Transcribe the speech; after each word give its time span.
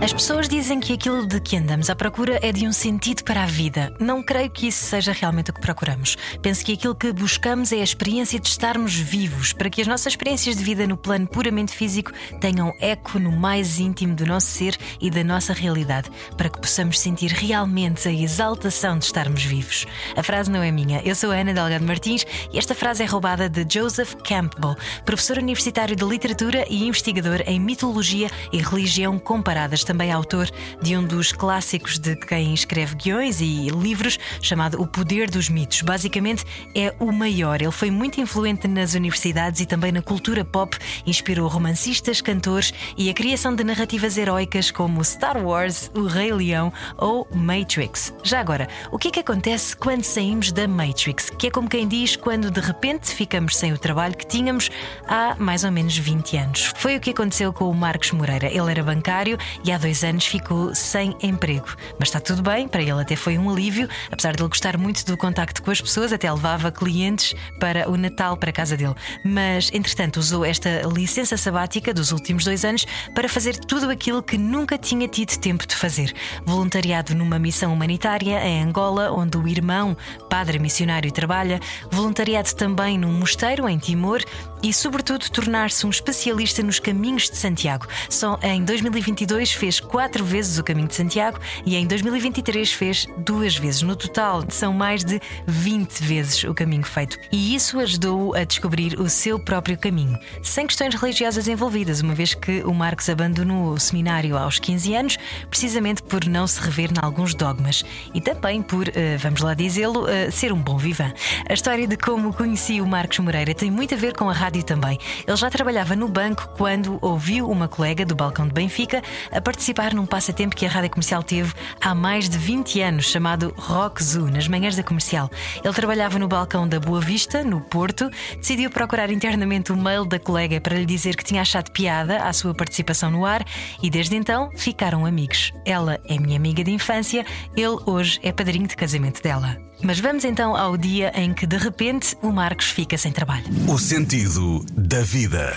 As 0.00 0.12
pessoas 0.12 0.48
dizem 0.48 0.78
que 0.78 0.92
aquilo 0.92 1.26
de 1.26 1.40
que 1.40 1.56
andamos 1.56 1.90
à 1.90 1.96
procura 1.96 2.38
é 2.40 2.52
de 2.52 2.68
um 2.68 2.72
sentido 2.72 3.24
para 3.24 3.42
a 3.42 3.46
vida. 3.46 3.92
Não 3.98 4.22
creio 4.22 4.48
que 4.48 4.68
isso 4.68 4.84
seja 4.84 5.10
realmente 5.10 5.50
o 5.50 5.52
que 5.52 5.60
procuramos. 5.60 6.16
Penso 6.40 6.64
que 6.64 6.74
aquilo 6.74 6.94
que 6.94 7.12
buscamos 7.12 7.72
é 7.72 7.80
a 7.80 7.84
experiência 7.84 8.38
de 8.38 8.46
estarmos 8.46 8.94
vivos, 8.94 9.52
para 9.52 9.68
que 9.68 9.80
as 9.80 9.88
nossas 9.88 10.12
experiências 10.12 10.56
de 10.56 10.62
vida 10.62 10.86
no 10.86 10.96
plano 10.96 11.26
puramente 11.26 11.72
físico 11.72 12.12
tenham 12.40 12.72
eco 12.80 13.18
no 13.18 13.32
mais 13.32 13.80
íntimo 13.80 14.14
do 14.14 14.24
nosso 14.24 14.46
ser 14.46 14.76
e 15.00 15.10
da 15.10 15.24
nossa 15.24 15.52
realidade, 15.52 16.08
para 16.36 16.48
que 16.48 16.60
possamos 16.60 17.00
sentir 17.00 17.32
realmente 17.32 18.06
a 18.06 18.12
exaltação 18.12 18.98
de 18.98 19.04
estarmos 19.04 19.42
vivos. 19.42 19.84
A 20.16 20.22
frase 20.22 20.48
não 20.48 20.62
é 20.62 20.70
minha, 20.70 21.02
eu 21.04 21.16
sou 21.16 21.32
a 21.32 21.34
Ana 21.34 21.52
Delgado 21.52 21.84
Martins 21.84 22.24
e 22.52 22.58
esta 22.58 22.74
frase 22.74 23.02
é 23.02 23.06
roubada 23.06 23.48
de 23.48 23.66
Joseph 23.68 24.14
Campbell, 24.22 24.76
professor 25.04 25.38
universitário 25.38 25.96
de 25.96 26.04
literatura 26.04 26.64
e 26.70 26.86
investigador 26.86 27.42
em 27.46 27.58
mitologia 27.58 28.30
e 28.52 28.58
religião 28.58 29.18
comparadas 29.18 29.87
também 29.88 30.12
autor 30.12 30.50
de 30.82 30.94
um 30.98 31.02
dos 31.02 31.32
clássicos 31.32 31.98
de 31.98 32.14
quem 32.14 32.52
escreve 32.52 32.94
guiões 32.94 33.40
e 33.40 33.70
livros, 33.70 34.18
chamado 34.42 34.78
O 34.78 34.86
Poder 34.86 35.30
dos 35.30 35.48
Mitos. 35.48 35.80
Basicamente, 35.80 36.44
é 36.74 36.94
o 37.00 37.10
maior. 37.10 37.62
Ele 37.62 37.72
foi 37.72 37.90
muito 37.90 38.20
influente 38.20 38.68
nas 38.68 38.92
universidades 38.92 39.62
e 39.62 39.66
também 39.66 39.90
na 39.90 40.02
cultura 40.02 40.44
pop, 40.44 40.76
inspirou 41.06 41.48
romancistas, 41.48 42.20
cantores 42.20 42.74
e 42.98 43.08
a 43.08 43.14
criação 43.14 43.56
de 43.56 43.64
narrativas 43.64 44.18
heróicas 44.18 44.70
como 44.70 45.02
Star 45.02 45.42
Wars, 45.42 45.90
O 45.94 46.04
Rei 46.04 46.34
Leão 46.34 46.70
ou 46.98 47.26
Matrix. 47.34 48.12
Já 48.22 48.40
agora, 48.40 48.68
o 48.92 48.98
que 48.98 49.08
é 49.08 49.10
que 49.10 49.20
acontece 49.20 49.74
quando 49.74 50.04
saímos 50.04 50.52
da 50.52 50.68
Matrix? 50.68 51.30
Que 51.30 51.46
é 51.46 51.50
como 51.50 51.66
quem 51.66 51.88
diz 51.88 52.14
quando 52.14 52.50
de 52.50 52.60
repente 52.60 53.08
ficamos 53.08 53.56
sem 53.56 53.72
o 53.72 53.78
trabalho 53.78 54.14
que 54.14 54.26
tínhamos 54.26 54.68
há 55.06 55.34
mais 55.38 55.64
ou 55.64 55.72
menos 55.72 55.96
20 55.96 56.36
anos. 56.36 56.72
Foi 56.76 56.94
o 56.94 57.00
que 57.00 57.10
aconteceu 57.10 57.54
com 57.54 57.70
o 57.70 57.74
Marcos 57.74 58.10
Moreira. 58.10 58.48
Ele 58.48 58.70
era 58.70 58.82
bancário 58.82 59.38
e 59.64 59.72
dois 59.78 60.04
anos 60.04 60.26
ficou 60.26 60.74
sem 60.74 61.16
emprego. 61.22 61.68
Mas 61.98 62.08
está 62.08 62.20
tudo 62.20 62.42
bem, 62.42 62.68
para 62.68 62.82
ele 62.82 63.00
até 63.00 63.16
foi 63.16 63.38
um 63.38 63.50
alívio, 63.50 63.88
apesar 64.10 64.34
de 64.34 64.42
ele 64.42 64.48
gostar 64.48 64.76
muito 64.76 65.04
do 65.04 65.16
contacto 65.16 65.62
com 65.62 65.70
as 65.70 65.80
pessoas, 65.80 66.12
até 66.12 66.30
levava 66.30 66.70
clientes 66.70 67.34
para 67.58 67.88
o 67.88 67.96
Natal 67.96 68.36
para 68.36 68.50
a 68.50 68.52
casa 68.52 68.76
dele. 68.76 68.94
Mas, 69.24 69.70
entretanto, 69.72 70.18
usou 70.18 70.44
esta 70.44 70.82
licença 70.92 71.36
sabática 71.36 71.94
dos 71.94 72.12
últimos 72.12 72.44
dois 72.44 72.64
anos 72.64 72.86
para 73.14 73.28
fazer 73.28 73.56
tudo 73.56 73.90
aquilo 73.90 74.22
que 74.22 74.36
nunca 74.36 74.76
tinha 74.76 75.08
tido 75.08 75.36
tempo 75.38 75.66
de 75.66 75.74
fazer. 75.74 76.14
Voluntariado 76.44 77.14
numa 77.14 77.38
missão 77.38 77.72
humanitária 77.72 78.44
em 78.44 78.62
Angola, 78.62 79.10
onde 79.12 79.36
o 79.36 79.46
irmão, 79.46 79.96
padre 80.28 80.58
missionário, 80.58 81.10
trabalha, 81.12 81.60
voluntariado 81.90 82.54
também 82.54 82.98
num 82.98 83.12
mosteiro 83.12 83.68
em 83.68 83.78
Timor 83.78 84.22
e, 84.62 84.72
sobretudo, 84.72 85.28
tornar-se 85.30 85.86
um 85.86 85.90
especialista 85.90 86.62
nos 86.62 86.78
caminhos 86.78 87.30
de 87.30 87.36
Santiago. 87.36 87.86
Só 88.08 88.38
em 88.42 88.64
2022 88.64 89.52
fez 89.52 89.67
quatro 89.78 90.24
vezes 90.24 90.58
o 90.58 90.64
caminho 90.64 90.88
de 90.88 90.94
Santiago 90.94 91.38
e 91.66 91.76
em 91.76 91.86
2023 91.86 92.72
fez 92.72 93.06
duas 93.18 93.56
vezes. 93.56 93.82
No 93.82 93.94
total, 93.94 94.44
são 94.48 94.72
mais 94.72 95.04
de 95.04 95.20
20 95.46 96.02
vezes 96.02 96.44
o 96.44 96.54
caminho 96.54 96.84
feito. 96.84 97.18
E 97.30 97.54
isso 97.54 97.78
ajudou-o 97.78 98.34
a 98.34 98.44
descobrir 98.44 98.98
o 98.98 99.08
seu 99.10 99.38
próprio 99.38 99.76
caminho, 99.76 100.18
sem 100.42 100.66
questões 100.66 100.94
religiosas 100.94 101.46
envolvidas, 101.48 102.00
uma 102.00 102.14
vez 102.14 102.34
que 102.34 102.62
o 102.62 102.72
Marcos 102.72 103.08
abandonou 103.08 103.72
o 103.72 103.78
seminário 103.78 104.36
aos 104.36 104.58
15 104.58 104.94
anos, 104.94 105.18
precisamente 105.50 106.02
por 106.02 106.24
não 106.24 106.46
se 106.46 106.60
rever 106.60 106.90
em 106.90 107.04
alguns 107.04 107.34
dogmas 107.34 107.84
e 108.14 108.20
também 108.20 108.62
por, 108.62 108.88
eh, 108.88 109.16
vamos 109.18 109.40
lá 109.40 109.54
dizê-lo, 109.54 110.08
eh, 110.08 110.30
ser 110.30 110.52
um 110.52 110.60
bom 110.60 110.78
vivan. 110.78 111.12
A 111.48 111.52
história 111.52 111.86
de 111.86 111.96
como 111.96 112.32
conheci 112.32 112.80
o 112.80 112.86
Marcos 112.86 113.18
Moreira 113.18 113.54
tem 113.54 113.70
muito 113.70 113.94
a 113.94 113.96
ver 113.96 114.14
com 114.14 114.30
a 114.30 114.32
rádio 114.32 114.62
também. 114.62 114.98
Ele 115.26 115.36
já 115.36 115.50
trabalhava 115.50 115.94
no 115.96 116.08
banco 116.08 116.48
quando 116.56 116.98
ouviu 117.00 117.50
uma 117.50 117.68
colega 117.68 118.04
do 118.04 118.14
balcão 118.14 118.46
de 118.46 118.52
Benfica 118.52 119.02
a 119.30 119.40
participar 119.58 119.92
num 119.92 120.06
passatempo 120.06 120.54
que 120.54 120.64
a 120.64 120.68
rádio 120.68 120.90
comercial 120.90 121.20
teve 121.20 121.52
há 121.80 121.92
mais 121.92 122.28
de 122.28 122.38
20 122.38 122.80
anos, 122.80 123.06
chamado 123.06 123.52
Rock 123.58 124.00
Zoo, 124.04 124.30
nas 124.30 124.46
manhãs 124.46 124.76
da 124.76 124.84
comercial. 124.84 125.28
Ele 125.64 125.74
trabalhava 125.74 126.16
no 126.16 126.28
balcão 126.28 126.68
da 126.68 126.78
Boa 126.78 127.00
Vista, 127.00 127.42
no 127.42 127.60
Porto, 127.60 128.08
decidiu 128.36 128.70
procurar 128.70 129.10
internamente 129.10 129.72
o 129.72 129.76
mail 129.76 130.04
da 130.04 130.16
colega 130.16 130.60
para 130.60 130.76
lhe 130.76 130.86
dizer 130.86 131.16
que 131.16 131.24
tinha 131.24 131.42
achado 131.42 131.72
piada 131.72 132.18
à 132.22 132.32
sua 132.32 132.54
participação 132.54 133.10
no 133.10 133.26
ar 133.26 133.44
e 133.82 133.90
desde 133.90 134.14
então 134.14 134.48
ficaram 134.54 135.04
amigos. 135.04 135.52
Ela 135.66 135.98
é 136.08 136.20
minha 136.20 136.36
amiga 136.36 136.62
de 136.62 136.70
infância, 136.70 137.26
ele 137.56 137.78
hoje 137.84 138.20
é 138.22 138.30
padrinho 138.30 138.68
de 138.68 138.76
casamento 138.76 139.20
dela. 139.20 139.58
Mas 139.82 140.00
vamos 140.00 140.24
então 140.24 140.56
ao 140.56 140.76
dia 140.76 141.12
em 141.14 141.32
que 141.32 141.46
de 141.46 141.56
repente 141.56 142.16
o 142.20 142.32
Marcos 142.32 142.70
fica 142.70 142.98
sem 142.98 143.12
trabalho. 143.12 143.44
O 143.68 143.78
sentido 143.78 144.64
da 144.72 145.02
vida. 145.02 145.56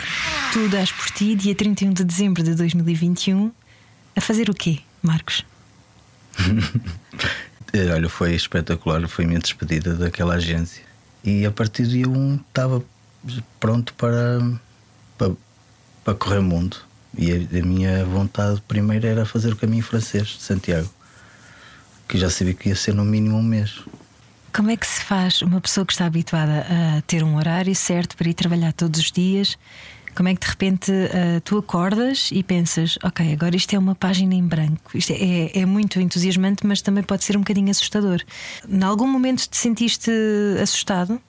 Tu 0.54 0.70
dás 0.70 0.92
por 0.92 1.10
ti, 1.12 1.34
dia 1.36 1.56
31 1.56 1.94
de 1.94 2.04
dezembro 2.04 2.44
de 2.44 2.54
2021, 2.54 3.52
a 4.16 4.22
fazer 4.22 4.50
o 4.50 4.54
quê, 4.54 4.80
Marcos? 5.02 5.46
Olha, 7.94 8.10
foi 8.10 8.36
espetacular, 8.36 9.08
foi 9.08 9.26
minha 9.26 9.40
despedida 9.40 9.96
daquela 9.96 10.36
agência. 10.36 10.84
E 11.24 11.46
a 11.46 11.52
partir 11.52 11.84
do 11.84 11.90
dia 11.90 12.10
1 12.10 12.36
estava 12.36 12.84
pronto 13.60 13.94
para, 13.94 14.40
para, 15.18 15.32
para 16.04 16.16
correr 16.16 16.40
o 16.40 16.44
mundo. 16.44 16.78
E 17.18 17.32
a, 17.32 17.60
a 17.60 17.64
minha 17.64 18.06
vontade 18.06 18.62
primeiro 18.68 19.08
era 19.08 19.26
fazer 19.26 19.54
o 19.54 19.56
caminho 19.56 19.84
francês 19.84 20.28
de 20.28 20.42
Santiago, 20.42 20.90
que 22.08 22.18
já 22.18 22.30
sabia 22.30 22.54
que 22.54 22.70
ia 22.70 22.76
ser 22.76 22.94
no 22.94 23.06
mínimo 23.06 23.38
um 23.38 23.44
mês. 23.44 23.82
Como 24.54 24.70
é 24.70 24.76
que 24.76 24.86
se 24.86 25.02
faz 25.02 25.42
uma 25.42 25.62
pessoa 25.62 25.86
que 25.86 25.94
está 25.94 26.06
habituada 26.06 26.66
a 26.70 27.02
ter 27.04 27.24
um 27.24 27.38
horário 27.38 27.74
certo 27.74 28.18
para 28.18 28.30
ir 28.30 28.34
trabalhar 28.34 28.74
todos 28.74 29.00
os 29.00 29.12
dias? 29.12 29.58
Como 30.16 30.28
é 30.28 30.36
que 30.36 30.42
de 30.42 30.48
repente 30.48 30.92
uh, 30.92 31.42
tu 31.44 31.58
acordas 31.58 32.30
e 32.32 32.44
pensas, 32.44 32.98
ok, 33.04 33.32
agora 33.32 33.56
isto 33.56 33.74
é 33.74 33.80
uma 33.80 33.96
página 33.96 34.36
em 34.36 34.44
branco? 34.44 34.98
Isto 34.98 35.14
é, 35.14 35.60
é 35.60 35.66
muito 35.66 36.00
entusiasmante, 36.00 36.66
mas 36.66 36.82
também 36.82 37.04
pode 37.04 37.24
ser 37.24 37.38
um 37.38 37.42
bocadinho 37.42 37.70
assustador. 37.70 38.22
Em 38.68 38.84
algum 38.84 39.08
momento 39.08 39.48
te 39.48 39.58
sentiste 39.58 40.12
assustado? 40.62 41.20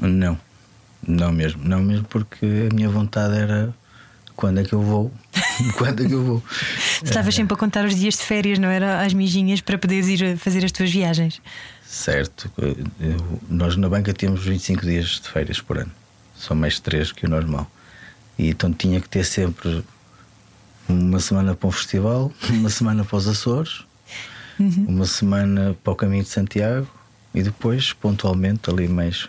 Não, 0.00 0.38
não 1.06 1.32
mesmo, 1.32 1.62
não 1.64 1.82
mesmo, 1.82 2.04
porque 2.06 2.68
a 2.70 2.74
minha 2.74 2.88
vontade 2.88 3.36
era 3.36 3.74
quando 4.36 4.60
é 4.60 4.64
que 4.64 4.74
eu 4.74 4.82
vou? 4.82 5.12
quando 5.76 6.04
é 6.04 6.06
que 6.06 6.12
eu 6.12 6.24
vou? 6.24 6.42
Estavas 7.02 7.34
sempre 7.34 7.54
a 7.54 7.56
contar 7.56 7.84
os 7.86 7.94
dias 7.94 8.14
de 8.14 8.22
férias, 8.22 8.58
não 8.58 8.68
era? 8.68 9.00
Às 9.00 9.14
mijinhas 9.14 9.60
para 9.60 9.78
poderes 9.78 10.08
ir 10.08 10.36
fazer 10.36 10.64
as 10.64 10.72
tuas 10.72 10.90
viagens. 10.90 11.40
Certo, 11.86 12.50
nós 13.48 13.76
na 13.76 13.88
banca 13.88 14.12
temos 14.12 14.44
25 14.44 14.82
dias 14.82 15.20
de 15.22 15.28
férias 15.28 15.60
por 15.60 15.78
ano 15.78 16.01
só 16.42 16.56
mais 16.56 16.80
três 16.80 17.12
que 17.12 17.24
o 17.24 17.28
normal. 17.28 17.70
E 18.36 18.48
então 18.48 18.72
tinha 18.72 19.00
que 19.00 19.08
ter 19.08 19.24
sempre 19.24 19.84
uma 20.88 21.20
semana 21.20 21.54
para 21.54 21.68
um 21.68 21.70
festival, 21.70 22.32
uma 22.50 22.68
semana 22.68 23.04
para 23.04 23.16
os 23.16 23.28
Açores, 23.28 23.84
uhum. 24.58 24.86
uma 24.88 25.06
semana 25.06 25.76
para 25.84 25.92
o 25.92 25.96
Caminho 25.96 26.24
de 26.24 26.28
Santiago 26.28 26.88
e 27.32 27.42
depois, 27.44 27.92
pontualmente, 27.92 28.68
ali 28.68 28.88
mais, 28.88 29.28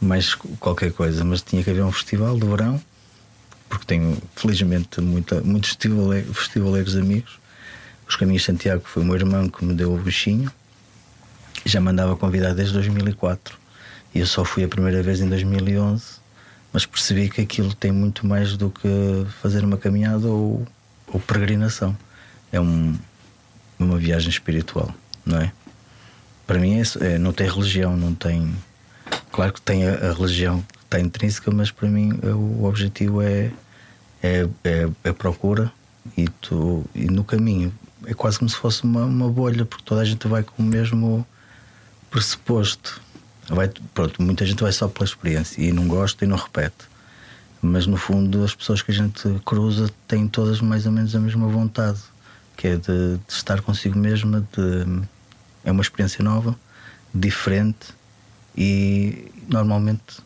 mais 0.00 0.36
qualquer 0.36 0.92
coisa. 0.92 1.24
Mas 1.24 1.42
tinha 1.42 1.64
que 1.64 1.70
haver 1.70 1.82
um 1.82 1.90
festival 1.90 2.38
de 2.38 2.46
verão, 2.46 2.80
porque 3.68 3.84
tenho, 3.84 4.16
felizmente, 4.36 5.00
muita, 5.00 5.40
muitos 5.40 5.70
festivaleiros, 5.70 6.36
festivaleiros 6.36 6.96
amigos. 6.96 7.40
Os 8.08 8.14
Caminhos 8.14 8.42
de 8.42 8.46
Santiago 8.46 8.84
foi 8.84 9.02
o 9.02 9.06
meu 9.06 9.16
irmão 9.16 9.48
que 9.48 9.64
me 9.64 9.74
deu 9.74 9.92
o 9.92 9.98
bichinho, 9.98 10.48
já 11.64 11.80
me 11.80 11.90
andava 11.90 12.14
convidado 12.14 12.54
desde 12.54 12.72
2004. 12.74 13.58
E 14.14 14.20
eu 14.20 14.26
só 14.26 14.44
fui 14.44 14.62
a 14.62 14.68
primeira 14.68 15.02
vez 15.02 15.20
em 15.20 15.28
2011 15.28 16.24
mas 16.76 16.84
percebi 16.84 17.30
que 17.30 17.40
aquilo 17.40 17.72
tem 17.72 17.90
muito 17.90 18.26
mais 18.26 18.54
do 18.54 18.68
que 18.68 18.86
fazer 19.40 19.64
uma 19.64 19.78
caminhada 19.78 20.26
ou, 20.26 20.68
ou 21.06 21.18
peregrinação. 21.18 21.96
É 22.52 22.60
um, 22.60 22.94
uma 23.78 23.96
viagem 23.96 24.28
espiritual, 24.28 24.94
não 25.24 25.40
é? 25.40 25.50
Para 26.46 26.58
mim 26.58 26.78
é, 26.78 26.82
é, 27.00 27.18
não 27.18 27.32
tem 27.32 27.48
religião, 27.48 27.96
não 27.96 28.14
tem. 28.14 28.54
Claro 29.32 29.54
que 29.54 29.60
tem 29.62 29.88
a, 29.88 30.10
a 30.10 30.12
religião 30.12 30.60
que 30.60 30.84
está 30.84 31.00
intrínseca, 31.00 31.50
mas 31.50 31.70
para 31.70 31.88
mim 31.88 32.20
é, 32.22 32.26
o 32.26 32.64
objetivo 32.64 33.22
é, 33.22 33.50
é, 34.22 34.46
é, 34.62 34.90
é 35.02 35.12
procura 35.14 35.72
e, 36.14 36.28
tu, 36.28 36.84
e 36.94 37.06
no 37.06 37.24
caminho 37.24 37.72
é 38.04 38.12
quase 38.12 38.38
como 38.38 38.50
se 38.50 38.56
fosse 38.56 38.84
uma, 38.84 39.06
uma 39.06 39.30
bolha, 39.30 39.64
porque 39.64 39.82
toda 39.82 40.02
a 40.02 40.04
gente 40.04 40.28
vai 40.28 40.42
com 40.42 40.62
o 40.62 40.66
mesmo 40.66 41.26
pressuposto 42.10 43.00
Vai, 43.48 43.70
pronto, 43.94 44.20
muita 44.20 44.44
gente 44.44 44.62
vai 44.62 44.72
só 44.72 44.88
pela 44.88 45.04
experiência 45.04 45.62
e 45.62 45.72
não 45.72 45.86
gosta 45.86 46.24
e 46.24 46.28
não 46.28 46.36
repete. 46.36 46.88
Mas 47.62 47.86
no 47.86 47.96
fundo, 47.96 48.44
as 48.44 48.54
pessoas 48.54 48.82
que 48.82 48.90
a 48.90 48.94
gente 48.94 49.22
cruza 49.44 49.90
têm 50.06 50.26
todas 50.28 50.60
mais 50.60 50.86
ou 50.86 50.92
menos 50.92 51.14
a 51.14 51.20
mesma 51.20 51.46
vontade, 51.46 52.00
que 52.56 52.68
é 52.68 52.76
de, 52.76 53.16
de 53.16 53.32
estar 53.32 53.60
consigo 53.60 53.98
mesma, 53.98 54.46
de, 54.52 55.02
é 55.64 55.70
uma 55.70 55.82
experiência 55.82 56.22
nova, 56.24 56.56
diferente 57.14 57.94
e 58.56 59.30
normalmente, 59.48 60.18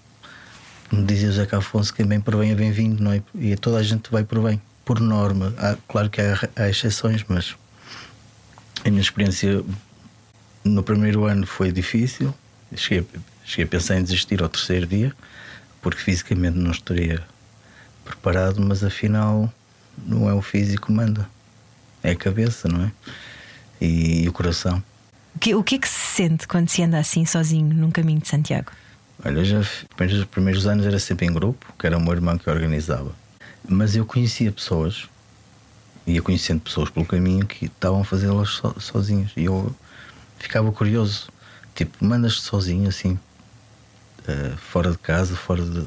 como 0.88 1.04
dizia 1.04 1.28
o 1.28 1.32
Zeca 1.32 1.58
Afonso, 1.58 1.92
quem 1.92 2.06
bem 2.06 2.20
por 2.20 2.36
bem 2.36 2.52
é 2.52 2.54
bem-vindo, 2.54 3.10
é? 3.12 3.22
E 3.34 3.56
toda 3.56 3.78
a 3.78 3.82
gente 3.82 4.10
vai 4.10 4.24
por 4.24 4.40
bem, 4.40 4.60
por 4.84 5.00
norma. 5.00 5.52
Há, 5.58 5.76
claro 5.88 6.08
que 6.08 6.20
há, 6.20 6.48
há 6.56 6.68
exceções, 6.68 7.24
mas 7.28 7.56
a 8.84 8.88
minha 8.88 9.02
experiência 9.02 9.62
no 10.64 10.82
primeiro 10.82 11.24
ano 11.24 11.46
foi 11.46 11.72
difícil, 11.72 12.34
cheguei, 12.76 13.06
cheguei 13.44 13.64
a 13.64 13.68
pensar 13.68 13.98
em 13.98 14.02
desistir 14.02 14.42
ao 14.42 14.48
terceiro 14.48 14.86
dia, 14.86 15.12
porque 15.80 16.00
fisicamente 16.00 16.56
não 16.56 16.70
estaria 16.70 17.22
preparado, 18.04 18.60
mas 18.60 18.82
afinal 18.82 19.52
não 19.98 20.28
é 20.28 20.34
o 20.34 20.42
físico 20.42 20.86
que 20.86 20.92
manda, 20.92 21.28
é 22.02 22.10
a 22.12 22.16
cabeça, 22.16 22.68
não 22.68 22.84
é? 22.84 22.92
E, 23.80 24.24
e 24.24 24.28
o 24.28 24.32
coração. 24.32 24.82
O 25.34 25.38
que, 25.38 25.54
o 25.54 25.62
que 25.62 25.76
é 25.76 25.78
que 25.78 25.88
se 25.88 26.16
sente 26.16 26.46
quando 26.46 26.68
se 26.68 26.82
anda 26.82 26.98
assim 26.98 27.24
sozinho 27.24 27.74
num 27.74 27.90
caminho 27.90 28.20
de 28.20 28.28
Santiago? 28.28 28.72
Olha, 29.24 29.44
já, 29.44 29.58
os 29.58 30.24
primeiros 30.30 30.66
anos 30.66 30.86
era 30.86 30.98
sempre 30.98 31.26
em 31.26 31.32
grupo, 31.32 31.72
que 31.78 31.86
era 31.86 31.96
o 31.96 32.00
meu 32.00 32.12
irmão 32.12 32.38
que 32.38 32.48
organizava. 32.48 33.12
Mas 33.68 33.94
eu 33.94 34.06
conhecia 34.06 34.50
pessoas, 34.50 35.08
ia 36.06 36.22
conhecendo 36.22 36.60
pessoas 36.60 36.88
pelo 36.88 37.04
caminho 37.04 37.46
que 37.46 37.66
estavam 37.66 38.00
a 38.00 38.04
fazê-las 38.04 38.48
so, 38.48 38.74
sozinhos. 38.80 39.32
E 39.36 39.44
eu 39.44 39.74
ficava 40.38 40.72
curioso. 40.72 41.28
Tipo, 41.80 42.04
mandas-te 42.04 42.42
sozinho 42.42 42.90
assim, 42.90 43.18
uh, 44.28 44.54
fora 44.58 44.90
de 44.90 44.98
casa, 44.98 45.34
fora 45.34 45.64
de. 45.64 45.86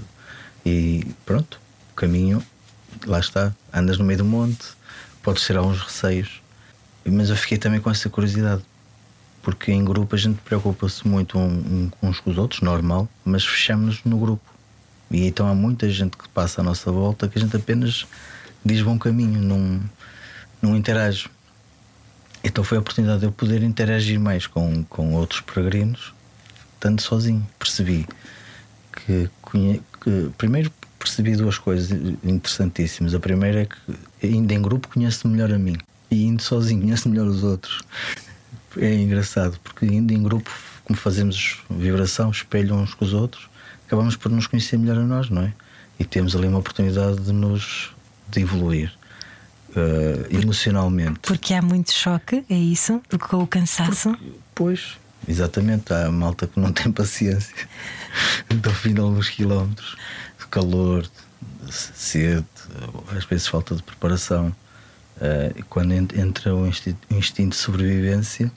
E 0.65 1.05
pronto, 1.23 1.61
o 1.91 1.93
caminho, 1.93 2.43
lá 3.05 3.19
está. 3.19 3.53
Andas 3.71 3.99
no 3.99 4.03
meio 4.03 4.17
do 4.17 4.25
monte, 4.25 4.69
podes 5.21 5.45
ter 5.45 5.55
alguns 5.55 5.79
receios. 5.79 6.41
Mas 7.05 7.29
eu 7.29 7.35
fiquei 7.35 7.59
também 7.59 7.79
com 7.79 7.91
essa 7.91 8.09
curiosidade 8.09 8.63
porque 9.43 9.71
em 9.71 9.85
grupo 9.85 10.15
a 10.15 10.17
gente 10.17 10.41
preocupa-se 10.41 11.07
muito 11.07 11.37
uns 11.37 12.19
com 12.21 12.31
os 12.31 12.39
outros, 12.39 12.61
normal, 12.61 13.07
mas 13.23 13.45
fechamos-nos 13.45 14.03
no 14.03 14.17
grupo. 14.17 14.51
E 15.11 15.27
então 15.27 15.47
há 15.47 15.53
muita 15.53 15.87
gente 15.91 16.17
que 16.17 16.27
passa 16.29 16.61
à 16.61 16.63
nossa 16.63 16.91
volta 16.91 17.27
que 17.27 17.37
a 17.37 17.41
gente 17.41 17.55
apenas 17.55 18.07
diz 18.65 18.81
bom 18.81 18.97
caminho, 18.97 19.39
não, 19.39 19.79
não 20.59 20.75
interage. 20.75 21.29
Então 22.43 22.63
foi 22.63 22.77
a 22.77 22.81
oportunidade 22.81 23.21
de 23.21 23.25
eu 23.25 23.31
poder 23.31 23.63
interagir 23.63 24.19
mais 24.19 24.47
com, 24.47 24.83
com 24.83 25.13
outros 25.13 25.41
peregrinos, 25.41 26.13
tanto 26.79 27.01
sozinho. 27.01 27.47
Percebi 27.57 28.05
que, 28.91 29.29
que 29.51 30.29
primeiro 30.37 30.71
percebi 30.99 31.35
duas 31.35 31.57
coisas 31.57 31.91
interessantíssimas. 32.23 33.13
A 33.13 33.19
primeira 33.19 33.61
é 33.61 33.65
que 33.65 34.27
indo 34.27 34.51
em 34.51 34.61
grupo 34.61 34.87
conheço 34.89 35.27
melhor 35.27 35.51
a 35.51 35.57
mim 35.57 35.77
e 36.11 36.25
indo 36.25 36.41
sozinho 36.41 36.81
conheço 36.81 37.09
melhor 37.09 37.27
os 37.27 37.43
outros 37.43 37.81
é 38.77 38.93
engraçado, 38.95 39.59
porque 39.63 39.85
indo 39.85 40.13
em 40.13 40.23
grupo, 40.23 40.49
como 40.83 40.97
fazemos 40.97 41.61
vibração, 41.69 42.31
espelho 42.31 42.75
uns 42.75 42.93
com 42.93 43.05
os 43.05 43.13
outros, 43.13 43.47
acabamos 43.85 44.15
por 44.15 44.31
nos 44.31 44.47
conhecer 44.47 44.77
melhor 44.77 44.97
a 44.97 45.03
nós, 45.03 45.29
não 45.29 45.43
é? 45.43 45.53
E 45.99 46.03
temos 46.03 46.35
ali 46.35 46.47
uma 46.47 46.59
oportunidade 46.59 47.19
de 47.19 47.31
nos 47.31 47.91
de 48.29 48.41
evoluir 48.41 48.91
uh, 49.75 50.27
emocionalmente. 50.29 51.19
Porque 51.21 51.53
há 51.53 51.61
muito 51.61 51.91
choque, 51.91 52.43
é 52.49 52.55
isso? 52.55 53.01
Com 53.29 53.43
o 53.43 53.47
cansaço? 53.47 54.11
Porque, 54.11 54.33
pois, 54.55 54.97
exatamente. 55.27 55.93
Há 55.93 56.11
malta 56.11 56.47
que 56.47 56.59
não 56.59 56.71
tem 56.71 56.91
paciência 56.91 57.55
do 58.49 58.73
fim 58.73 58.93
de 58.93 59.01
alguns 59.01 59.29
quilómetros, 59.29 59.95
de 60.39 60.47
calor, 60.47 61.03
de 61.65 61.73
sede, 61.73 62.45
às 63.15 63.25
vezes 63.25 63.47
falta 63.47 63.75
de 63.75 63.83
preparação. 63.83 64.55
Uh, 65.17 65.63
quando 65.69 65.93
entra 65.93 66.55
o 66.55 66.67
instinto 66.67 67.49
de 67.49 67.55
sobrevivência, 67.55 68.51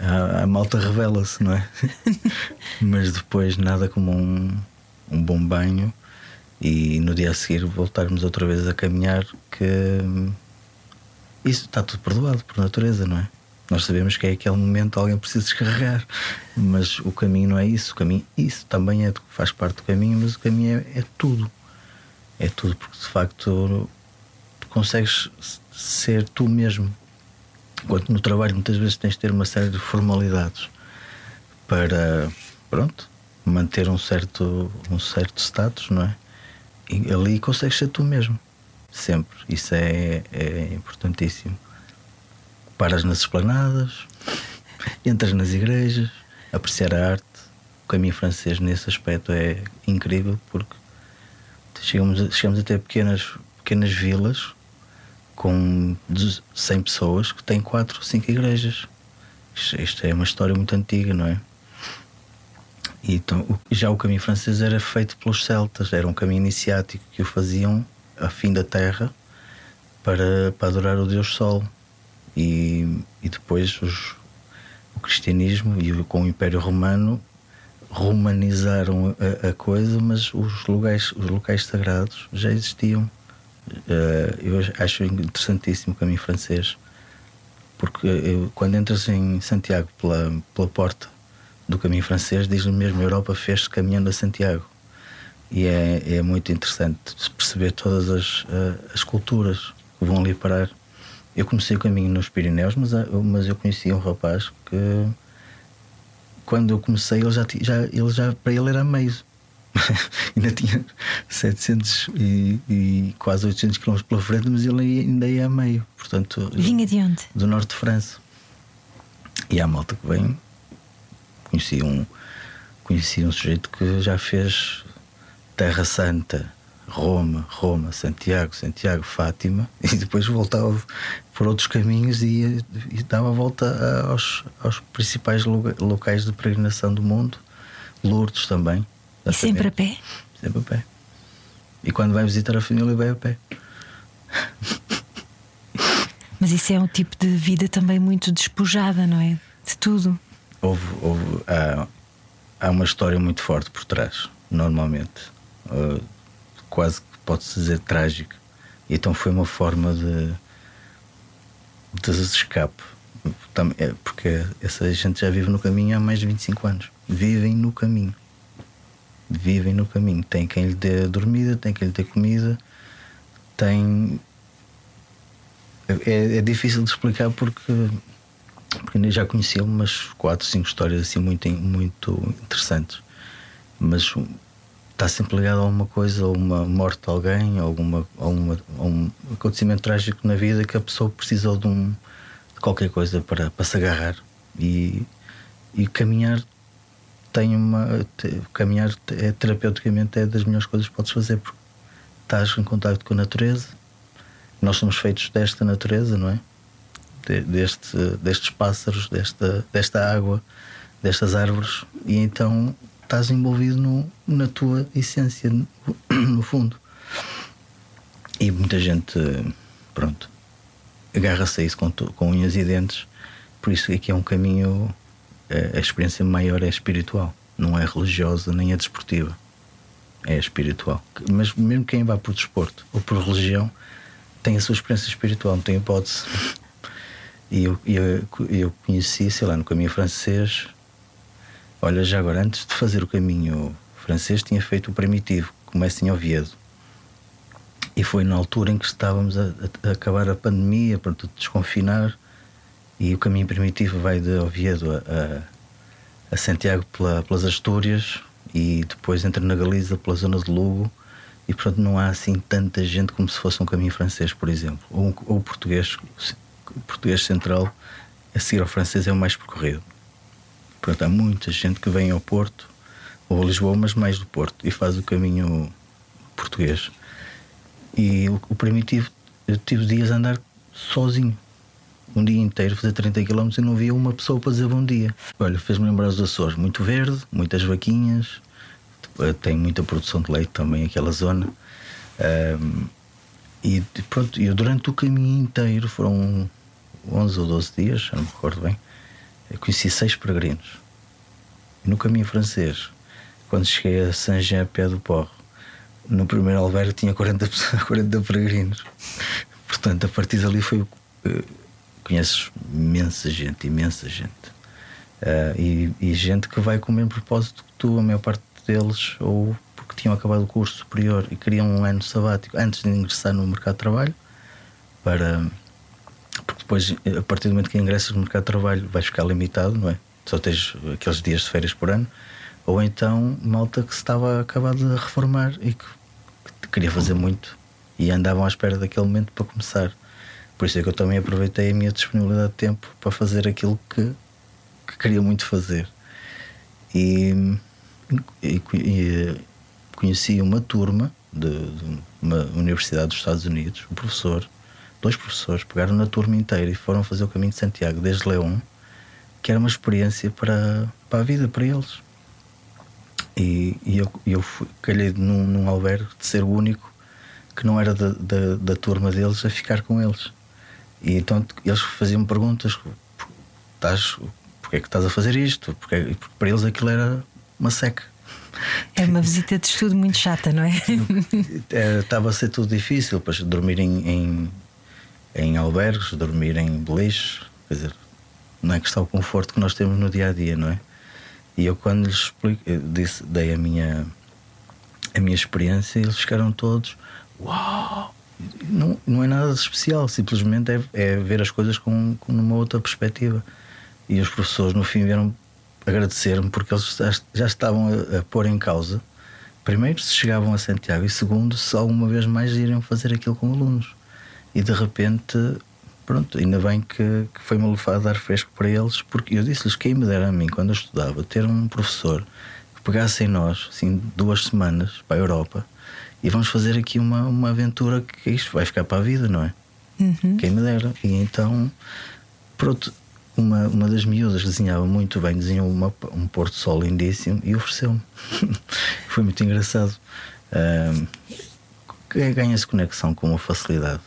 a, 0.00 0.42
a 0.42 0.46
malta 0.46 0.78
revela-se, 0.78 1.42
não 1.42 1.52
é? 1.52 1.68
Mas 2.80 3.12
depois 3.12 3.56
nada 3.56 3.88
como 3.88 4.12
um, 4.12 4.56
um 5.10 5.22
bom 5.22 5.44
banho 5.44 5.92
e 6.62 7.00
no 7.00 7.12
dia 7.12 7.32
a 7.32 7.34
seguir 7.34 7.64
voltarmos 7.66 8.22
outra 8.22 8.46
vez 8.46 8.68
a 8.68 8.72
caminhar 8.72 9.26
que 9.50 10.00
isso 11.44 11.64
está 11.64 11.82
tudo 11.82 11.98
perdoado 11.98 12.44
por 12.44 12.56
natureza, 12.58 13.04
não 13.04 13.18
é? 13.18 13.28
Nós 13.68 13.84
sabemos 13.84 14.16
que 14.16 14.26
é 14.26 14.30
aquele 14.32 14.56
momento 14.56 15.00
alguém 15.00 15.18
precisa 15.18 15.44
descarregar, 15.44 16.06
mas 16.56 17.00
o 17.00 17.10
caminho 17.10 17.48
não 17.48 17.58
é 17.58 17.66
isso. 17.66 17.92
O 17.92 17.96
caminho, 17.96 18.24
isso 18.36 18.64
também 18.66 19.06
é, 19.06 19.12
faz 19.30 19.50
parte 19.50 19.76
do 19.76 19.82
caminho, 19.82 20.18
mas 20.20 20.36
o 20.36 20.38
caminho 20.38 20.84
é, 20.94 21.00
é 21.00 21.04
tudo. 21.18 21.50
É 22.38 22.48
tudo, 22.48 22.76
porque 22.76 22.96
de 22.96 23.06
facto 23.06 23.88
consegues 24.68 25.30
ser 25.72 26.28
tu 26.28 26.48
mesmo. 26.48 26.94
Enquanto 27.82 28.12
no 28.12 28.20
trabalho 28.20 28.54
muitas 28.54 28.76
vezes 28.76 28.96
tens 28.96 29.14
de 29.14 29.18
ter 29.18 29.30
uma 29.32 29.44
série 29.44 29.70
de 29.70 29.78
formalidades 29.78 30.68
para, 31.66 32.30
pronto, 32.70 33.08
manter 33.44 33.88
um 33.88 33.98
certo, 33.98 34.70
um 34.90 34.98
certo 34.98 35.38
status, 35.38 35.90
não 35.90 36.02
é? 36.02 36.21
Ali 37.12 37.38
consegues 37.38 37.78
ser 37.78 37.88
tu 37.88 38.04
mesmo, 38.04 38.38
sempre. 38.90 39.36
Isso 39.48 39.74
é, 39.74 40.22
é 40.32 40.74
importantíssimo. 40.74 41.58
Paras 42.76 43.04
nas 43.04 43.18
esplanadas, 43.18 44.06
entras 45.04 45.32
nas 45.32 45.50
igrejas, 45.50 46.10
apreciar 46.52 46.94
a 46.94 47.12
arte. 47.12 47.24
O 47.84 47.88
caminho 47.88 48.14
francês 48.14 48.58
nesse 48.58 48.88
aspecto 48.88 49.32
é 49.32 49.62
incrível 49.86 50.38
porque 50.50 50.74
chegamos, 51.80 52.34
chegamos 52.34 52.60
a 52.60 52.62
ter 52.62 52.78
pequenas, 52.78 53.34
pequenas 53.58 53.92
vilas 53.92 54.54
com 55.34 55.96
100 56.54 56.82
pessoas 56.82 57.32
que 57.32 57.42
têm 57.42 57.60
4 57.60 57.98
ou 57.98 58.02
5 58.02 58.30
igrejas. 58.30 58.86
Isto 59.54 60.06
é 60.06 60.14
uma 60.14 60.24
história 60.24 60.54
muito 60.54 60.74
antiga, 60.74 61.12
não 61.12 61.26
é? 61.26 61.40
Então, 63.06 63.58
já 63.70 63.90
o 63.90 63.96
caminho 63.96 64.20
francês 64.20 64.60
era 64.62 64.78
feito 64.78 65.16
pelos 65.16 65.44
celtas, 65.44 65.92
era 65.92 66.06
um 66.06 66.14
caminho 66.14 66.40
iniciático 66.40 67.04
que 67.10 67.22
o 67.22 67.24
faziam 67.24 67.84
a 68.18 68.28
fim 68.28 68.52
da 68.52 68.62
terra 68.62 69.12
para, 70.04 70.52
para 70.56 70.68
adorar 70.68 70.98
o 70.98 71.06
Deus 71.06 71.34
Sol. 71.34 71.64
E, 72.36 72.98
e 73.22 73.28
depois 73.28 73.82
os, 73.82 74.14
o 74.96 75.00
cristianismo 75.00 75.82
e 75.82 76.04
com 76.04 76.22
o 76.22 76.26
Império 76.28 76.60
Romano 76.60 77.20
romanizaram 77.90 79.14
a, 79.44 79.48
a, 79.48 79.52
coisa, 79.52 80.00
mas 80.00 80.32
os 80.32 80.64
locais, 80.66 81.12
os 81.12 81.26
locais 81.26 81.66
sagrados 81.66 82.28
já 82.32 82.50
existiam. 82.50 83.10
Uh, 83.68 84.38
eu 84.40 84.58
acho 84.78 85.04
interessantíssimo 85.04 85.92
o 85.92 85.96
caminho 85.96 86.18
francês, 86.18 86.76
porque 87.76 88.06
eu, 88.06 88.50
quando 88.54 88.76
entras 88.76 89.08
em 89.08 89.40
Santiago 89.40 89.88
pela, 90.00 90.32
pela 90.54 90.68
porta 90.68 91.11
do 91.72 91.78
caminho 91.78 92.02
francês, 92.02 92.46
diz-me 92.46 92.72
mesmo: 92.72 93.00
a 93.00 93.02
Europa 93.02 93.34
fez-se 93.34 93.68
caminhando 93.68 94.08
a 94.08 94.12
Santiago. 94.12 94.64
E 95.50 95.66
é, 95.66 96.16
é 96.16 96.22
muito 96.22 96.50
interessante 96.50 96.98
perceber 97.36 97.72
todas 97.72 98.08
as, 98.08 98.42
uh, 98.44 98.78
as 98.94 99.04
culturas 99.04 99.72
que 99.98 100.04
vão 100.04 100.20
ali 100.20 100.32
parar. 100.32 100.70
Eu 101.36 101.44
comecei 101.44 101.76
o 101.76 101.80
caminho 101.80 102.08
nos 102.08 102.28
Pirineus, 102.28 102.74
mas, 102.74 102.90
mas 103.24 103.46
eu 103.46 103.54
conheci 103.54 103.92
um 103.92 103.98
rapaz 103.98 104.50
que, 104.66 105.08
quando 106.46 106.70
eu 106.70 106.78
comecei, 106.78 107.20
ele 107.20 107.30
já, 107.30 107.46
já, 107.60 107.82
ele 107.84 108.10
já 108.10 108.34
para 108.34 108.52
ele 108.52 108.68
era 108.68 108.84
meio 108.84 109.14
ainda 110.36 110.50
tinha 110.50 110.84
700 111.28 112.10
e, 112.14 112.60
e, 112.68 113.14
quase 113.18 113.46
800 113.46 113.78
km 113.78 113.96
pela 114.02 114.20
frente, 114.20 114.48
mas 114.48 114.66
ele 114.66 115.00
ainda 115.00 115.26
ia 115.26 115.46
a 115.46 115.48
meio. 115.48 115.86
Portanto, 115.96 116.50
Vinha 116.54 116.86
de 116.86 116.98
onde? 116.98 117.22
Do 117.34 117.46
norte 117.46 117.70
de 117.70 117.76
França. 117.76 118.18
E 119.48 119.60
há 119.60 119.66
malta 119.66 119.96
que 119.96 120.06
vem. 120.06 120.36
Conheci 121.52 121.82
um, 121.82 122.06
conheci 122.82 123.22
um 123.22 123.30
sujeito 123.30 123.68
que 123.68 124.00
já 124.00 124.16
fez 124.16 124.82
Terra 125.54 125.84
Santa, 125.84 126.50
Roma, 126.88 127.46
Roma, 127.50 127.92
Santiago, 127.92 128.56
Santiago, 128.56 129.02
Fátima, 129.02 129.68
e 129.84 129.94
depois 129.96 130.26
voltava 130.26 130.82
por 131.34 131.46
outros 131.46 131.66
caminhos 131.66 132.22
e, 132.22 132.64
e 132.90 133.02
dava 133.02 133.28
a 133.28 133.32
volta 133.32 134.06
aos, 134.08 134.44
aos 134.64 134.80
principais 134.94 135.44
locais 135.44 136.24
de 136.24 136.32
peregrinação 136.32 136.94
do 136.94 137.02
mundo. 137.02 137.36
Lourdes 138.02 138.46
também. 138.46 138.86
E 139.26 139.32
sempre 139.34 139.68
a 139.68 139.70
pé? 139.70 139.98
Sempre 140.40 140.58
a 140.58 140.62
pé. 140.62 140.84
E 141.84 141.92
quando 141.92 142.14
vai 142.14 142.24
visitar 142.24 142.56
a 142.56 142.62
família, 142.62 142.96
vai 142.96 143.10
a 143.10 143.14
pé. 143.14 143.36
Mas 146.40 146.50
isso 146.50 146.72
é 146.72 146.80
um 146.80 146.88
tipo 146.88 147.14
de 147.16 147.28
vida 147.28 147.68
também 147.68 147.98
muito 147.98 148.32
despojada, 148.32 149.06
não 149.06 149.20
é? 149.20 149.38
De 149.64 149.76
tudo. 149.78 150.18
Houve, 150.62 150.86
houve 151.02 151.44
há, 151.46 151.86
há 152.60 152.70
uma 152.70 152.84
história 152.84 153.18
muito 153.18 153.42
forte 153.42 153.70
por 153.70 153.84
trás, 153.84 154.30
normalmente. 154.50 155.30
Uh, 155.66 156.02
quase 156.70 157.00
que 157.00 157.18
pode-se 157.26 157.60
dizer 157.60 157.80
trágica. 157.80 158.36
Então 158.88 159.12
foi 159.12 159.32
uma 159.32 159.44
forma 159.44 159.92
de, 159.92 160.32
de 162.00 162.10
escape. 162.22 162.82
É, 163.76 163.92
porque 164.02 164.44
essa 164.62 164.92
gente 164.94 165.20
já 165.20 165.30
vive 165.30 165.50
no 165.50 165.58
caminho 165.58 165.96
há 165.96 166.00
mais 166.00 166.18
de 166.18 166.26
25 166.26 166.66
anos. 166.66 166.90
Vivem 167.06 167.54
no 167.54 167.72
caminho 167.72 168.14
vivem 169.32 169.72
no 169.72 169.86
caminho. 169.86 170.22
Tem 170.22 170.46
quem 170.46 170.66
lhe 170.66 170.74
dê 170.74 171.06
dormida, 171.06 171.56
tem 171.56 171.72
quem 171.72 171.88
lhe 171.88 171.94
dê 171.94 172.04
comida, 172.04 172.58
tem. 173.56 174.20
É, 175.88 176.38
é 176.38 176.40
difícil 176.40 176.82
de 176.82 176.90
explicar 176.90 177.30
porque, 177.30 177.72
porque 178.80 179.10
já 179.10 179.24
conheci 179.26 179.60
umas 179.60 180.08
4, 180.18 180.46
5 180.46 180.66
histórias 180.66 181.02
assim 181.02 181.18
muito, 181.18 181.48
muito 181.50 182.34
interessantes. 182.42 183.00
Mas 183.78 184.14
está 184.90 185.08
sempre 185.08 185.36
ligado 185.36 185.58
a 185.58 185.62
alguma 185.62 185.86
coisa, 185.86 186.24
a 186.24 186.28
uma 186.28 186.64
morte 186.64 187.00
de 187.02 187.10
alguém, 187.10 187.58
a, 187.58 187.62
alguma, 187.62 188.06
a, 188.18 188.26
uma, 188.26 188.58
a 188.78 188.82
um 188.82 189.10
acontecimento 189.32 189.82
trágico 189.82 190.26
na 190.26 190.36
vida 190.36 190.64
que 190.64 190.76
a 190.76 190.80
pessoa 190.80 191.10
precisou 191.10 191.56
de, 191.56 191.66
um, 191.66 191.90
de 192.54 192.60
qualquer 192.60 192.88
coisa 192.90 193.20
para, 193.20 193.50
para 193.50 193.64
se 193.64 193.76
agarrar. 193.76 194.16
E, 194.58 195.02
e 195.74 195.86
caminhar 195.86 196.42
tem 197.32 197.56
uma. 197.56 198.06
Caminhar 198.52 198.90
é, 199.10 199.32
terapeuticamente 199.32 200.18
é 200.18 200.26
das 200.26 200.44
melhores 200.44 200.66
coisas 200.66 200.88
que 200.88 200.94
podes 200.94 201.10
fazer, 201.10 201.38
porque 201.38 201.58
estás 202.22 202.56
em 202.56 202.62
contato 202.62 203.04
com 203.04 203.14
a 203.14 203.16
natureza. 203.16 203.68
Nós 204.60 204.76
somos 204.76 204.96
feitos 204.96 205.30
desta 205.30 205.64
natureza, 205.64 206.16
não 206.16 206.28
é? 206.28 206.38
Deste, 207.46 207.96
destes 208.20 208.50
pássaros, 208.50 209.08
desta, 209.08 209.64
desta 209.72 210.12
água, 210.12 210.42
destas 211.02 211.34
árvores, 211.34 211.84
e 212.06 212.16
então 212.16 212.74
estás 213.02 213.30
envolvido 213.30 213.76
no, 213.76 214.10
na 214.26 214.46
tua 214.46 214.88
essência, 214.94 215.50
no, 216.10 216.42
fundo. 216.42 216.76
E 218.40 218.50
muita 218.50 218.78
gente, 218.78 219.18
pronto, 219.94 220.30
agarra-se 221.14 221.60
a 221.60 221.64
isso 221.64 221.76
com, 221.76 221.90
com 221.90 222.30
unhas 222.30 222.56
e 222.56 222.64
dentes, 222.64 223.06
por 223.60 223.72
isso 223.72 223.92
aqui 223.92 224.10
é 224.10 224.14
um 224.14 224.22
caminho, 224.22 224.94
a, 225.50 225.76
a 225.76 225.80
experiência 225.80 226.24
maior 226.24 226.62
é 226.62 226.68
espiritual, 226.68 227.34
não 227.56 227.78
é 227.78 227.84
religiosa 227.84 228.52
nem 228.52 228.72
é 228.72 228.76
desportiva, 228.76 229.36
é 230.26 230.36
espiritual. 230.38 231.04
Mas 231.30 231.52
mesmo 231.54 231.84
quem 231.84 232.04
vai 232.04 232.16
por 232.16 232.34
desporto 232.34 232.86
ou 232.92 233.00
por 233.00 233.18
religião 233.18 233.70
tem 234.42 234.56
a 234.56 234.60
sua 234.60 234.74
experiência 234.74 235.08
espiritual, 235.08 235.56
não 235.56 235.62
tem 235.62 235.76
hipótese. 235.76 236.24
E 237.52 237.64
eu, 237.64 237.78
eu, 237.84 238.26
eu 238.48 238.72
conheci, 238.86 239.30
sei 239.30 239.46
lá, 239.46 239.54
no 239.58 239.62
caminho 239.62 239.90
francês. 239.90 240.68
Olha, 241.82 242.02
já 242.02 242.18
agora, 242.18 242.40
antes 242.40 242.64
de 242.64 242.72
fazer 242.72 243.02
o 243.02 243.06
caminho 243.06 243.76
francês, 243.94 244.42
tinha 244.42 244.62
feito 244.62 244.90
o 244.90 244.94
primitivo, 244.94 245.52
começa 245.66 246.02
em 246.02 246.10
Oviedo. 246.10 246.48
E 247.94 248.02
foi 248.02 248.24
na 248.24 248.36
altura 248.36 248.70
em 248.70 248.78
que 248.78 248.86
estávamos 248.86 249.36
a, 249.36 249.52
a, 249.82 249.90
acabar 249.90 250.30
a 250.30 250.34
pandemia, 250.34 250.98
para 250.98 251.12
tudo 251.12 251.30
desconfinar. 251.36 252.18
E 252.98 253.14
o 253.14 253.18
caminho 253.18 253.46
primitivo 253.46 254.00
vai 254.00 254.18
de 254.18 254.30
Oviedo 254.38 254.90
a, 254.90 255.42
a, 256.30 256.36
Santiago 256.38 256.86
pela, 256.86 257.22
pelas 257.22 257.44
Astúrias 257.44 258.20
e 258.54 258.82
depois 258.88 259.26
entra 259.26 259.44
na 259.44 259.54
Galiza 259.54 259.98
pela 259.98 260.16
zona 260.16 260.38
de 260.38 260.50
Lugo. 260.50 260.90
E 261.46 261.52
portanto 261.52 261.82
não 261.82 261.98
há 261.98 262.06
assim 262.06 262.36
tanta 262.48 262.82
gente 262.82 263.12
como 263.12 263.28
se 263.28 263.38
fosse 263.38 263.62
um 263.62 263.66
caminho 263.66 263.92
francês, 263.92 264.32
por 264.32 264.48
exemplo, 264.48 264.86
ou, 264.90 265.14
ou 265.26 265.38
português 265.42 265.98
português 266.86 267.24
central, 267.24 267.74
a 268.34 268.38
seguir 268.38 268.62
ao 268.62 268.68
francês, 268.68 269.06
é 269.06 269.12
o 269.12 269.16
mais 269.16 269.36
percorrido. 269.36 269.82
Portanto, 270.80 271.02
há 271.02 271.08
muita 271.08 271.52
gente 271.52 271.80
que 271.80 271.88
vem 271.88 272.10
ao 272.10 272.20
Porto, 272.20 272.68
ou 273.28 273.42
a 273.42 273.44
Lisboa, 273.44 273.76
mas 273.76 273.94
mais 273.94 274.18
do 274.18 274.26
Porto, 274.26 274.66
e 274.66 274.70
faz 274.70 274.98
o 274.98 275.02
caminho 275.02 275.72
português. 276.36 276.90
E 277.96 278.28
o, 278.28 278.40
o 278.48 278.54
primitivo, 278.54 279.10
eu 279.46 279.56
tive 279.56 279.86
dias 279.86 280.10
a 280.10 280.16
andar 280.16 280.40
sozinho, 280.72 281.36
um 282.14 282.24
dia 282.24 282.40
inteiro, 282.40 282.76
fazer 282.76 282.92
30 282.92 283.24
km 283.24 283.48
e 283.56 283.60
não 283.60 283.74
via 283.74 283.94
uma 283.94 284.12
pessoa 284.12 284.38
para 284.40 284.52
dizer 284.52 284.66
bom 284.66 284.84
dia. 284.84 285.14
Olha, 285.38 285.58
fez-me 285.58 285.86
lembrar 285.86 286.08
os 286.08 286.20
Açores, 286.20 286.56
muito 286.56 286.82
verde, 286.82 287.22
muitas 287.30 287.62
vaquinhas, 287.62 288.40
tem 289.40 289.56
muita 289.56 289.82
produção 289.82 290.20
de 290.20 290.30
leite 290.30 290.50
também 290.52 290.84
aquela 290.84 291.12
zona. 291.12 291.48
Um, 292.60 292.84
e 293.64 293.80
pronto, 294.10 294.40
eu 294.40 294.54
durante 294.54 294.90
o 294.90 294.92
caminho 294.92 295.44
inteiro 295.44 295.88
foram 295.88 296.50
11 297.10 297.40
ou 297.40 297.46
12 297.46 297.72
dias, 297.76 298.10
não 298.12 298.22
me 298.22 298.28
recordo 298.28 298.60
bem, 298.60 298.78
conheci 299.58 299.90
seis 299.90 300.14
peregrinos. 300.14 300.78
No 301.84 301.96
caminho 301.96 302.24
francês, 302.24 302.90
quando 303.48 303.66
cheguei 303.66 304.08
a 304.08 304.12
Saint-Jean, 304.12 304.66
pé 304.66 304.88
do 304.88 305.00
Porro, 305.00 305.30
no 306.08 306.26
primeiro 306.26 306.60
albergue 306.60 306.92
tinha 306.92 307.14
40, 307.14 307.50
40 307.86 308.20
peregrinos. 308.22 308.84
Portanto, 309.66 310.06
a 310.06 310.08
partir 310.08 310.38
dali 310.38 310.60
foi. 310.60 310.80
Uh, 310.80 310.88
conheces 312.04 312.50
imensa 312.72 313.30
gente, 313.30 313.66
imensa 313.66 314.08
gente. 314.08 314.52
Uh, 315.22 315.58
e, 315.58 315.94
e, 316.00 316.14
gente 316.14 316.48
que 316.48 316.60
vai 316.60 316.78
com 316.78 316.90
o 316.90 316.94
mesmo 316.94 317.10
propósito 317.10 317.62
que 317.64 317.72
tu, 317.78 317.98
a 317.98 318.02
maior 318.02 318.18
parte 318.18 318.42
deles, 318.66 319.16
ou 319.20 319.56
porque 319.76 319.94
tinham 319.94 320.14
acabado 320.14 320.42
o 320.42 320.46
curso 320.46 320.78
superior 320.78 321.26
e 321.30 321.36
queriam 321.36 321.66
um 321.66 321.84
ano 321.84 322.02
sabático 322.02 322.58
antes 322.58 322.82
de 322.82 322.88
ingressar 322.88 323.32
no 323.32 323.46
mercado 323.46 323.74
de 323.74 323.78
trabalho, 323.78 324.14
para 325.04 325.46
porque 326.46 326.62
depois, 326.62 326.94
a 327.18 327.22
partir 327.22 327.48
do 327.48 327.54
momento 327.54 327.70
que 327.70 327.78
ingressas 327.78 328.12
no 328.12 328.20
mercado 328.20 328.42
de 328.42 328.46
trabalho, 328.46 328.88
vais 328.88 329.06
ficar 329.06 329.24
limitado, 329.24 329.76
não 329.76 329.90
é? 329.90 329.98
Só 330.24 330.38
tens 330.38 330.74
aqueles 330.94 331.20
dias 331.20 331.42
de 331.42 331.50
férias 331.50 331.74
por 331.74 331.90
ano. 331.90 332.06
Ou 332.64 332.80
então, 332.80 333.36
malta 333.42 333.82
que 333.82 333.92
se 333.92 334.00
estava 334.00 334.38
a 334.38 334.40
acabar 334.40 334.74
de 334.74 334.84
reformar 334.84 335.54
e 335.60 335.74
que, 335.74 335.84
que 336.62 336.68
queria 336.68 336.90
fazer 336.90 337.14
muito 337.14 337.58
e 337.98 338.10
andavam 338.10 338.44
à 338.44 338.48
espera 338.48 338.78
daquele 338.78 339.06
momento 339.06 339.32
para 339.32 339.44
começar. 339.44 339.92
Por 340.56 340.66
isso 340.66 340.78
é 340.78 340.82
que 340.82 340.88
eu 340.88 340.92
também 340.92 341.18
aproveitei 341.18 341.70
a 341.70 341.74
minha 341.74 341.90
disponibilidade 341.90 342.48
de 342.48 342.54
tempo 342.54 342.88
para 343.00 343.10
fazer 343.10 343.48
aquilo 343.48 343.78
que, 343.90 344.12
que 344.86 344.98
queria 344.98 345.20
muito 345.20 345.44
fazer. 345.44 345.88
E, 346.94 347.58
e, 348.42 348.62
e 348.74 349.40
conheci 349.96 350.40
uma 350.40 350.60
turma 350.60 351.12
de, 351.32 351.48
de, 351.48 351.98
uma 352.20 352.44
universidade 352.54 353.08
dos 353.08 353.16
Estados 353.18 353.44
Unidos, 353.44 353.86
o 353.90 353.94
professor 353.94 354.48
dois 355.02 355.16
professores 355.16 355.64
pegaram 355.64 355.94
na 355.94 356.06
turma 356.06 356.36
inteira 356.36 356.70
e 356.70 356.74
foram 356.74 357.02
fazer 357.02 357.24
o 357.24 357.28
caminho 357.28 357.50
de 357.50 357.58
Santiago 357.58 358.00
desde 358.00 358.26
Leão, 358.28 358.62
que 359.42 359.50
era 359.50 359.58
uma 359.58 359.68
experiência 359.68 360.30
para, 360.30 360.90
para 361.10 361.20
a 361.20 361.22
vida, 361.24 361.48
para 361.48 361.66
eles. 361.66 361.98
E, 363.36 363.76
e 363.84 363.98
eu, 363.98 364.10
eu 364.24 364.40
fui, 364.40 364.68
calhei 364.80 365.12
num, 365.12 365.44
num 365.44 365.68
albergue 365.68 366.06
de 366.18 366.24
ser 366.24 366.44
o 366.44 366.48
único 366.48 366.92
que 367.56 367.66
não 367.66 367.80
era 367.80 367.92
da, 367.92 368.10
da, 368.10 368.56
da 368.56 368.76
turma 368.76 369.10
deles 369.10 369.44
a 369.44 369.50
ficar 369.50 369.82
com 369.82 370.00
eles. 370.00 370.32
E 371.02 371.14
então 371.14 371.44
eles 371.64 371.80
faziam 371.80 372.24
perguntas: 372.24 372.78
estás, 373.74 374.16
porque 374.60 374.76
é 374.76 374.80
que 374.80 374.86
estás 374.86 375.04
a 375.04 375.10
fazer 375.10 375.34
isto? 375.34 375.74
Porque, 375.74 376.14
porque 376.18 376.34
para 376.38 376.48
eles 376.48 376.64
aquilo 376.64 376.90
era 376.90 377.24
uma 377.58 377.70
seca. 377.70 378.04
É 378.94 379.04
uma 379.04 379.20
visita 379.20 379.58
de 379.58 379.66
estudo 379.66 379.96
muito 379.96 380.16
chata, 380.16 380.52
não 380.52 380.62
é? 380.62 380.70
Estava 381.98 382.28
a 382.28 382.32
ser 382.32 382.50
tudo 382.50 382.68
difícil, 382.68 383.18
para 383.18 383.34
dormir 383.44 383.80
em, 383.80 384.08
em, 384.08 384.52
em 385.34 385.56
albergues, 385.56 386.12
dormir 386.12 386.56
em 386.56 386.78
beliches, 386.78 387.40
quer 387.68 387.74
dizer, 387.74 387.94
não 388.62 388.74
é 388.74 388.80
que 388.80 388.86
está 388.86 389.00
o 389.00 389.06
conforto 389.06 389.54
que 389.54 389.60
nós 389.60 389.74
temos 389.74 389.98
no 389.98 390.08
dia 390.08 390.28
a 390.28 390.32
dia, 390.32 390.56
não 390.56 390.68
é? 390.68 390.80
E 391.56 391.66
eu 391.66 391.76
quando 391.76 392.06
lhes 392.06 392.16
explico, 392.16 392.62
disse, 392.92 393.24
dei 393.24 393.52
a 393.52 393.58
minha 393.58 394.06
a 395.14 395.20
minha 395.20 395.34
experiência, 395.34 395.98
eles 395.98 396.18
ficaram 396.18 396.50
todos, 396.52 396.96
uau! 397.40 398.14
Não, 398.64 398.98
não 399.06 399.22
é 399.22 399.26
nada 399.26 399.52
de 399.52 399.60
especial, 399.60 400.08
simplesmente 400.08 400.72
é, 400.72 400.82
é 400.92 401.16
ver 401.16 401.40
as 401.40 401.50
coisas 401.50 401.78
com, 401.78 402.16
com 402.18 402.32
uma 402.32 402.56
outra 402.56 402.80
perspectiva. 402.80 403.44
E 404.08 404.20
os 404.20 404.28
professores 404.28 404.74
no 404.74 404.82
fim 404.82 405.04
vieram 405.04 405.34
agradecer-me 405.86 406.50
porque 406.50 406.74
eles 406.74 406.96
já, 406.96 407.12
já 407.32 407.46
estavam 407.46 407.88
a, 407.88 408.18
a, 408.18 408.22
pôr 408.22 408.46
em 408.46 408.58
causa, 408.58 409.00
primeiro, 409.64 410.00
se 410.00 410.12
chegavam 410.14 410.52
a 410.52 410.58
Santiago 410.58 411.04
e 411.04 411.10
segundo, 411.10 411.56
se 411.56 411.76
alguma 411.76 412.08
vez 412.08 412.26
mais 412.26 412.52
iriam 412.52 412.80
fazer 412.80 413.12
aquilo 413.12 413.36
com 413.36 413.52
alunos 413.52 413.94
e 414.54 414.62
de 414.62 414.72
repente, 414.72 415.36
pronto, 416.04 416.38
ainda 416.38 416.58
bem 416.58 416.80
que, 416.80 417.26
que 417.34 417.40
foi 417.40 417.56
uma 417.56 417.68
lufada 417.68 418.00
de 418.00 418.08
ar 418.08 418.16
fresco 418.16 418.50
para 418.54 418.68
eles, 418.68 419.02
porque 419.02 419.36
eu 419.36 419.42
disse-lhes 419.42 419.76
quem 419.76 419.94
me 419.94 420.06
dera 420.06 420.28
a 420.28 420.32
mim, 420.32 420.46
quando 420.46 420.70
eu 420.70 420.74
estudava, 420.74 421.22
ter 421.22 421.44
um 421.44 421.68
professor 421.68 422.24
que 422.74 422.82
pegasse 422.82 423.24
em 423.24 423.28
nós, 423.28 423.68
assim, 423.70 424.00
duas 424.16 424.44
semanas 424.44 425.02
para 425.06 425.16
a 425.16 425.20
Europa 425.20 425.66
e 426.22 426.30
vamos 426.30 426.48
fazer 426.48 426.78
aqui 426.78 426.98
uma, 426.98 427.26
uma 427.26 427.50
aventura 427.50 428.00
que 428.00 428.30
isto 428.30 428.52
vai 428.52 428.64
ficar 428.64 428.84
para 428.84 428.98
a 428.98 429.00
vida, 429.00 429.28
não 429.28 429.42
é? 429.42 429.52
Uhum. 429.98 430.36
Quem 430.36 430.50
me 430.50 430.62
dera. 430.62 430.92
E 431.02 431.14
então, 431.14 431.70
pronto, 432.56 432.92
uma, 433.36 433.66
uma 433.66 433.88
das 433.88 434.04
miúdas 434.04 434.44
desenhava 434.44 434.86
muito 434.86 435.20
bem, 435.20 435.36
desenhou 435.36 435.68
uma, 435.68 435.92
um 436.12 436.28
pôr 436.28 436.48
sol 436.48 436.80
lindíssimo 436.80 437.40
e 437.44 437.56
ofereceu-me. 437.56 438.00
Foi 439.08 439.24
muito 439.24 439.42
engraçado. 439.42 439.96
Uh, 440.52 441.06
Ganha-se 442.08 442.66
conexão 442.66 443.14
com 443.14 443.30
uma 443.30 443.38
facilidade. 443.38 444.00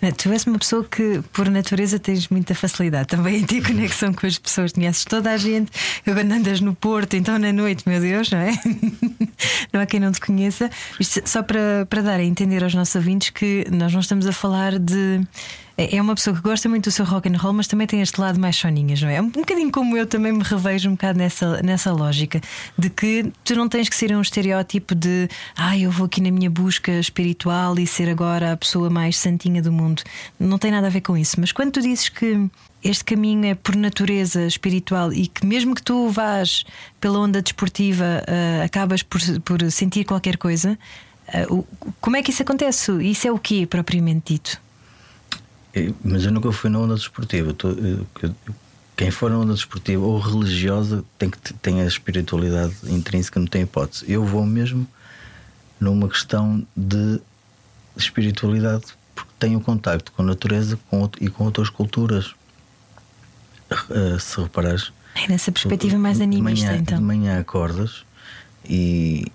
Tu 0.16 0.32
és 0.32 0.44
uma 0.46 0.58
pessoa 0.58 0.84
que, 0.84 1.22
por 1.32 1.48
natureza, 1.48 1.98
tens 1.98 2.28
muita 2.28 2.54
facilidade 2.54 3.08
também 3.08 3.36
em 3.36 3.44
ter 3.44 3.62
conexão 3.66 4.12
com 4.12 4.26
as 4.26 4.38
pessoas. 4.38 4.72
Conheces 4.72 5.04
toda 5.04 5.30
a 5.30 5.36
gente. 5.36 5.70
Eu, 6.04 6.16
andas 6.18 6.60
no 6.60 6.74
Porto, 6.74 7.14
então 7.14 7.38
na 7.38 7.52
noite, 7.52 7.84
meu 7.86 8.00
Deus, 8.00 8.30
não 8.30 8.38
é? 8.38 8.52
Não 9.72 9.80
há 9.80 9.86
quem 9.86 10.00
não 10.00 10.10
te 10.12 10.20
conheça. 10.20 10.70
Isto 10.98 11.22
só 11.24 11.42
para, 11.42 11.86
para 11.88 12.02
dar 12.02 12.18
a 12.20 12.24
entender 12.24 12.62
aos 12.62 12.74
nossos 12.74 12.94
ouvintes 12.94 13.30
que 13.30 13.64
nós 13.70 13.92
não 13.92 14.00
estamos 14.00 14.26
a 14.26 14.32
falar 14.32 14.78
de 14.78 15.20
é, 15.80 15.96
é 15.96 16.02
uma 16.02 16.14
pessoa 16.14 16.36
que 16.36 16.42
gosta 16.42 16.68
muito 16.68 16.84
do 16.84 16.90
seu 16.90 17.06
rock 17.06 17.26
and 17.28 17.38
roll, 17.38 17.54
mas 17.54 17.66
também 17.66 17.86
tem 17.86 18.02
este 18.02 18.20
lado 18.20 18.38
mais 18.38 18.54
soninhas, 18.54 19.00
não 19.00 19.08
é? 19.08 19.20
Um, 19.20 19.30
bocadinho 19.30 19.72
como 19.72 19.96
eu 19.96 20.06
também 20.06 20.30
me 20.30 20.42
revejo 20.42 20.90
um 20.90 20.92
bocado 20.92 21.18
nessa, 21.18 21.62
nessa 21.62 21.90
lógica 21.90 22.40
de 22.76 22.90
que 22.90 23.32
tu 23.42 23.54
não 23.54 23.66
tens 23.66 23.88
que 23.88 23.96
ser 23.96 24.14
um 24.14 24.20
estereótipo 24.20 24.94
de 24.94 25.28
ah, 25.56 25.78
eu 25.78 25.90
vou 25.90 26.04
aqui 26.04 26.20
na 26.20 26.30
minha 26.30 26.50
busca 26.50 26.92
espiritual 26.92 27.78
e 27.78 27.86
ser 27.86 28.10
agora 28.10 28.52
a 28.52 28.56
pessoa 28.58 28.90
mais 28.90 29.16
santinha 29.16 29.62
do 29.62 29.72
mundo. 29.72 30.02
Não 30.38 30.58
tem 30.58 30.70
nada 30.70 30.88
a 30.88 30.90
ver 30.90 31.00
com 31.00 31.16
isso. 31.16 31.40
Mas 31.40 31.50
quando 31.50 31.72
tu 31.72 31.80
dizes 31.80 32.10
que 32.10 32.46
este 32.84 33.04
caminho 33.04 33.46
é 33.46 33.54
por 33.54 33.74
natureza 33.74 34.46
espiritual 34.46 35.12
e 35.12 35.26
que 35.26 35.46
mesmo 35.46 35.74
que 35.74 35.82
tu 35.82 36.10
vás 36.10 36.64
pela 37.00 37.18
onda 37.18 37.40
desportiva 37.40 38.04
uh, 38.04 38.64
acabas 38.64 39.02
por, 39.02 39.20
por 39.42 39.70
sentir 39.70 40.04
qualquer 40.04 40.36
coisa, 40.36 40.78
uh, 41.48 41.66
como 42.02 42.16
é 42.16 42.22
que 42.22 42.30
isso 42.30 42.42
acontece? 42.42 42.92
Isso 43.02 43.26
é 43.26 43.32
o 43.32 43.38
quê 43.38 43.66
propriamente 43.66 44.34
dito? 44.34 44.69
Mas 46.04 46.24
eu 46.24 46.32
nunca 46.32 46.50
fui 46.52 46.70
na 46.70 46.78
onda 46.78 46.94
desportiva. 46.94 47.54
Quem 48.96 49.10
for 49.10 49.30
na 49.30 49.38
onda 49.38 49.54
desportiva 49.54 50.04
ou 50.04 50.18
religiosa 50.18 51.04
tem 51.18 51.30
que 51.30 51.54
tem 51.54 51.80
a 51.80 51.86
espiritualidade 51.86 52.74
intrínseca, 52.84 53.40
não 53.40 53.46
tem 53.46 53.62
hipótese. 53.62 54.04
Eu 54.10 54.24
vou 54.24 54.44
mesmo 54.44 54.86
numa 55.78 56.08
questão 56.08 56.66
de 56.76 57.20
espiritualidade 57.96 58.84
porque 59.14 59.30
tenho 59.38 59.60
contacto 59.60 60.12
com 60.12 60.22
a 60.22 60.24
natureza 60.24 60.78
com, 60.88 61.08
e 61.20 61.28
com 61.28 61.44
outras 61.44 61.70
culturas. 61.70 62.34
Uh, 63.70 64.18
se 64.18 64.40
reparares, 64.40 64.92
é 65.14 65.28
nessa 65.28 65.52
perspectiva 65.52 65.98
mais 65.98 66.20
animista, 66.20 66.54
de 66.54 66.62
manhã, 66.62 66.76
então. 66.80 66.98
De 66.98 67.04
manhã 67.04 67.40
acordas 67.40 68.04
e, 68.64 69.26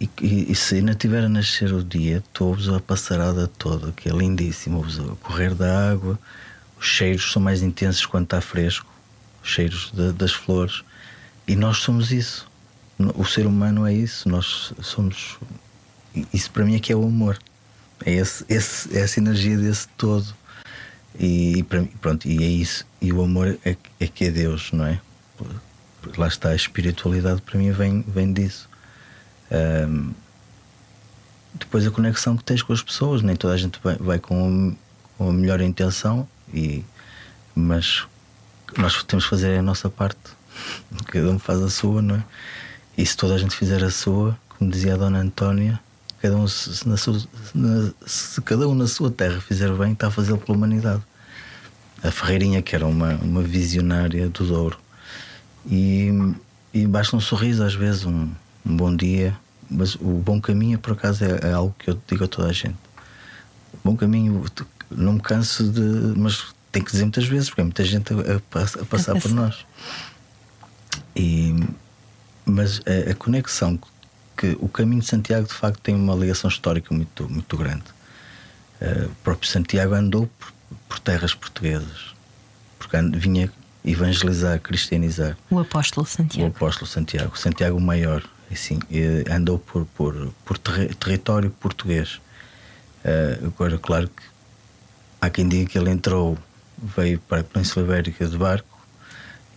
e, 0.00 0.50
e, 0.50 0.54
se 0.54 0.76
ainda 0.76 0.92
estiver 0.92 1.24
a 1.24 1.28
nascer 1.28 1.74
o 1.74 1.84
dia, 1.84 2.24
tu 2.32 2.46
ouves 2.46 2.68
a 2.68 2.80
passarada 2.80 3.46
toda, 3.46 3.92
que 3.92 4.08
é 4.08 4.12
lindíssimo, 4.12 4.82
a 4.82 5.16
correr 5.16 5.54
da 5.54 5.90
água, 5.90 6.18
os 6.78 6.86
cheiros 6.86 7.30
são 7.30 7.42
mais 7.42 7.62
intensos 7.62 8.06
quando 8.06 8.24
está 8.24 8.40
fresco, 8.40 8.90
os 9.42 9.50
cheiros 9.50 9.92
de, 9.92 10.12
das 10.12 10.32
flores, 10.32 10.82
e 11.46 11.54
nós 11.54 11.78
somos 11.78 12.12
isso. 12.12 12.48
O 13.14 13.24
ser 13.26 13.46
humano 13.46 13.86
é 13.86 13.92
isso, 13.92 14.28
nós 14.28 14.72
somos. 14.80 15.38
Isso 16.32 16.50
para 16.50 16.64
mim 16.64 16.76
é 16.76 16.78
que 16.78 16.92
é 16.92 16.96
o 16.96 17.04
amor. 17.04 17.38
É 18.04 18.12
esse, 18.12 18.44
esse, 18.48 18.96
essa 18.96 19.20
energia 19.20 19.56
desse 19.56 19.88
todo. 19.98 20.34
E, 21.18 21.58
e, 21.58 21.62
pronto, 21.62 22.26
e 22.26 22.42
é 22.42 22.46
isso. 22.46 22.86
E 23.00 23.12
o 23.12 23.22
amor 23.22 23.58
é, 23.64 23.76
é 23.98 24.06
que 24.06 24.26
é 24.26 24.30
Deus, 24.30 24.70
não 24.72 24.86
é? 24.86 25.00
Lá 26.16 26.28
está, 26.28 26.50
a 26.50 26.54
espiritualidade 26.54 27.42
para 27.42 27.58
mim 27.58 27.72
vem, 27.72 28.02
vem 28.06 28.32
disso. 28.32 28.69
Um, 29.50 30.12
depois 31.54 31.86
a 31.86 31.90
conexão 31.90 32.36
que 32.36 32.44
tens 32.44 32.62
com 32.62 32.72
as 32.72 32.82
pessoas, 32.82 33.22
nem 33.22 33.34
toda 33.34 33.54
a 33.54 33.56
gente 33.56 33.78
vai, 33.82 33.96
vai 33.96 34.18
com, 34.18 34.74
com, 35.18 35.28
a 35.28 35.32
melhor 35.32 35.60
intenção, 35.60 36.28
e, 36.54 36.84
mas 37.54 38.06
nós 38.76 39.02
temos 39.02 39.24
que 39.24 39.30
fazer 39.30 39.58
a 39.58 39.62
nossa 39.62 39.90
parte, 39.90 40.18
cada 41.06 41.28
um 41.28 41.38
faz 41.38 41.60
a 41.60 41.68
sua, 41.68 42.00
não 42.00 42.16
é? 42.16 42.24
E 42.96 43.04
se 43.04 43.16
toda 43.16 43.34
a 43.34 43.38
gente 43.38 43.56
fizer 43.56 43.82
a 43.82 43.90
sua, 43.90 44.38
como 44.48 44.70
dizia 44.70 44.94
a 44.94 44.96
Dona 44.96 45.20
Antónia, 45.20 45.80
cada 46.20 46.36
um, 46.36 46.46
se, 46.46 46.86
na 46.86 46.96
sua, 46.96 47.20
na, 47.54 47.90
se 48.06 48.40
cada 48.42 48.68
um 48.68 48.74
na 48.74 48.86
sua 48.86 49.10
terra 49.10 49.40
fizer 49.40 49.72
bem, 49.72 49.92
está 49.92 50.08
a 50.08 50.10
fazê-lo 50.10 50.38
pela 50.38 50.56
humanidade. 50.56 51.02
A 52.02 52.10
Ferreirinha, 52.10 52.62
que 52.62 52.74
era 52.74 52.86
uma, 52.86 53.14
uma 53.16 53.42
visionária 53.42 54.28
do 54.28 54.46
Douro, 54.46 54.78
e, 55.66 56.10
e 56.72 56.86
basta 56.86 57.16
um 57.16 57.20
sorriso, 57.20 57.62
às 57.62 57.74
vezes, 57.74 58.04
um, 58.04 58.30
um 58.64 58.76
bom 58.76 58.94
dia, 58.94 59.36
mas 59.70 59.94
o 59.94 60.20
bom 60.24 60.40
caminho, 60.40 60.78
por 60.78 60.92
acaso, 60.92 61.24
é, 61.24 61.48
é, 61.48 61.52
algo 61.52 61.74
que 61.78 61.90
eu 61.90 62.00
digo 62.06 62.24
a 62.24 62.28
toda 62.28 62.48
a 62.48 62.52
gente. 62.52 62.76
O 63.72 63.78
bom 63.84 63.96
caminho, 63.96 64.44
não 64.90 65.14
me 65.14 65.20
canso 65.20 65.70
de. 65.70 65.80
Mas 66.18 66.54
tem 66.72 66.82
que 66.82 66.90
dizer 66.90 67.04
muitas 67.04 67.26
vezes, 67.26 67.48
porque 67.48 67.60
é 67.60 67.64
muita 67.64 67.84
gente 67.84 68.12
a, 68.12 68.16
a, 68.16 68.82
a 68.82 68.84
passar 68.84 69.18
por 69.20 69.30
nós. 69.30 69.64
E, 71.14 71.54
mas 72.44 72.80
a, 72.80 73.10
a, 73.10 73.14
conexão 73.14 73.78
que 74.36 74.56
o 74.60 74.68
caminho 74.68 75.00
de 75.00 75.06
Santiago 75.06 75.46
de 75.46 75.54
facto 75.54 75.80
tem 75.80 75.94
uma 75.94 76.14
ligação 76.14 76.48
histórica 76.48 76.94
muito, 76.94 77.28
muito 77.28 77.56
grande. 77.56 77.84
Uh, 78.80 79.06
o 79.06 79.14
próprio 79.22 79.48
Santiago 79.48 79.94
andou 79.94 80.28
por, 80.38 80.52
por 80.88 80.98
terras 81.00 81.34
portuguesas, 81.34 82.14
porque 82.78 82.96
vinha 83.18 83.50
evangelizar, 83.84 84.58
cristianizar. 84.60 85.36
O 85.50 85.58
apóstolo 85.58 86.06
Santiago. 86.06 86.48
O 86.48 86.56
apóstolo 86.56 86.86
Santiago, 86.86 87.38
Santiago 87.38 87.80
Maior, 87.80 88.22
assim, 88.52 88.78
andou 89.30 89.58
por, 89.58 89.84
por, 89.86 90.32
por 90.44 90.58
ter, 90.58 90.94
território 90.94 91.50
português. 91.50 92.20
Uh, 93.04 93.46
agora, 93.46 93.78
claro 93.78 94.08
que 94.08 94.22
há 95.20 95.30
quem 95.30 95.48
diga 95.48 95.70
que 95.70 95.78
ele 95.78 95.90
entrou, 95.90 96.36
veio 96.78 97.18
para 97.20 97.40
a 97.40 97.44
Península 97.44 97.84
Ibérica 97.84 98.26
de 98.26 98.36
barco, 98.36 98.80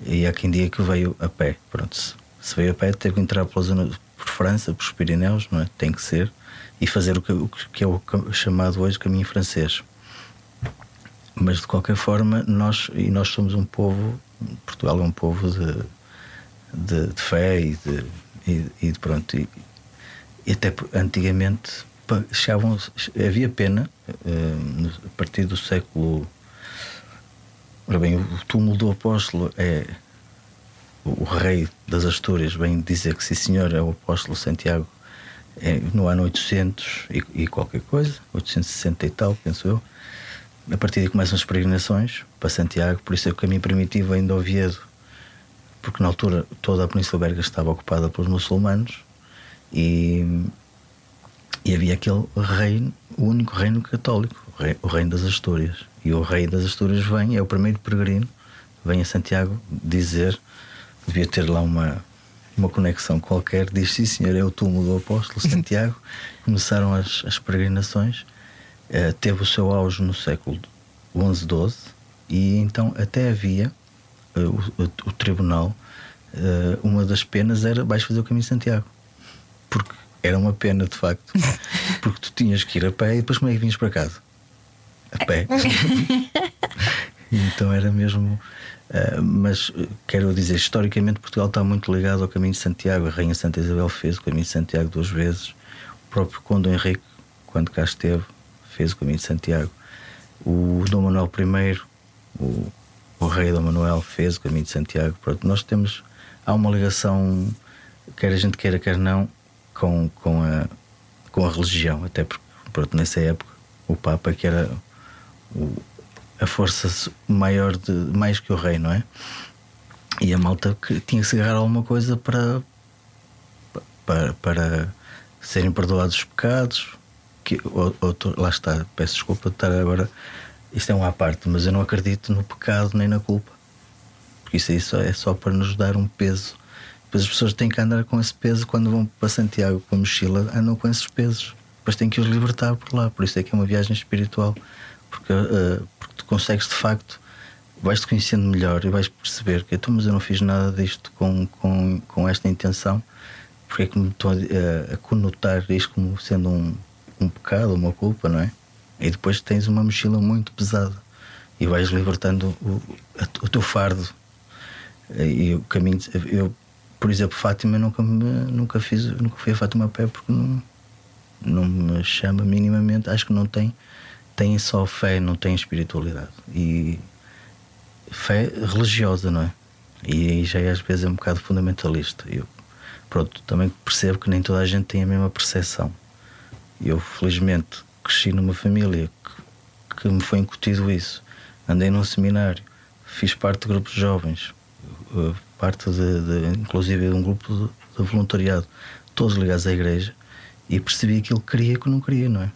e 0.05 0.27
há 0.27 0.33
quem 0.33 0.51
diga 0.51 0.69
que 0.69 0.81
veio 0.81 1.15
a 1.19 1.29
pé. 1.29 1.57
Pronto, 1.71 1.95
se 2.41 2.55
veio 2.55 2.71
a 2.71 2.73
pé, 2.73 2.91
teve 2.91 3.15
que 3.15 3.21
entrar 3.21 3.45
pela 3.45 3.63
zona, 3.63 3.89
por 4.17 4.27
França, 4.27 4.73
por 4.73 4.93
Pirineus, 4.93 5.47
não 5.51 5.61
é? 5.61 5.68
Tem 5.77 5.91
que 5.91 6.01
ser. 6.01 6.31
E 6.81 6.87
fazer 6.87 7.18
o 7.18 7.22
que, 7.22 7.31
o 7.31 7.50
que 7.72 7.83
é 7.83 7.87
o 7.87 8.01
chamado 8.31 8.81
hoje 8.81 9.00
caminho 9.00 9.25
francês. 9.25 9.81
Mas 11.35 11.61
de 11.61 11.68
qualquer 11.68 11.96
forma, 11.96 12.44
nós, 12.44 12.89
e 12.94 13.09
nós 13.09 13.29
somos 13.29 13.53
um 13.53 13.63
povo, 13.63 14.20
Portugal 14.65 15.00
é 15.00 15.03
um 15.03 15.11
povo 15.11 15.50
de, 15.50 15.83
de, 16.74 17.07
de 17.07 17.22
fé 17.22 17.59
e 17.59 17.75
de, 17.77 18.05
e, 18.48 18.66
e 18.82 18.94
pronto. 18.94 19.38
E, 19.38 19.48
e 20.46 20.51
até 20.51 20.74
antigamente 20.94 21.86
chegavam, 22.32 22.77
havia 23.16 23.50
pena, 23.50 23.90
uh, 24.10 24.92
a 25.06 25.10
partir 25.18 25.46
do 25.46 25.58
século. 25.58 26.27
Ora 27.88 28.00
bem, 28.00 28.16
o 28.16 28.25
túmulo 28.48 28.77
do 28.77 28.92
apóstolo 28.92 29.53
é 29.58 29.86
o 31.06 31.24
rei 31.24 31.68
das 31.88 32.06
Astúrias 32.06 32.53
vem 32.53 32.79
dizer 32.79 33.16
que 33.16 33.24
sim 33.24 33.36
senhor 33.36 33.74
é 33.74 33.82
o 33.82 33.90
apóstolo 33.90 34.36
Santiago 34.36 34.88
é, 35.62 35.79
no 35.94 36.08
ano 36.08 36.24
800 36.24 37.08
e, 37.10 37.24
e, 37.44 37.48
qualquer 37.48 37.82
coisa 37.82 38.20
860 38.34 39.06
e 39.06 39.10
tal 39.10 39.38
penso 39.44 39.68
eu 39.68 39.82
a 40.72 40.77
partir 40.77 41.01
daí 41.01 41.10
começam 41.10 41.36
as 41.36 41.44
peregrinações 41.44 42.24
para 42.40 42.50
Santiago 42.50 43.01
por 43.03 43.14
isso 43.14 43.27
é 43.27 43.32
o 43.34 43.36
caminho 43.36 43.60
primitivo 43.60 44.14
ainda 44.14 44.34
Oviedo 44.34 44.79
porque 45.83 46.01
na 46.01 46.09
altura 46.09 46.48
toda 46.61 46.85
a 46.85 46.87
Península 46.87 47.19
Ibérica 47.19 47.41
estava 47.41 47.69
ocupada 47.69 48.09
pelos 48.09 48.27
muçulmanos 48.27 49.03
e, 49.72 50.43
e 51.63 51.75
havia 51.75 51.93
aquele 51.93 52.24
reino 52.35 52.91
o 53.15 53.25
único 53.25 53.55
reino 53.55 53.81
católico 53.81 54.43
o, 54.57 54.63
rei, 54.63 54.77
o 54.81 54.87
reino 54.87 55.11
das 55.11 55.22
Astúrias 55.22 55.85
e 56.03 56.11
o 56.11 56.22
rei 56.22 56.48
das 56.48 56.65
Astúrias 56.65 57.05
vem 57.05 57.35
é 57.35 57.41
o 57.41 57.46
primeiro 57.46 57.77
peregrino 57.77 58.27
vem 58.83 59.01
a 59.01 59.05
Santiago 59.05 59.61
dizer 59.69 60.39
devia 61.05 61.27
ter 61.27 61.50
lá 61.50 61.61
uma, 61.61 62.03
uma 62.57 62.69
conexão 62.69 63.19
qualquer. 63.19 63.69
Diz: 63.69 63.91
Sim, 63.93 64.05
senhor, 64.05 64.35
é 64.35 64.43
o 64.43 64.51
túmulo 64.51 64.85
do 64.85 64.98
Apóstolo 64.98 65.41
Santiago. 65.48 65.96
Começaram 66.46 66.93
as, 66.93 67.24
as 67.25 67.39
peregrinações, 67.39 68.22
uh, 68.89 69.13
teve 69.19 69.41
o 69.41 69.46
seu 69.46 69.72
auge 69.72 70.01
no 70.01 70.13
século 70.13 70.59
XI, 71.15 71.48
XII, 71.48 71.93
e 72.29 72.57
então 72.57 72.93
até 72.98 73.29
havia 73.29 73.72
o, 74.35 74.83
o, 74.83 74.83
o, 75.05 75.11
tribunal. 75.11 75.75
Uh, 76.33 76.79
uma 76.87 77.05
das 77.05 77.24
penas 77.24 77.63
era 77.63 77.83
vais 77.83 78.03
fazer 78.03 78.19
o 78.19 78.24
caminho 78.24 78.41
de 78.41 78.48
Santiago, 78.48 78.85
porque 79.69 79.93
era 80.24 80.37
uma 80.37 80.53
pena 80.53 80.85
de 80.87 80.96
facto, 80.96 81.33
porque 82.01 82.19
tu 82.19 82.31
tinhas 82.31 82.63
que 82.63 82.79
ir 82.79 82.85
a 82.85 82.91
pé 82.91 83.13
e 83.13 83.17
depois 83.17 83.37
como 83.37 83.51
é 83.51 83.53
que 83.53 83.59
vinhas 83.59 83.77
para 83.77 83.89
casa? 83.89 84.19
A 85.11 85.25
pé. 85.25 85.48
então 87.31 87.72
era 87.72 87.91
mesmo 87.91 88.39
Uh, 88.93 89.24
mas 89.24 89.72
quero 90.05 90.31
dizer, 90.35 90.55
historicamente 90.55 91.19
Portugal 91.19 91.48
está 91.48 91.63
muito 91.63 91.91
ligado 91.91 92.22
ao 92.22 92.27
caminho 92.27 92.53
de 92.53 92.59
Santiago. 92.59 93.07
A 93.07 93.09
Rainha 93.09 93.33
Santa 93.33 93.59
Isabel 93.59 93.89
fez 93.89 94.17
o 94.17 94.22
caminho 94.22 94.43
de 94.43 94.50
Santiago 94.50 94.87
duas 94.87 95.09
vezes. 95.09 95.50
O 95.50 96.11
próprio 96.11 96.39
Conde 96.41 96.69
Henrique, 96.69 97.01
quando 97.48 97.72
cá 97.72 97.83
esteve, 97.83 98.24
fez 98.69 98.91
o 98.91 98.98
caminho 98.98 99.17
de 99.17 99.24
Santiago. 99.24 99.72
O 100.46 100.85
Dom 100.89 101.01
Manuel 101.01 101.31
I, 101.39 101.79
o, 102.39 102.72
o 103.24 103.27
rei 103.27 103.51
Dom 103.51 103.62
Manuel, 103.62 104.01
fez 104.01 104.36
o 104.36 104.42
caminho 104.42 104.66
de 104.66 104.72
Santiago. 104.72 105.16
Pronto, 105.22 105.48
nós 105.48 105.64
temos. 105.64 106.03
Há 106.46 106.53
uma 106.53 106.70
ligação, 106.70 107.53
quer 108.18 108.33
a 108.33 108.38
gente 108.38 108.57
queira, 108.57 108.77
quer 108.77 108.98
não, 108.98 109.29
com, 109.74 110.09
com, 110.09 110.44
a, 110.44 110.68
com 111.31 111.46
a 111.46 111.50
religião. 111.50 112.03
Até 112.03 112.24
porque, 112.24 112.44
pronto, 112.72 112.98
nessa 112.98 113.22
época, 113.22 113.51
o 113.88 113.96
Papa, 113.96 114.33
que 114.33 114.46
era 114.46 114.70
o, 115.55 115.74
a 116.40 116.46
força 116.46 117.12
maior 117.27 117.77
de 117.77 117.92
mais 117.92 118.40
que 118.40 118.51
o 118.51 118.55
rei, 118.55 118.77
não 118.77 118.92
é? 118.92 119.03
E 120.22 120.33
a 120.33 120.38
malta 120.38 120.77
que 120.81 121.00
tinha 121.00 121.22
que 121.22 121.27
se 121.27 121.36
agarrar 121.36 121.55
a 121.55 121.59
alguma 121.59 121.83
coisa 121.83 122.18
para, 122.18 122.62
para, 124.05 124.33
para 124.33 124.94
serem 125.42 125.72
perdoados 125.72 126.16
os 126.16 126.24
pecados. 126.24 126.98
Que, 127.44 127.59
ou, 127.66 127.96
ou, 128.00 128.16
lá 128.38 128.50
está, 128.50 128.86
peço 128.96 129.16
desculpa 129.16 129.50
de 129.50 129.55
estar 129.55 129.72
agora. 129.72 130.09
Isto 130.74 130.92
é 130.92 130.96
uma 130.96 131.07
à 131.07 131.12
parte, 131.12 131.48
mas 131.48 131.66
eu 131.66 131.72
não 131.72 131.81
acredito 131.81 132.33
no 132.33 132.44
pecado 132.44 132.92
nem 132.98 133.07
na 133.07 133.20
culpa. 133.20 133.51
Porque 134.44 134.57
isso 134.57 134.72
aí 134.72 134.79
só, 134.79 135.00
é 135.00 135.14
só 135.14 135.33
para 135.33 135.53
nos 135.53 135.75
dar 135.75 135.96
um 135.96 136.07
peso. 136.07 136.55
Depois 137.05 137.24
as 137.24 137.29
pessoas 137.29 137.53
têm 137.53 137.70
que 137.70 137.79
andar 137.79 138.03
com 138.03 138.20
esse 138.20 138.33
peso 138.33 138.66
quando 138.66 138.90
vão 138.90 139.05
para 139.05 139.29
Santiago 139.29 139.83
com 139.88 139.96
a 139.96 140.00
mochila, 140.00 140.51
andam 140.53 140.75
com 140.75 140.88
esses 140.88 141.07
pesos. 141.07 141.55
Depois 141.79 141.96
têm 141.96 142.09
que 142.09 142.20
os 142.20 142.25
libertar 142.25 142.75
por 142.75 142.94
lá. 142.96 143.09
Por 143.12 143.24
isso 143.24 143.38
é 143.38 143.44
que 143.44 143.53
é 143.53 143.57
uma 143.57 143.66
viagem 143.66 143.94
espiritual. 143.94 144.55
Porque, 145.12 145.31
uh, 145.31 145.88
tu 146.16 146.25
consegues 146.25 146.68
de 146.68 146.74
facto, 146.74 147.20
vais-te 147.81 148.07
conhecendo 148.07 148.44
melhor 148.46 148.83
e 148.83 148.90
vais 148.90 149.07
perceber 149.07 149.64
que 149.64 149.75
então, 149.75 149.94
mas 149.94 150.07
eu 150.07 150.14
não 150.14 150.20
fiz 150.20 150.42
nada 150.42 150.72
disto 150.72 151.12
com, 151.12 151.46
com, 151.46 152.01
com 152.07 152.27
esta 152.27 152.48
intenção, 152.48 153.03
porque 153.68 153.83
é 153.83 153.86
que 153.86 154.00
me 154.00 154.09
estou 154.09 154.31
a, 154.31 154.94
a 154.94 154.98
conotar 154.98 155.64
isto 155.70 155.92
como 155.94 156.20
sendo 156.20 156.50
um, 156.50 156.75
um 157.20 157.29
pecado, 157.29 157.74
uma 157.74 157.92
culpa, 157.92 158.27
não 158.27 158.40
é? 158.40 158.51
E 159.00 159.10
depois 159.10 159.42
tens 159.42 159.68
uma 159.68 159.84
mochila 159.84 160.20
muito 160.20 160.51
pesada 160.53 160.96
e 161.60 161.68
vais 161.68 161.90
libertando 161.90 162.56
o, 162.62 162.82
o 163.42 163.50
teu 163.50 163.62
fardo. 163.62 164.08
E 165.16 165.56
o 165.56 165.62
caminho. 165.62 166.00
Eu, 166.25 166.53
por 167.00 167.12
exemplo, 167.12 167.38
Fátima 167.38 167.77
nunca, 167.77 168.01
me, 168.01 168.24
nunca 168.51 168.79
fiz, 168.79 169.06
nunca 169.06 169.36
fui 169.38 169.53
a 169.53 169.56
Fátima 169.56 169.86
a 169.86 169.88
pé 169.90 170.08
porque 170.08 170.32
não, 170.32 170.64
não 171.42 171.66
me 171.66 172.03
chama 172.03 172.44
minimamente. 172.44 173.10
Acho 173.10 173.25
que 173.25 173.34
não 173.34 173.46
tem 173.46 173.74
têm 174.36 174.58
só 174.58 174.86
fé, 174.86 175.20
não 175.20 175.36
têm 175.36 175.53
espiritualidade. 175.53 176.32
E, 176.53 177.00
fé 178.12 178.44
religiosa, 178.44 179.32
não 179.32 179.44
é? 179.44 179.51
E 180.06 180.29
aí 180.29 180.46
já 180.46 180.60
é, 180.60 180.70
às 180.70 180.82
vezes 180.82 181.06
é 181.06 181.08
um 181.08 181.16
bocado 181.16 181.40
fundamentalista. 181.40 182.25
Eu, 182.29 182.48
pronto, 183.10 183.42
também 183.44 183.70
percebo 183.84 184.20
que 184.20 184.29
nem 184.29 184.42
toda 184.42 184.60
a 184.60 184.66
gente 184.66 184.86
tem 184.86 185.03
a 185.03 185.06
mesma 185.06 185.29
percepção. 185.29 185.92
Eu, 186.84 187.00
felizmente, 187.00 187.84
cresci 188.03 188.31
numa 188.31 188.53
família 188.53 189.09
que, 189.24 190.01
que 190.01 190.09
me 190.09 190.22
foi 190.22 190.39
incutido 190.39 190.92
isso. 190.92 191.24
Andei 191.68 191.89
num 191.89 192.03
seminário, 192.03 192.63
fiz 193.05 193.33
parte 193.33 193.61
de 193.61 193.68
grupos 193.68 193.94
de 193.94 194.00
jovens, 194.01 194.53
eh, 195.16 195.33
parte 195.57 195.89
de, 195.89 196.22
de 196.51 196.59
inclusive 196.59 197.07
de 197.09 197.13
um 197.16 197.22
grupo 197.22 197.53
de, 197.96 198.03
de 198.03 198.09
voluntariado, 198.11 198.68
todos 199.16 199.35
ligados 199.37 199.66
à 199.68 199.72
igreja, 199.72 200.13
e 200.70 200.79
percebi 200.79 201.18
aquilo 201.20 201.39
que 201.39 201.51
queria 201.57 201.74
e 201.74 201.77
que 201.77 201.89
não 201.89 202.01
queria, 202.01 202.27
não 202.29 202.42
é? 202.42 202.51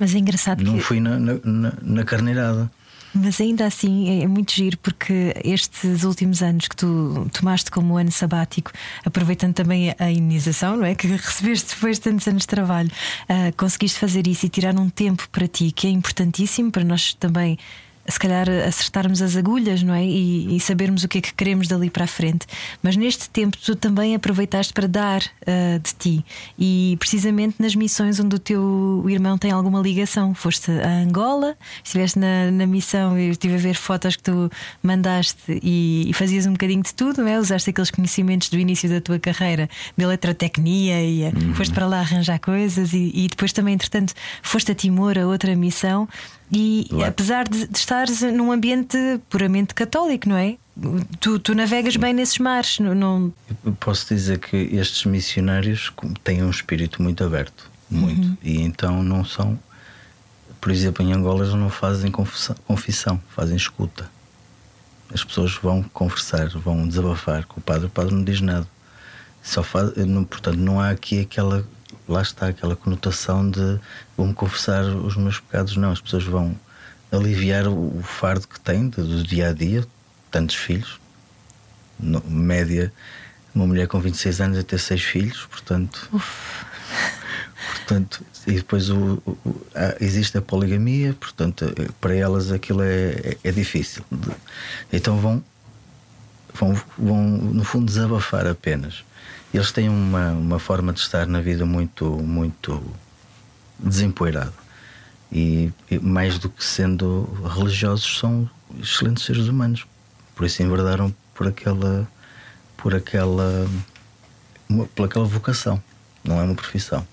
Mas 0.00 0.14
é 0.14 0.18
engraçado 0.18 0.62
Não 0.64 0.74
que. 0.78 0.80
fui 0.80 0.98
na, 1.00 1.18
na, 1.18 1.34
na- 1.44 1.72
na 1.80 2.04
carneirada. 2.04 2.70
Mas 3.14 3.40
ainda 3.40 3.66
assim 3.66 4.22
é 4.22 4.26
muito 4.26 4.52
giro 4.54 4.78
porque 4.78 5.34
estes 5.44 6.02
últimos 6.02 6.42
anos 6.42 6.66
que 6.66 6.74
tu 6.76 7.28
tomaste 7.32 7.70
como 7.70 7.96
ano 7.98 8.10
sabático, 8.10 8.72
aproveitando 9.04 9.54
também 9.54 9.94
a- 9.98 10.10
imunização, 10.10 10.76
não 10.76 10.84
é? 10.86 10.94
Que 10.94 11.06
recebeste 11.14 11.74
depois 11.74 11.98
de 11.98 12.02
tantos 12.04 12.26
anos 12.26 12.42
de 12.42 12.46
trabalho, 12.48 12.90
ah, 13.28 13.52
conseguiste 13.56 13.98
fazer 13.98 14.26
isso 14.26 14.46
e 14.46 14.48
tirar 14.48 14.74
um 14.78 14.88
tempo 14.88 15.28
para 15.30 15.46
ti 15.46 15.70
que 15.72 15.86
é 15.86 15.90
importantíssimo 15.90 16.70
para 16.70 16.84
nós 16.84 17.12
também. 17.14 17.58
Se 18.06 18.18
calhar 18.18 18.48
acertarmos 18.66 19.22
as 19.22 19.36
agulhas, 19.36 19.82
não 19.82 19.94
é? 19.94 20.04
E, 20.04 20.56
e 20.56 20.60
sabermos 20.60 21.04
o 21.04 21.08
que 21.08 21.18
é 21.18 21.20
que 21.20 21.32
queremos 21.34 21.68
dali 21.68 21.88
para 21.88 22.04
a 22.04 22.06
frente. 22.06 22.46
Mas 22.82 22.96
neste 22.96 23.28
tempo 23.30 23.56
tu 23.56 23.76
também 23.76 24.14
aproveitaste 24.14 24.72
para 24.72 24.88
dar 24.88 25.22
ah, 25.46 25.78
de 25.78 25.94
ti. 25.94 26.24
E 26.58 26.96
precisamente 26.98 27.56
nas 27.58 27.74
missões 27.74 28.18
onde 28.18 28.36
o 28.36 28.38
teu 28.38 29.04
irmão 29.08 29.38
tem 29.38 29.50
alguma 29.50 29.80
ligação. 29.80 30.34
Foste 30.34 30.70
a 30.70 31.02
Angola, 31.02 31.56
estiveste 31.82 32.18
na, 32.18 32.50
na 32.50 32.66
missão, 32.66 33.18
eu 33.18 33.32
estive 33.32 33.54
a 33.54 33.58
ver 33.58 33.74
fotos 33.74 34.16
que 34.16 34.22
tu 34.22 34.50
mandaste 34.82 35.60
e, 35.62 36.08
e 36.08 36.12
fazias 36.12 36.46
um 36.46 36.52
bocadinho 36.52 36.82
de 36.82 36.94
tudo, 36.94 37.22
não 37.22 37.28
é? 37.28 37.38
Usaste 37.38 37.70
aqueles 37.70 37.90
conhecimentos 37.90 38.48
do 38.48 38.58
início 38.58 38.88
da 38.88 39.00
tua 39.00 39.18
carreira 39.18 39.68
de 39.96 40.04
eletrotecnia 40.04 41.02
e 41.02 41.22
eh, 41.24 41.32
foste 41.54 41.72
para 41.72 41.86
lá 41.86 42.00
arranjar 42.00 42.38
coisas 42.38 42.92
e, 42.92 43.10
e 43.14 43.28
depois 43.28 43.52
também, 43.52 43.74
entretanto, 43.74 44.14
foste 44.42 44.72
a 44.72 44.74
Timor, 44.74 45.18
a 45.18 45.26
outra 45.26 45.54
missão. 45.54 46.08
E 46.52 46.86
Lá. 46.90 47.08
apesar 47.08 47.48
de, 47.48 47.66
de 47.66 47.78
estares 47.78 48.20
num 48.20 48.52
ambiente 48.52 48.98
puramente 49.30 49.74
católico, 49.74 50.28
não 50.28 50.36
é? 50.36 50.56
Tu, 51.20 51.38
tu 51.38 51.54
navegas 51.54 51.96
bem 51.96 52.14
nesses 52.14 52.38
mares, 52.38 52.78
não, 52.78 53.32
Posso 53.78 54.14
dizer 54.14 54.38
que 54.38 54.56
estes 54.56 55.04
missionários 55.04 55.92
têm 56.24 56.42
um 56.42 56.50
espírito 56.50 57.02
muito 57.02 57.22
aberto, 57.22 57.70
muito. 57.90 58.38
E 58.42 58.60
então 58.60 59.02
não 59.02 59.24
são, 59.24 59.58
por 60.60 60.72
exemplo, 60.72 61.04
em 61.04 61.12
Angola 61.12 61.44
eles 61.44 61.54
não 61.54 61.68
fazem 61.68 62.10
confissão, 62.10 62.56
confissão, 62.66 63.20
fazem 63.34 63.56
escuta. 63.56 64.10
As 65.12 65.22
pessoas 65.22 65.54
vão 65.56 65.82
conversar, 65.82 66.48
vão 66.48 66.88
desabafar 66.88 67.46
com 67.46 67.60
o 67.60 67.62
padre, 67.62 67.86
o 67.86 67.90
padre 67.90 68.14
não 68.14 68.24
diz 68.24 68.40
nada. 68.40 68.66
Só 69.42 69.62
faz, 69.62 69.94
não, 69.96 70.24
portanto, 70.24 70.56
não 70.56 70.80
há 70.80 70.90
aqui 70.90 71.20
aquela, 71.20 71.66
lá 72.08 72.22
está, 72.22 72.48
aquela 72.48 72.76
conotação 72.76 73.48
de 73.50 73.78
vou-me 74.16 74.34
confessar 74.34 74.84
os 74.84 75.16
meus 75.16 75.40
pecados, 75.40 75.76
não. 75.76 75.92
As 75.92 76.00
pessoas 76.00 76.24
vão 76.24 76.54
aliviar 77.10 77.66
o, 77.68 77.98
o 77.98 78.02
fardo 78.02 78.46
que 78.48 78.58
têm 78.60 78.88
do, 78.88 79.22
dia 79.22 79.50
a 79.50 79.52
dia, 79.52 79.86
tantos 80.30 80.56
filhos, 80.56 80.98
no- 81.98 82.22
média, 82.28 82.92
uma 83.54 83.66
mulher 83.66 83.86
com 83.86 84.00
26 84.00 84.40
anos 84.40 84.58
a 84.58 84.62
ter 84.62 84.78
seis 84.78 85.02
filhos, 85.02 85.46
portanto. 85.50 86.08
Portanto, 87.74 88.24
e 88.46 88.52
depois 88.54 88.90
o, 88.90 89.22
o- 89.24 89.66
há- 89.74 89.96
existe 90.00 90.36
a 90.36 90.42
poligamia, 90.42 91.14
portanto, 91.14 91.64
eh, 91.78 91.88
para 92.00 92.14
elas 92.14 92.50
aquilo 92.50 92.82
é, 92.82 93.10
é, 93.12 93.36
é 93.44 93.52
difícil. 93.52 94.04
Então 94.92 95.16
vão, 95.18 95.42
vão, 96.62 96.80
vão, 96.96 97.26
no 97.26 97.64
fundo, 97.64 97.86
desabafar 97.86 98.46
apenas. 98.46 99.04
Eles 99.52 99.72
têm 99.72 99.88
uma, 99.88 100.30
uma 100.32 100.58
forma 100.58 100.92
de 100.92 101.00
estar 101.00 101.26
na 101.26 101.40
vida 101.40 101.66
muito, 101.66 102.04
muito 102.04 102.82
desempoeirada. 103.78 104.54
E, 105.30 105.72
e 105.90 105.98
mais 105.98 106.38
do 106.38 106.48
que 106.48 106.64
sendo 106.64 107.24
religiosos, 107.54 108.18
são 108.18 108.48
excelentes 108.80 109.24
seres 109.24 109.48
humanos. 109.48 109.86
Por 110.34 110.46
isso 110.46 110.62
enverdaram 110.62 111.14
por 111.34 111.48
aquela, 111.48 112.08
por 112.76 112.94
aquela, 112.94 113.66
por 114.94 115.06
aquela 115.06 115.24
vocação. 115.24 115.82
Não 116.22 116.40
é 116.40 116.44
uma 116.44 116.54
profissão. 116.54 117.06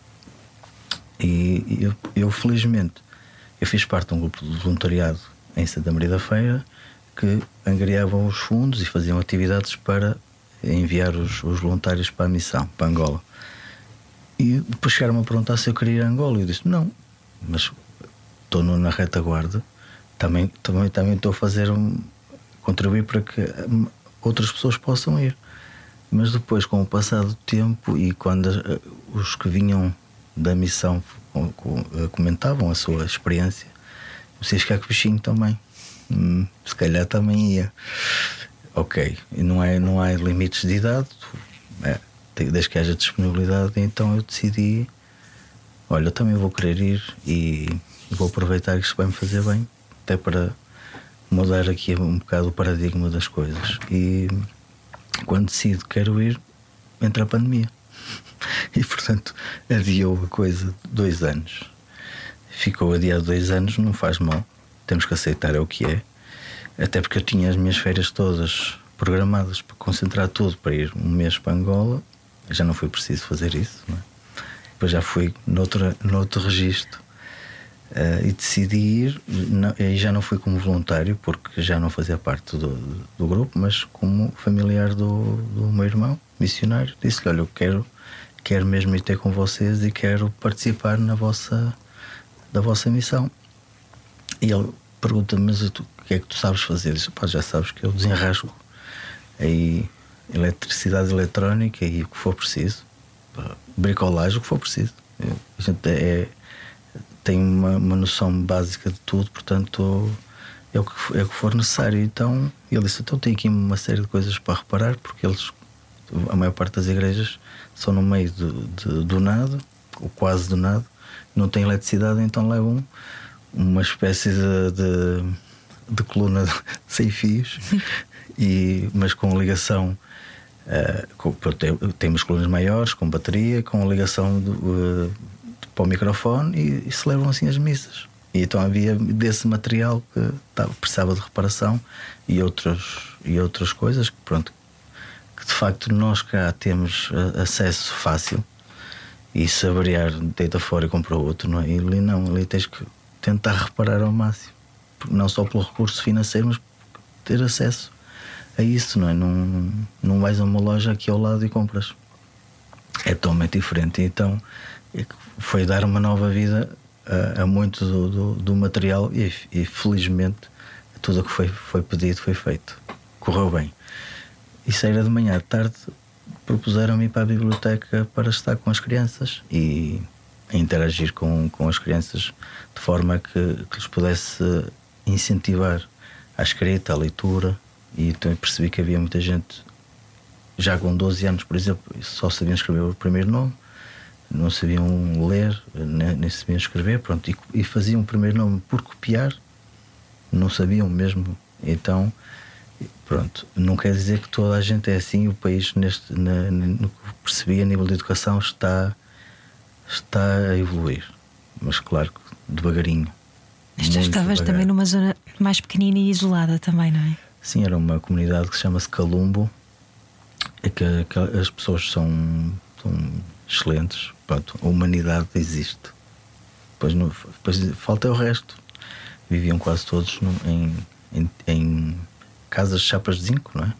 E 1.20 1.80
eu, 1.82 1.96
eu, 2.16 2.32
felizmente, 2.32 3.04
eu 3.60 3.68
fiz 3.68 3.84
parte 3.84 4.10
de 4.10 4.14
um 4.14 4.20
grupo 4.22 4.46
de 4.46 4.58
voluntariado 4.58 5.20
em 5.56 5.66
Santa 5.66 5.92
Maria 5.92 6.10
da 6.10 6.20
Feira 6.20 6.64
que 7.20 7.44
angariavam 7.66 8.28
os 8.28 8.38
fundos 8.38 8.82
e 8.82 8.86
faziam 8.86 9.20
atividades 9.20 9.76
para 9.76 10.16
enviar 10.64 11.14
os, 11.14 11.44
os 11.44 11.60
voluntários 11.60 12.10
para 12.10 12.28
a 12.28 12.30
missão, 12.30 12.66
para 12.78 12.88
Angola. 12.88 13.22
E 14.40 14.62
depois 14.62 14.94
chegaram-me 14.94 15.20
a 15.20 15.24
perguntar 15.26 15.58
se 15.58 15.70
eu 15.70 15.74
queria 15.74 15.96
ir 15.96 16.02
a 16.02 16.08
Angola. 16.08 16.38
E 16.38 16.42
eu 16.42 16.48
disse: 16.48 16.66
não, 16.66 16.90
mas 17.46 17.72
estou 18.46 18.64
na 18.64 18.90
retaguarda, 18.90 19.62
também, 20.18 20.48
também, 20.64 20.90
também 20.90 21.14
estou 21.16 21.32
a 21.32 21.36
fazer 21.36 21.70
um. 21.70 22.00
contribuir 22.62 23.04
para 23.04 23.20
que 23.20 23.42
hum, 23.70 23.86
outras 24.22 24.50
pessoas 24.50 24.78
possam 24.78 25.20
ir. 25.20 25.36
Mas 26.10 26.32
depois, 26.32 26.66
com 26.66 26.82
o 26.82 26.86
passar 26.86 27.24
do 27.26 27.36
tempo 27.36 27.98
e 27.98 28.14
quando 28.14 28.50
eh, 28.50 28.80
os 29.14 29.36
que 29.36 29.50
vinham 29.50 29.94
da 30.36 30.56
missão 30.56 31.04
eh, 31.36 32.08
comentavam 32.12 32.72
a 32.72 32.76
sua 32.76 33.06
experiência, 33.06 33.68
comecei 34.38 34.58
a 34.58 34.62
ficar 34.62 34.78
com 34.80 34.86
o 34.86 34.88
bichinho 34.88 35.20
também. 35.20 35.60
Hum, 36.12 36.48
se 36.66 36.76
calhar 36.76 37.06
também 37.06 37.54
ia. 37.54 37.74
Ok, 38.76 39.18
e 39.32 39.44
não, 39.44 39.64
é, 39.64 39.80
não 39.80 40.02
há 40.02 40.14
limites 40.14 40.68
de 40.68 40.76
idade, 40.76 41.08
é, 41.84 42.00
desde 42.36 42.70
que 42.70 42.80
haja 42.80 42.96
disponibilidade, 42.96 43.74
então 43.78 44.16
eu 44.16 44.22
decidi: 44.22 44.88
olha, 45.90 46.08
eu 46.08 46.12
também 46.12 46.36
vou 46.36 46.50
querer 46.50 46.80
ir 46.80 47.04
e 47.26 47.68
vou 48.12 48.28
aproveitar 48.28 48.78
que 48.78 48.86
isto 48.86 48.96
vai 48.96 49.08
me 49.08 49.12
fazer 49.12 49.42
bem, 49.42 49.68
até 50.04 50.16
para 50.16 50.54
mudar 51.30 51.70
aqui 51.70 51.96
um 51.96 52.18
bocado 52.18 52.48
o 52.48 52.52
paradigma 52.52 53.10
das 53.10 53.28
coisas. 53.28 53.80
E 53.92 54.28
quando 55.26 55.48
decido 55.48 55.84
que 55.84 55.96
quero 55.96 56.22
ir, 56.22 56.40
entra 57.02 57.24
a 57.24 57.28
pandemia. 57.28 57.70
E 58.74 58.84
portanto 58.86 59.36
adiou 59.70 60.24
a 60.24 60.28
coisa 60.28 60.74
dois 60.90 61.24
anos. 61.24 61.70
Ficou 62.50 62.94
adiado 62.94 63.24
dois 63.24 63.52
anos, 63.52 63.78
não 63.78 63.92
faz 63.92 64.20
mal. 64.20 64.46
Temos 64.90 65.06
que 65.06 65.14
aceitar 65.14 65.54
é 65.54 65.60
o 65.60 65.68
que 65.68 65.86
é. 65.86 66.02
Até 66.76 67.00
porque 67.00 67.20
eu 67.20 67.22
tinha 67.22 67.48
as 67.48 67.56
minhas 67.56 67.78
férias 67.78 68.10
todas 68.10 68.76
programadas 68.98 69.62
para 69.62 69.76
concentrar 69.76 70.28
tudo 70.28 70.58
para 70.58 70.74
ir 70.74 70.92
um 70.96 71.08
mês 71.08 71.38
para 71.38 71.54
Angola. 71.54 72.02
Já 72.50 72.64
não 72.64 72.74
foi 72.74 72.90
preciso 72.90 73.22
fazer 73.22 73.54
isso. 73.54 73.84
É? 73.88 73.94
Depois 74.74 74.92
já 74.92 75.00
fui 75.00 75.32
noutra, 75.46 75.96
noutro 76.04 76.42
registro 76.42 77.00
eh, 77.92 78.22
e 78.24 78.32
decidi 78.32 78.78
ir. 78.78 79.22
Não, 79.28 79.76
e 79.78 79.96
já 79.96 80.12
não 80.12 80.24
fui 80.24 80.40
como 80.40 80.58
voluntário, 80.58 81.16
porque 81.22 81.62
já 81.62 81.80
não 81.80 81.92
fazia 81.92 82.18
parte 82.18 82.58
do, 82.58 82.76
do 83.16 83.28
grupo, 83.28 83.60
mas 83.60 83.84
como 83.84 84.34
familiar 84.38 84.96
do, 84.96 85.36
do 85.54 85.68
meu 85.68 85.86
irmão, 85.86 86.20
missionário. 86.40 86.96
Disse-lhe: 87.00 87.30
Olha, 87.30 87.42
eu 87.42 87.50
quero, 87.54 87.86
quero 88.44 88.66
mesmo 88.66 88.96
ir 88.96 89.02
ter 89.02 89.20
com 89.20 89.32
vocês 89.32 89.84
e 89.84 89.92
quero 89.92 90.34
participar 90.40 90.98
na 90.98 91.14
vossa, 91.14 91.76
da 92.52 92.60
vossa 92.60 92.90
missão. 92.90 93.30
E 94.42 94.52
ele 94.52 94.70
pergunta-me: 95.02 95.42
Mas 95.44 95.62
o 95.62 95.72
que 96.06 96.14
é 96.16 96.20
que 96.20 96.26
tu 96.26 96.36
sabes 96.36 96.62
fazer? 96.62 96.94
Disse: 96.94 97.12
Pá, 97.12 97.28
já 97.28 97.42
sabes 97.42 97.72
que 97.72 97.86
eu 97.86 97.92
desenrasco 97.92 98.54
aí 99.40 99.90
eletricidade 100.34 101.10
eletrónica 101.12 101.86
e 101.86 102.04
o 102.04 102.08
que 102.08 102.18
for 102.18 102.36
preciso, 102.36 102.84
bricolagem, 103.76 104.38
o 104.38 104.42
que 104.42 104.48
for 104.48 104.60
preciso. 104.60 104.94
Eu- 105.20 105.36
a 105.58 105.62
gente 105.62 105.80
é, 105.90 106.28
tem 107.24 107.40
uma, 107.40 107.78
uma 107.78 107.96
noção 107.96 108.32
básica 108.44 108.90
de 108.92 109.00
tudo, 109.02 109.30
portanto 109.32 110.10
é 110.74 110.80
o, 110.80 110.84
que, 110.84 110.94
for- 110.94 111.18
é 111.18 111.24
o 111.24 111.28
que 111.30 111.36
for 111.36 111.56
necessário. 111.56 112.00
Então 112.02 112.52
ele 112.72 112.84
disse: 112.84 113.02
Então 113.02 113.18
tem 113.18 113.34
aqui 113.34 113.48
uma 113.50 113.78
série 113.78 114.02
de 114.02 114.08
coisas 114.08 114.38
para 114.38 114.56
reparar, 114.56 114.96
porque 114.98 115.26
eles, 115.26 115.52
a 116.30 116.36
maior 116.36 116.52
parte 116.52 116.76
das 116.76 116.88
igrejas, 116.88 117.40
são 117.76 117.94
no 117.94 118.02
meio 118.02 118.32
do, 118.32 118.68
de- 118.68 119.04
do 119.06 119.20
nada, 119.20 119.58
ou 120.00 120.10
quase 120.10 120.48
do 120.50 120.56
nada, 120.58 120.86
não 121.36 121.50
tem 121.50 121.64
eletricidade, 121.64 122.22
então 122.22 122.48
levam 122.48 122.84
uma 123.54 123.82
espécie 123.82 124.30
de, 124.30 124.72
de, 124.72 125.24
de 125.90 126.04
coluna 126.04 126.46
sem 126.88 127.10
fios, 127.10 127.60
e, 128.38 128.90
mas 128.94 129.14
com 129.14 129.38
ligação. 129.40 129.98
eh, 130.68 131.08
com, 131.18 131.36
temos 131.98 132.24
colunas 132.24 132.48
maiores, 132.48 132.94
com 132.94 133.10
bateria, 133.10 133.64
com 133.64 133.90
ligação 133.90 134.40
do, 134.40 135.10
eh, 135.10 135.10
para 135.76 135.84
o 135.84 135.88
microfone 135.88 136.58
e, 136.58 136.88
e 136.88 136.92
se 136.92 137.08
levam 137.10 137.30
assim 137.30 137.48
as 137.48 137.58
missas. 137.58 138.08
E 138.34 138.44
então 138.44 138.62
havia 138.62 138.96
desse 138.96 139.48
material 139.48 140.04
que 140.14 140.30
tava, 140.54 140.72
precisava 140.80 141.16
de 141.16 141.22
reparação 141.22 141.80
e, 142.28 142.42
outros, 142.44 143.16
e 143.26 143.40
outras 143.40 143.74
coisas 143.74 144.10
que, 144.10 144.16
pronto, 144.24 144.54
que 145.36 145.46
de 145.46 145.54
facto 145.54 145.92
nós 145.94 146.22
cá 146.22 146.52
temos 146.52 147.10
eh, 147.12 147.42
acesso 147.42 147.94
fácil 147.94 148.44
e 149.34 149.48
se 149.48 149.66
avariar 149.68 150.12
deita 150.12 150.60
fora 150.60 150.86
e 150.86 150.90
compra 150.90 151.16
outro, 151.16 151.50
não 151.50 151.62
é? 151.62 151.68
E 151.70 151.80
ali 151.80 152.00
não, 152.00 152.28
ali 152.28 152.46
tens 152.46 152.66
que 152.68 152.86
tentar 153.30 153.54
reparar 153.54 154.02
ao 154.02 154.12
máximo, 154.12 154.54
não 155.10 155.30
só 155.30 155.44
pelo 155.44 155.64
recurso 155.64 156.02
financeiro, 156.02 156.48
mas 156.48 156.60
ter 157.24 157.42
acesso 157.44 157.92
a 158.58 158.64
isso, 158.64 159.00
não 159.00 159.10
é? 159.10 159.14
Não, 159.14 159.72
não 160.02 160.20
vais 160.20 160.40
a 160.40 160.44
uma 160.44 160.60
loja 160.60 160.92
aqui 160.92 161.12
ao 161.12 161.18
lado 161.18 161.46
e 161.46 161.50
compras. 161.50 161.94
É 163.06 163.14
totalmente 163.14 163.54
diferente. 163.54 164.02
Então 164.02 164.42
é 164.94 165.06
foi 165.38 165.66
dar 165.66 165.86
uma 165.86 166.00
nova 166.00 166.30
vida 166.30 166.70
a, 167.06 167.44
a 167.44 167.48
muito 167.48 167.86
do, 167.86 168.10
do, 168.10 168.36
do 168.36 168.56
material 168.56 169.12
e, 169.14 169.32
e, 169.52 169.66
felizmente 169.66 170.50
tudo 171.02 171.22
o 171.22 171.24
que 171.24 171.32
foi, 171.32 171.48
foi 171.48 171.82
pedido 171.82 172.20
foi 172.20 172.34
feito. 172.34 172.78
Correu 173.20 173.50
bem. 173.50 173.74
E 174.68 174.74
saíra 174.74 175.04
de 175.04 175.10
manhã, 175.10 175.38
de 175.38 175.44
tarde, 175.44 175.76
propuseram-me 176.46 177.06
ir 177.06 177.10
para 177.10 177.22
a 177.22 177.26
biblioteca 177.26 178.08
para 178.14 178.30
estar 178.30 178.58
com 178.58 178.70
as 178.70 178.80
crianças 178.80 179.42
e 179.50 180.02
interagir 180.54 181.14
com, 181.14 181.50
com 181.50 181.68
as 181.68 181.78
crianças 181.78 182.34
de 182.74 182.82
forma 182.82 183.20
que, 183.20 183.66
que 183.70 183.76
lhes 183.76 183.88
pudesse 183.88 184.44
incentivar 185.06 185.82
a 186.38 186.44
escrita, 186.44 186.94
a 186.94 186.98
leitura. 186.98 187.60
E 187.98 188.10
então 188.10 188.34
percebi 188.36 188.70
que 188.70 188.82
havia 188.82 189.00
muita 189.00 189.20
gente, 189.20 189.64
já 190.58 190.78
com 190.78 190.96
12 190.96 191.26
anos, 191.26 191.44
por 191.44 191.58
exemplo, 191.58 191.84
só 192.02 192.30
sabiam 192.30 192.56
escrever 192.56 192.82
o 192.82 192.94
primeiro 192.94 193.30
nome, 193.30 193.54
não 194.30 194.50
sabiam 194.50 195.28
ler, 195.28 195.62
nem, 195.74 196.30
sabiam 196.30 196.58
escrever, 196.58 197.00
pronto, 197.00 197.30
e, 197.30 197.36
e 197.54 197.64
faziam 197.64 198.02
o 198.02 198.06
primeiro 198.06 198.38
nome 198.38 198.62
por 198.70 198.82
copiar, 198.82 199.34
não 200.32 200.50
sabiam 200.50 200.88
mesmo. 200.88 201.38
Então, 201.64 202.14
pronto, 203.06 203.46
não 203.56 203.76
quer 203.76 203.92
dizer 203.92 204.20
que 204.20 204.30
toda 204.30 204.56
a 204.56 204.62
gente 204.62 204.90
é 204.90 204.96
assim. 204.96 205.28
O 205.28 205.34
país, 205.34 205.74
neste, 205.74 206.14
na, 206.14 206.52
no 206.52 206.90
que 206.90 207.14
percebi 207.24 207.62
a 207.62 207.66
nível 207.66 207.86
de 207.86 207.96
educação, 207.96 208.38
está, 208.38 208.96
está 209.90 210.38
a 210.52 210.58
evoluir, 210.58 211.04
mas 211.62 211.80
claro, 211.80 212.12
devagarinho. 212.48 213.12
Já 213.78 214.02
estavas 214.02 214.42
também 214.42 214.66
numa 214.66 214.86
zona 214.86 215.16
mais 215.40 215.60
pequenina 215.60 215.98
e 215.98 216.10
isolada 216.10 216.60
também, 216.60 216.92
não 216.92 217.00
é? 217.00 217.18
Sim, 217.42 217.64
era 217.64 217.78
uma 217.78 218.00
comunidade 218.00 218.50
que 218.50 218.56
se 218.56 218.62
chama-se 218.62 218.88
Calumbo, 218.90 219.50
é 220.62 220.70
que, 220.70 221.06
que, 221.06 221.20
as 221.20 221.50
pessoas 221.50 221.90
são, 221.90 222.08
são 222.82 223.14
excelentes, 223.48 224.12
pronto, 224.28 224.60
a 224.62 224.68
humanidade 224.68 225.28
existe. 225.36 225.80
Depois, 226.74 226.94
no, 226.94 227.10
depois 227.10 227.72
falta 227.78 228.10
o 228.10 228.14
resto. 228.14 228.58
Viviam 229.30 229.60
quase 229.60 229.86
todos 229.86 230.20
no, 230.22 230.34
em, 230.46 230.76
em, 231.14 231.30
em, 231.48 231.98
casas 232.50 232.82
de 232.82 232.88
chapas 232.88 233.18
de 233.18 233.26
zinco, 233.26 233.52
não 233.54 233.64
é? 233.64 233.74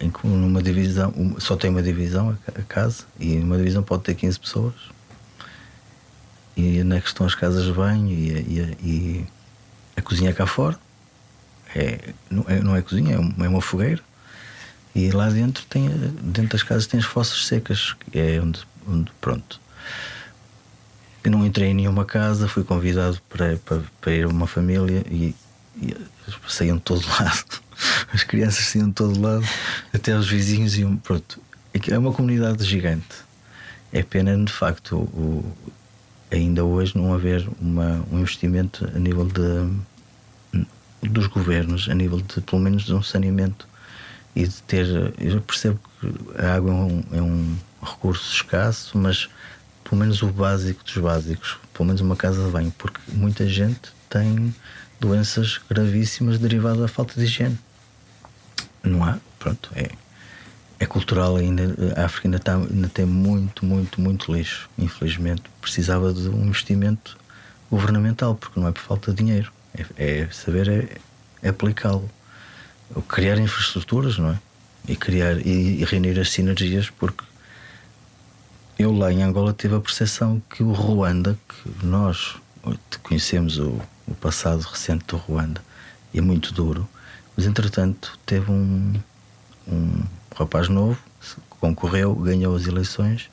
Em, 0.00 0.12
numa 0.24 0.62
divisão, 0.62 1.12
só 1.38 1.56
tem 1.56 1.70
uma 1.70 1.82
divisão 1.82 2.36
a 2.46 2.62
casa 2.62 3.04
e 3.18 3.36
uma 3.38 3.56
divisão 3.56 3.82
pode 3.82 4.04
ter 4.04 4.14
15 4.14 4.38
pessoas 4.38 4.74
e 6.56 6.80
onde 6.80 6.96
é 6.96 7.00
que 7.00 7.08
estão 7.08 7.26
as 7.26 7.34
casas 7.34 7.64
de 7.64 7.72
banho 7.72 8.08
e, 8.08 8.30
e, 8.30 8.78
e 8.82 9.26
a 9.96 10.02
cozinha 10.02 10.32
cá 10.32 10.46
fora. 10.46 10.78
É, 11.74 12.14
não, 12.30 12.44
é, 12.48 12.60
não 12.60 12.74
é 12.74 12.80
cozinha, 12.80 13.16
é 13.16 13.18
uma, 13.18 13.44
é 13.44 13.48
uma 13.48 13.60
fogueira. 13.60 14.02
E 14.94 15.10
lá 15.10 15.28
dentro, 15.28 15.64
tem, 15.66 15.88
dentro 16.22 16.52
das 16.52 16.62
casas, 16.62 16.86
tem 16.86 16.98
as 16.98 17.04
fossas 17.04 17.46
secas, 17.46 17.92
que 17.92 18.18
é 18.18 18.40
onde, 18.40 18.60
onde 18.88 19.12
pronto. 19.20 19.60
Eu 21.22 21.30
não 21.30 21.44
entrei 21.44 21.70
em 21.70 21.74
nenhuma 21.74 22.04
casa, 22.04 22.48
fui 22.48 22.64
convidado 22.64 23.20
para, 23.28 23.56
para, 23.58 23.82
para 24.00 24.12
ir 24.14 24.24
a 24.24 24.28
uma 24.28 24.46
família 24.46 25.04
e, 25.10 25.34
e 25.76 25.94
saíam 26.48 26.76
de 26.76 26.82
todo 26.82 27.04
lado. 27.20 27.60
As 28.14 28.22
crianças 28.24 28.64
saíam 28.68 28.88
de 28.88 28.94
todo 28.94 29.20
lado, 29.20 29.46
até 29.92 30.16
os 30.16 30.28
vizinhos 30.28 30.78
iam. 30.78 30.96
Pronto. 30.96 31.42
É 31.90 31.98
uma 31.98 32.12
comunidade 32.12 32.64
gigante. 32.64 33.26
É 33.92 34.02
pena, 34.02 34.34
de 34.42 34.52
facto, 34.52 34.96
o, 34.96 35.44
ainda 36.30 36.64
hoje 36.64 36.96
não 36.96 37.14
haver 37.14 37.48
uma, 37.60 38.04
um 38.10 38.18
investimento 38.18 38.90
a 38.94 38.98
nível 38.98 39.26
de, 39.26 40.66
dos 41.08 41.26
governos, 41.26 41.88
a 41.88 41.94
nível 41.94 42.20
de 42.20 42.40
pelo 42.40 42.60
menos 42.60 42.84
de 42.84 42.94
um 42.94 43.02
saneamento 43.02 43.68
e 44.34 44.46
de 44.46 44.62
ter. 44.62 44.86
Eu 45.18 45.40
percebo 45.40 45.78
que 46.00 46.40
a 46.40 46.54
água 46.54 46.70
é 46.70 46.74
um, 46.74 47.04
é 47.12 47.22
um 47.22 47.56
recurso 47.82 48.32
escasso, 48.32 48.98
mas 48.98 49.28
pelo 49.84 50.00
menos 50.00 50.22
o 50.22 50.28
básico 50.28 50.82
dos 50.84 50.96
básicos, 50.98 51.58
pelo 51.72 51.86
menos 51.86 52.00
uma 52.00 52.16
casa 52.16 52.44
de 52.44 52.50
banho, 52.50 52.72
porque 52.76 53.00
muita 53.12 53.48
gente 53.48 53.92
tem 54.10 54.54
doenças 54.98 55.60
gravíssimas 55.68 56.38
derivadas 56.38 56.80
da 56.80 56.88
falta 56.88 57.14
de 57.14 57.24
higiene. 57.24 57.58
Não 58.82 59.04
há, 59.04 59.18
pronto, 59.38 59.70
é 59.74 59.90
é 60.78 60.86
cultural 60.86 61.36
ainda. 61.36 61.74
A 61.96 62.04
África 62.04 62.28
ainda, 62.28 62.36
está, 62.36 62.56
ainda 62.56 62.88
tem 62.88 63.06
muito, 63.06 63.64
muito, 63.64 64.00
muito 64.00 64.32
lixo. 64.32 64.68
Infelizmente, 64.78 65.42
precisava 65.60 66.12
de 66.12 66.28
um 66.28 66.46
investimento 66.46 67.16
governamental, 67.70 68.34
porque 68.34 68.58
não 68.60 68.68
é 68.68 68.72
por 68.72 68.82
falta 68.82 69.10
de 69.12 69.18
dinheiro, 69.18 69.52
é, 69.74 70.22
é 70.22 70.28
saber 70.30 70.68
é, 70.68 70.98
é 71.42 71.48
aplicá-lo. 71.48 72.08
Criar 73.08 73.38
infraestruturas, 73.38 74.18
não 74.18 74.30
é? 74.30 74.38
E 74.88 74.94
criar 74.94 75.38
e, 75.44 75.80
e 75.80 75.84
reunir 75.84 76.18
as 76.20 76.30
sinergias, 76.30 76.88
porque 76.88 77.24
eu 78.78 78.92
lá 78.92 79.12
em 79.12 79.22
Angola 79.22 79.52
tive 79.52 79.74
a 79.74 79.80
percepção 79.80 80.40
que 80.48 80.62
o 80.62 80.70
Ruanda, 80.70 81.36
que 81.48 81.84
nós 81.84 82.36
conhecemos 83.02 83.58
o, 83.58 83.80
o 84.06 84.14
passado 84.14 84.60
recente 84.60 85.04
do 85.06 85.16
Ruanda, 85.16 85.60
é 86.14 86.20
muito 86.20 86.52
duro, 86.52 86.88
mas 87.36 87.46
entretanto 87.46 88.18
teve 88.24 88.50
um, 88.50 88.94
um 89.68 90.02
rapaz 90.36 90.68
novo, 90.68 90.98
concorreu, 91.60 92.14
ganhou 92.14 92.54
as 92.54 92.66
eleições 92.66 93.30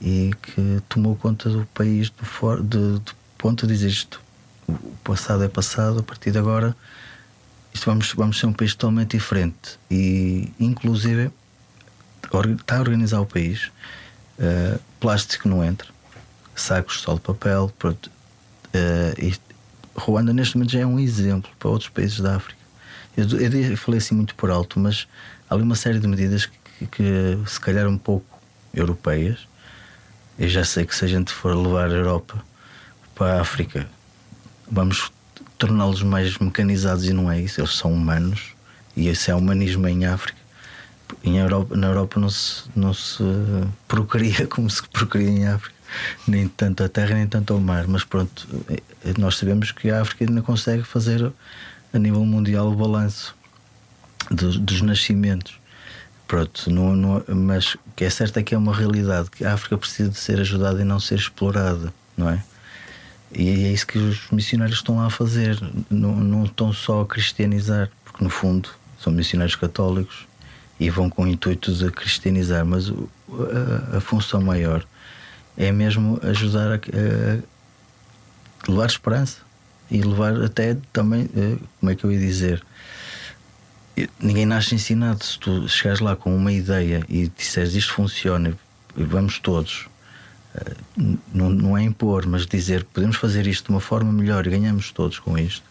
e 0.00 0.32
que 0.42 0.82
tomou 0.88 1.16
conta 1.16 1.50
do 1.50 1.66
país 1.74 2.10
do, 2.10 2.24
for, 2.24 2.62
de, 2.62 2.98
de 3.00 3.12
ponto 3.36 3.66
de 3.66 3.74
dizer 3.74 3.88
isto. 3.88 4.20
O 4.68 4.96
passado 5.04 5.44
é 5.44 5.48
passado, 5.48 6.00
a 6.00 6.02
partir 6.02 6.30
de 6.30 6.38
agora 6.38 6.74
isto 7.76 7.84
vamos, 7.84 8.12
vamos 8.14 8.38
ser 8.38 8.46
um 8.46 8.54
país 8.54 8.74
totalmente 8.74 9.18
diferente 9.18 9.78
e 9.90 10.50
inclusive 10.58 11.30
está 12.24 12.78
a 12.78 12.80
organizar 12.80 13.20
o 13.20 13.26
país. 13.26 13.70
Uh, 14.38 14.80
plástico 14.98 15.46
não 15.46 15.62
entra, 15.62 15.88
sacos 16.54 17.00
só 17.00 17.14
de 17.14 17.20
papel. 17.20 17.70
Pronto. 17.78 18.10
Uh, 18.74 19.36
Ruanda 19.94 20.32
neste 20.32 20.56
momento 20.56 20.72
já 20.72 20.80
é 20.80 20.86
um 20.86 20.98
exemplo 20.98 21.50
para 21.58 21.68
outros 21.68 21.90
países 21.90 22.18
da 22.20 22.36
África. 22.36 22.60
Eu, 23.14 23.26
eu 23.26 23.76
falei 23.76 23.98
assim 23.98 24.14
muito 24.14 24.34
por 24.34 24.50
alto, 24.50 24.80
mas 24.80 25.06
há 25.48 25.54
ali 25.54 25.62
uma 25.62 25.76
série 25.76 25.98
de 25.98 26.06
medidas 26.06 26.46
que, 26.46 26.86
que, 26.86 27.38
se 27.46 27.60
calhar 27.60 27.86
um 27.86 27.98
pouco 27.98 28.26
europeias. 28.74 29.48
Eu 30.38 30.48
já 30.48 30.64
sei 30.64 30.84
que 30.84 30.94
se 30.94 31.04
a 31.04 31.08
gente 31.08 31.32
for 31.32 31.54
levar 31.54 31.90
a 31.90 31.94
Europa 31.94 32.44
para 33.14 33.38
a 33.38 33.40
África, 33.40 33.88
vamos 34.70 35.10
torná-los 35.58 36.02
mais 36.02 36.36
mecanizados 36.38 37.06
e 37.06 37.12
não 37.12 37.30
é 37.30 37.40
isso. 37.40 37.60
Eles 37.60 37.74
são 37.74 37.92
humanos 37.92 38.54
e 38.96 39.08
esse 39.08 39.30
é 39.30 39.34
o 39.34 39.38
humanismo 39.38 39.86
em 39.88 40.04
África. 40.04 40.38
Em 41.22 41.38
Europa, 41.38 41.76
na 41.76 41.86
Europa 41.86 42.20
não 42.20 42.28
se, 42.28 42.64
não 42.74 42.92
se 42.92 43.22
procria 43.86 44.46
como 44.48 44.68
se 44.68 44.82
procria 44.88 45.28
em 45.28 45.46
África. 45.46 45.76
Nem 46.26 46.48
tanto 46.48 46.82
a 46.82 46.88
terra, 46.88 47.14
nem 47.14 47.28
tanto 47.28 47.56
o 47.56 47.60
mar. 47.60 47.86
Mas 47.86 48.02
pronto, 48.04 48.46
nós 49.16 49.36
sabemos 49.36 49.70
que 49.70 49.88
a 49.88 50.02
África 50.02 50.24
ainda 50.24 50.42
consegue 50.42 50.82
fazer 50.82 51.32
a 51.92 51.98
nível 51.98 52.24
mundial 52.26 52.68
o 52.68 52.74
balanço 52.74 53.35
dos, 54.30 54.58
dos 54.58 54.82
nascimentos. 54.82 55.58
Pronto, 56.26 56.70
não, 56.70 56.96
não, 56.96 57.24
mas 57.28 57.74
o 57.74 57.78
que 57.94 58.04
é 58.04 58.10
certo 58.10 58.38
é 58.38 58.42
que 58.42 58.54
é 58.54 58.58
uma 58.58 58.74
realidade 58.74 59.30
que 59.30 59.44
a 59.44 59.54
África 59.54 59.78
precisa 59.78 60.10
de 60.10 60.18
ser 60.18 60.40
ajudada 60.40 60.80
e 60.80 60.84
não 60.84 60.98
ser 60.98 61.16
explorada, 61.16 61.92
não 62.16 62.28
é? 62.28 62.42
E 63.32 63.48
é 63.48 63.72
isso 63.72 63.86
que 63.86 63.98
os 63.98 64.28
missionários 64.30 64.78
estão 64.78 64.96
lá 64.96 65.06
a 65.06 65.10
fazer. 65.10 65.58
Não, 65.90 66.16
não 66.16 66.44
estão 66.44 66.72
só 66.72 67.02
a 67.02 67.06
cristianizar, 67.06 67.90
porque 68.04 68.24
no 68.24 68.30
fundo 68.30 68.70
são 68.98 69.12
missionários 69.12 69.56
católicos 69.56 70.26
e 70.78 70.90
vão 70.90 71.08
com 71.08 71.24
o 71.24 71.26
intuito 71.26 71.72
de 71.72 71.90
cristianizar, 71.90 72.64
mas 72.64 72.90
a, 72.90 73.96
a 73.96 74.00
função 74.00 74.40
maior 74.40 74.84
é 75.56 75.72
mesmo 75.72 76.20
ajudar 76.22 76.72
a, 76.72 76.76
a, 76.76 78.70
levar 78.70 78.86
esperança 78.86 79.38
e 79.90 80.02
levar 80.02 80.40
até 80.42 80.76
também, 80.92 81.30
eh, 81.36 81.56
como 81.80 81.92
é 81.92 81.94
que 81.94 82.04
eu 82.04 82.12
ia 82.12 82.18
dizer? 82.18 82.62
Ninguém 84.20 84.46
nasce 84.46 84.74
ensinado. 84.74 85.24
Se 85.24 85.38
tu 85.38 85.68
chegares 85.68 86.00
lá 86.00 86.14
com 86.14 86.36
uma 86.36 86.52
ideia 86.52 87.04
e 87.08 87.28
disseres 87.28 87.74
isto 87.74 87.94
funciona 87.94 88.56
e 88.96 89.02
vamos 89.02 89.38
todos, 89.38 89.88
eh, 90.54 90.74
não, 91.32 91.50
não 91.50 91.78
é 91.78 91.82
impor, 91.82 92.26
mas 92.26 92.46
dizer 92.46 92.84
podemos 92.84 93.16
fazer 93.16 93.46
isto 93.46 93.66
de 93.66 93.70
uma 93.70 93.80
forma 93.80 94.12
melhor 94.12 94.46
e 94.46 94.50
ganhamos 94.50 94.90
todos 94.90 95.18
com 95.18 95.38
isto, 95.38 95.64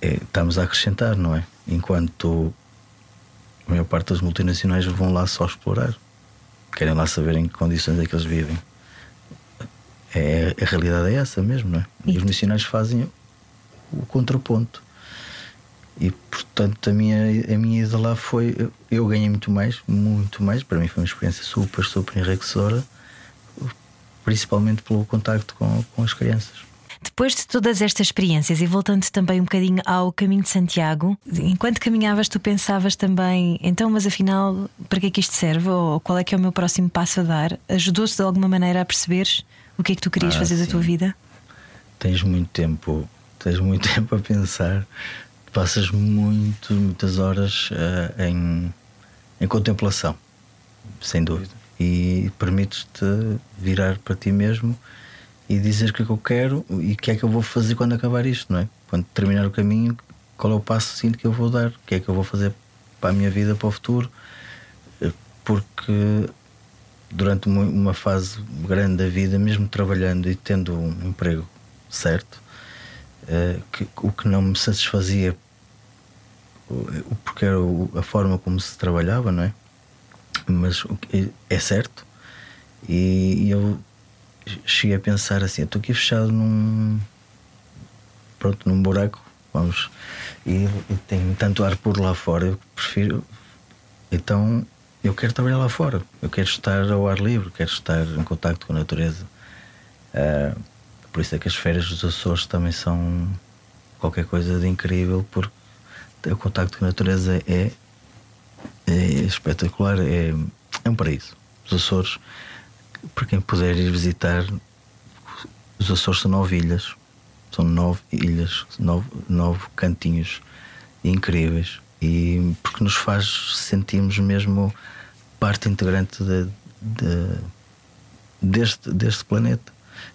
é, 0.00 0.14
estamos 0.14 0.58
a 0.58 0.64
acrescentar, 0.64 1.16
não 1.16 1.34
é? 1.34 1.44
Enquanto 1.66 2.52
a 3.66 3.70
maior 3.70 3.84
parte 3.84 4.12
das 4.12 4.20
multinacionais 4.20 4.86
vão 4.86 5.12
lá 5.12 5.26
só 5.26 5.44
explorar, 5.44 5.94
querem 6.72 6.94
lá 6.94 7.06
saber 7.06 7.36
em 7.36 7.46
que 7.46 7.54
condições 7.54 7.98
é 7.98 8.06
que 8.06 8.14
eles 8.14 8.24
vivem. 8.24 8.58
É, 10.14 10.54
a 10.60 10.64
realidade 10.64 11.14
é 11.14 11.18
essa 11.18 11.42
mesmo, 11.42 11.70
não 11.70 11.80
é? 11.80 11.86
E 12.06 12.16
os 12.16 12.24
missionários 12.24 12.66
fazem 12.66 13.10
o 13.92 14.06
contraponto. 14.06 14.82
E 16.00 16.10
portanto 16.10 16.90
a 16.90 16.92
minha, 16.92 17.16
a 17.52 17.58
minha 17.58 17.82
ida 17.82 17.98
lá 17.98 18.14
foi. 18.14 18.54
Eu 18.90 19.06
ganhei 19.06 19.28
muito 19.28 19.50
mais, 19.50 19.80
muito 19.86 20.42
mais. 20.42 20.62
Para 20.62 20.78
mim 20.78 20.86
foi 20.88 21.02
uma 21.02 21.06
experiência 21.06 21.42
super, 21.42 21.84
super 21.84 22.16
enriquecedora, 22.18 22.84
principalmente 24.24 24.82
pelo 24.82 25.04
contacto 25.04 25.54
com, 25.54 25.82
com 25.94 26.02
as 26.02 26.12
crianças. 26.14 26.68
Depois 27.02 27.34
de 27.34 27.46
todas 27.46 27.80
estas 27.80 28.08
experiências 28.08 28.60
e 28.60 28.66
voltando 28.66 29.08
também 29.10 29.40
um 29.40 29.44
bocadinho 29.44 29.80
ao 29.86 30.12
caminho 30.12 30.42
de 30.42 30.48
Santiago, 30.48 31.16
enquanto 31.32 31.78
caminhavas, 31.78 32.28
tu 32.28 32.40
pensavas 32.40 32.96
também, 32.96 33.58
então, 33.62 33.88
mas 33.88 34.04
afinal, 34.04 34.68
para 34.88 34.98
que 34.98 35.06
é 35.06 35.10
que 35.10 35.20
isto 35.20 35.32
serve? 35.32 35.68
Ou 35.68 36.00
qual 36.00 36.18
é 36.18 36.24
que 36.24 36.34
é 36.34 36.38
o 36.38 36.40
meu 36.40 36.50
próximo 36.50 36.88
passo 36.90 37.20
a 37.20 37.22
dar? 37.22 37.58
Ajudou-se 37.68 38.16
de 38.16 38.22
alguma 38.22 38.48
maneira 38.48 38.80
a 38.80 38.84
perceberes 38.84 39.44
o 39.78 39.82
que 39.84 39.92
é 39.92 39.94
que 39.94 40.02
tu 40.02 40.10
querias 40.10 40.34
Ah, 40.34 40.38
fazer 40.40 40.56
da 40.56 40.64
sim. 40.64 40.70
tua 40.72 40.80
vida? 40.80 41.14
Tens 42.00 42.22
muito 42.22 42.48
tempo, 42.48 43.08
tens 43.38 43.60
muito 43.60 43.88
tempo 43.94 44.16
a 44.16 44.18
pensar, 44.18 44.84
passas 45.50 45.90
muito, 45.90 46.72
muitas 46.74 47.18
horas 47.18 47.70
eh, 47.72 48.28
em, 48.28 48.72
em 49.40 49.46
contemplação, 49.46 50.16
sem 51.00 51.22
dúvida. 51.24 51.52
E 51.80 52.30
permites-te 52.38 53.04
virar 53.58 53.98
para 53.98 54.16
ti 54.16 54.32
mesmo 54.32 54.76
e 55.48 55.58
dizer 55.58 55.90
o 55.90 55.92
que 55.92 56.02
é 56.02 56.04
que 56.04 56.10
eu 56.12 56.18
quero 56.18 56.64
e 56.70 56.92
o 56.92 56.96
que 56.96 57.10
é 57.10 57.16
que 57.16 57.22
eu 57.24 57.28
vou 57.28 57.42
fazer 57.42 57.74
quando 57.74 57.94
acabar 57.94 58.26
isto, 58.26 58.52
não 58.52 58.60
é? 58.60 58.68
Quando 58.88 59.04
terminar 59.14 59.46
o 59.46 59.50
caminho, 59.50 59.96
qual 60.36 60.52
é 60.52 60.56
o 60.56 60.60
passo 60.60 60.96
seguinte 60.96 61.18
que 61.18 61.26
eu 61.26 61.32
vou 61.32 61.50
dar? 61.50 61.68
O 61.68 61.74
que 61.86 61.96
é 61.96 62.00
que 62.00 62.08
eu 62.08 62.14
vou 62.14 62.24
fazer 62.24 62.52
para 63.00 63.10
a 63.10 63.12
minha 63.12 63.30
vida, 63.30 63.54
para 63.54 63.68
o 63.68 63.70
futuro? 63.70 64.10
Eh, 65.00 65.12
Porque 65.44 66.28
durante 67.10 67.48
uma 67.48 67.94
fase 67.94 68.40
grande 68.66 68.96
da 69.04 69.08
vida, 69.08 69.38
mesmo 69.38 69.66
trabalhando 69.68 70.30
e 70.30 70.34
tendo 70.34 70.74
um 70.78 71.08
emprego 71.08 71.48
certo, 71.88 72.42
eh, 73.28 73.58
que- 73.72 73.86
o 73.98 74.10
que 74.12 74.26
não 74.28 74.42
me 74.42 74.56
satisfazia, 74.56 75.36
porque 77.24 77.44
era 77.44 77.56
a 77.96 78.02
forma 78.02 78.38
como 78.38 78.60
se 78.60 78.76
trabalhava, 78.76 79.32
não 79.32 79.42
é? 79.44 79.52
Mas 80.46 80.82
que- 80.82 81.30
é 81.48 81.58
certo, 81.58 82.06
e, 82.88 83.48
eu 83.50 83.78
cheguei 84.64 84.96
a 84.96 85.00
pensar 85.00 85.42
assim: 85.42 85.62
estou 85.62 85.78
aqui 85.80 85.92
fechado 85.94 86.30
num. 86.32 86.98
Pronto, 88.38 88.68
num 88.68 88.80
buraco, 88.82 89.20
vamos, 89.52 89.90
e, 90.46 90.64
e 90.88 91.34
tanto 91.38 91.64
ar 91.64 91.76
por 91.76 91.98
lá 91.98 92.14
fora, 92.14 92.46
eu 92.46 92.60
prefiro. 92.74 93.24
Então 94.12 94.64
eu 95.02 95.12
quero 95.14 95.32
trabalhar 95.32 95.58
lá 95.58 95.68
fora, 95.68 96.02
eu 96.22 96.30
quero 96.30 96.48
estar 96.48 96.90
ao 96.90 97.08
ar 97.08 97.18
livre, 97.18 97.50
quero 97.50 97.70
estar 97.70 98.04
em 98.06 98.22
contacto 98.24 98.66
com 98.66 98.72
a 98.72 98.76
natureza. 98.78 99.26
Ah, 100.14 100.54
por 101.12 101.20
isso 101.20 101.34
é 101.34 101.38
que 101.38 101.48
as 101.48 101.54
férias 101.54 101.88
dos 101.88 102.04
Açores 102.04 102.46
também 102.46 102.72
são 102.72 103.28
qualquer 103.98 104.24
coisa 104.26 104.58
de 104.60 104.66
incrível, 104.68 105.26
porque 105.30 105.50
o 106.30 106.36
contacto 106.36 106.78
com 106.78 106.84
a 106.84 106.88
natureza 106.88 107.42
é, 107.46 107.70
é 108.86 109.04
espetacular, 109.22 109.98
é, 110.00 110.32
é 110.84 110.90
um 110.90 110.94
paraíso. 110.94 111.36
Os 111.66 111.72
Açores, 111.72 112.18
para 113.14 113.26
quem 113.26 113.40
puder 113.40 113.76
ir 113.76 113.90
visitar, 113.90 114.44
os 115.78 115.90
Açores 115.90 116.20
são 116.20 116.30
nove 116.30 116.56
ilhas, 116.58 116.94
são 117.50 117.64
nove 117.64 118.00
ilhas, 118.12 118.66
nove, 118.78 119.06
nove 119.28 119.60
cantinhos 119.76 120.40
incríveis 121.02 121.80
e 122.02 122.54
porque 122.62 122.82
nos 122.84 122.94
faz 122.94 123.54
sentirmos 123.56 124.18
mesmo 124.18 124.72
parte 125.40 125.68
integrante 125.68 126.22
de, 126.22 126.48
de- 126.80 127.38
deste, 128.42 128.90
deste 128.92 129.24
planeta. 129.24 129.72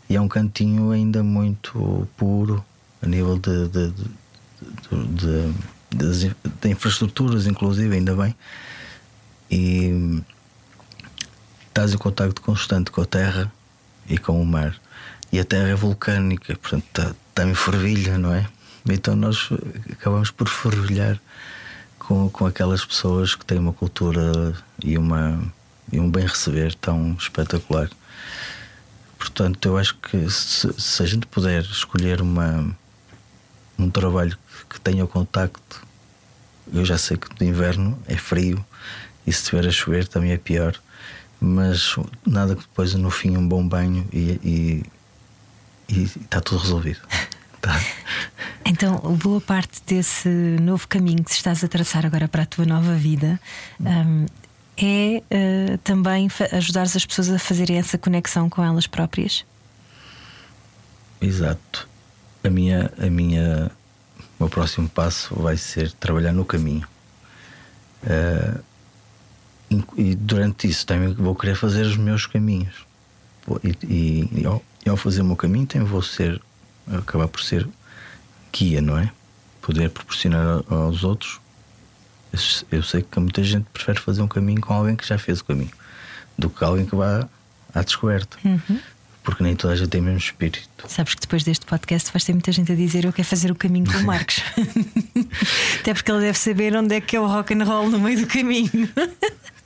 E 0.10 0.16
é 0.16 0.22
um 0.22 0.28
cantinho 0.28 0.92
ainda 0.92 1.24
muito 1.24 2.08
puro 2.18 2.64
a 3.02 3.08
nível 3.08 3.38
de, 3.38 3.68
de, 3.70 3.92
de, 3.92 5.54
de- 5.92 6.36
de 6.62 6.70
infraestruturas, 6.70 7.46
inclusive, 7.48 7.96
ainda 7.96 8.16
bem. 8.16 8.36
E 9.52 10.22
estás 11.68 11.94
em 11.94 11.98
contacto 11.98 12.42
constante 12.42 12.92
com 12.92 13.02
a 13.02 13.06
terra 13.06 13.52
e 14.08 14.18
com 14.18 14.42
o 14.42 14.46
mar. 14.46 14.76
E 15.32 15.40
a 15.40 15.46
terra 15.46 15.70
é 15.70 15.76
vulcânica, 15.76 16.56
portanto 16.58 16.86
está, 16.88 17.16
está 17.30 17.46
em 17.48 17.56
fervilha, 17.56 18.18
não 18.18 18.34
é? 18.34 18.48
Então 18.90 19.16
nós 19.16 19.50
acabamos 19.92 20.30
por 20.30 20.48
fervilhar 20.48 21.20
com, 21.98 22.30
com 22.30 22.46
aquelas 22.46 22.86
pessoas 22.86 23.34
que 23.34 23.46
têm 23.46 23.58
uma 23.58 23.74
cultura 23.74 24.54
e, 24.84 24.98
uma, 24.98 25.42
e 25.92 26.00
um 26.00 26.10
bem 26.10 26.26
receber 26.26 26.76
tão 26.76 27.16
espetacular. 27.20 27.90
Portanto, 29.24 29.70
eu 29.70 29.78
acho 29.78 29.96
que 30.00 30.30
se, 30.30 30.70
se 30.78 31.02
a 31.02 31.06
gente 31.06 31.26
puder 31.28 31.62
escolher 31.62 32.22
uma, 32.22 32.76
um 33.80 33.90
trabalho 33.90 34.38
que 34.70 34.82
tenha 34.82 35.06
o 35.06 35.08
contacto, 35.08 35.82
eu 36.74 36.84
já 36.84 36.98
sei 36.98 37.16
que 37.16 37.30
no 37.40 37.50
inverno 37.50 37.98
é 38.06 38.18
frio 38.18 38.64
e 39.26 39.32
se 39.32 39.40
estiver 39.40 39.66
a 39.66 39.72
chover 39.72 40.10
também 40.10 40.34
é 40.34 40.38
pior, 40.38 40.76
mas 41.40 41.96
nada 42.28 42.54
que 42.54 42.64
depois 42.64 42.94
no 42.96 43.10
fim 43.10 43.38
um 43.38 43.48
bom 43.48 43.66
banho 43.66 44.06
e, 44.12 44.84
está 45.88 46.42
tudo 46.42 46.60
resolvido. 46.60 47.00
Tá. 47.64 47.80
Então, 48.66 48.98
boa 49.24 49.40
parte 49.40 49.82
desse 49.88 50.28
novo 50.28 50.86
caminho 50.86 51.24
que 51.24 51.32
estás 51.32 51.64
a 51.64 51.68
traçar 51.70 52.06
agora 52.06 52.28
para 52.28 52.44
a 52.44 52.46
tua 52.46 52.66
nova 52.66 52.94
vida 52.96 53.40
hum, 53.80 54.26
é 54.78 55.22
eh, 55.30 55.78
também 55.84 56.28
ajudares 56.52 56.96
as 56.96 57.06
pessoas 57.06 57.30
a 57.30 57.40
fazerem 57.40 57.78
essa 57.78 57.98
conexão 57.98 58.50
com 58.50 58.64
elas 58.64 58.88
próprias. 58.88 59.46
Exato. 61.22 61.88
A 62.44 62.50
minha, 62.50 62.92
a 63.00 63.06
minha, 63.10 63.72
o 64.40 64.44
meu 64.44 64.50
próximo 64.50 64.90
passo 64.90 65.34
vai 65.36 65.56
ser 65.58 65.92
trabalhar 65.94 66.34
no 66.34 66.44
caminho. 66.44 66.86
In- 69.72 69.84
e 69.98 70.16
durante 70.16 70.68
isso 70.68 70.86
também 70.86 71.14
vou 71.14 71.36
querer 71.36 71.56
fazer 71.56 71.86
os 71.86 71.96
meus 71.98 72.26
caminhos. 72.26 72.86
E, 73.64 74.28
e- 74.42 74.46
ao, 74.46 74.62
ao 74.88 74.98
fazer 74.98 75.22
o 75.22 75.26
meu 75.26 75.36
caminho, 75.36 75.66
também 75.66 75.88
vou 75.88 76.02
ser, 76.02 76.42
acabar 76.92 77.28
por 77.28 77.42
ser 77.42 77.68
guia, 78.52 78.82
não 78.82 78.98
é? 78.98 79.10
Poder 79.62 79.90
proporcionar 79.90 80.62
aos 80.70 81.04
outros. 81.04 81.40
Eu- 82.72 82.84
sei 82.84 83.02
que 83.04 83.20
muita 83.20 83.44
gente 83.44 83.66
prefere 83.72 84.00
fazer 84.00 84.22
um 84.22 84.28
caminho 84.28 84.60
com 84.62 84.74
alguém 84.74 84.96
que 84.96 85.08
já 85.08 85.18
fez 85.18 85.40
o 85.40 85.46
caminho 85.46 85.72
do 86.38 86.50
que 86.50 86.64
alguém 86.64 86.86
que 86.86 86.96
vá 86.96 87.28
à 87.74 87.82
descoberta. 87.84 88.38
Porque 89.24 89.42
nem 89.42 89.56
toda 89.56 89.74
a 89.74 89.76
gente 89.78 89.88
tem 89.90 90.02
o 90.02 90.04
mesmo 90.04 90.20
espírito. 90.20 90.68
Sabes 90.88 91.14
que 91.16 91.22
depois 91.22 91.44
deste 91.44 91.66
podcast 91.66 92.12
vais 92.12 92.24
ter 92.26 92.34
muita 92.34 92.52
gente 92.52 92.72
a 92.72 92.76
dizer 92.76 93.06
eu 93.06 93.14
quero 93.14 93.28
fazer 93.28 93.52
o 93.52 93.56
caminho 93.56 93.86
com 93.90 94.00
o 94.00 94.04
Marcos. 94.04 94.42
Até 95.80 95.94
porque 95.94 96.12
ele 96.12 96.20
deve 96.22 96.38
saber 96.38 96.76
onde 96.76 96.96
é 96.96 97.00
que 97.02 97.16
é 97.16 97.20
o 97.22 97.28
rock 97.28 97.54
and 97.54 97.64
roll 97.64 97.90
no 97.90 98.00
meio 98.00 98.20
do 98.20 98.28
caminho. 98.28 98.90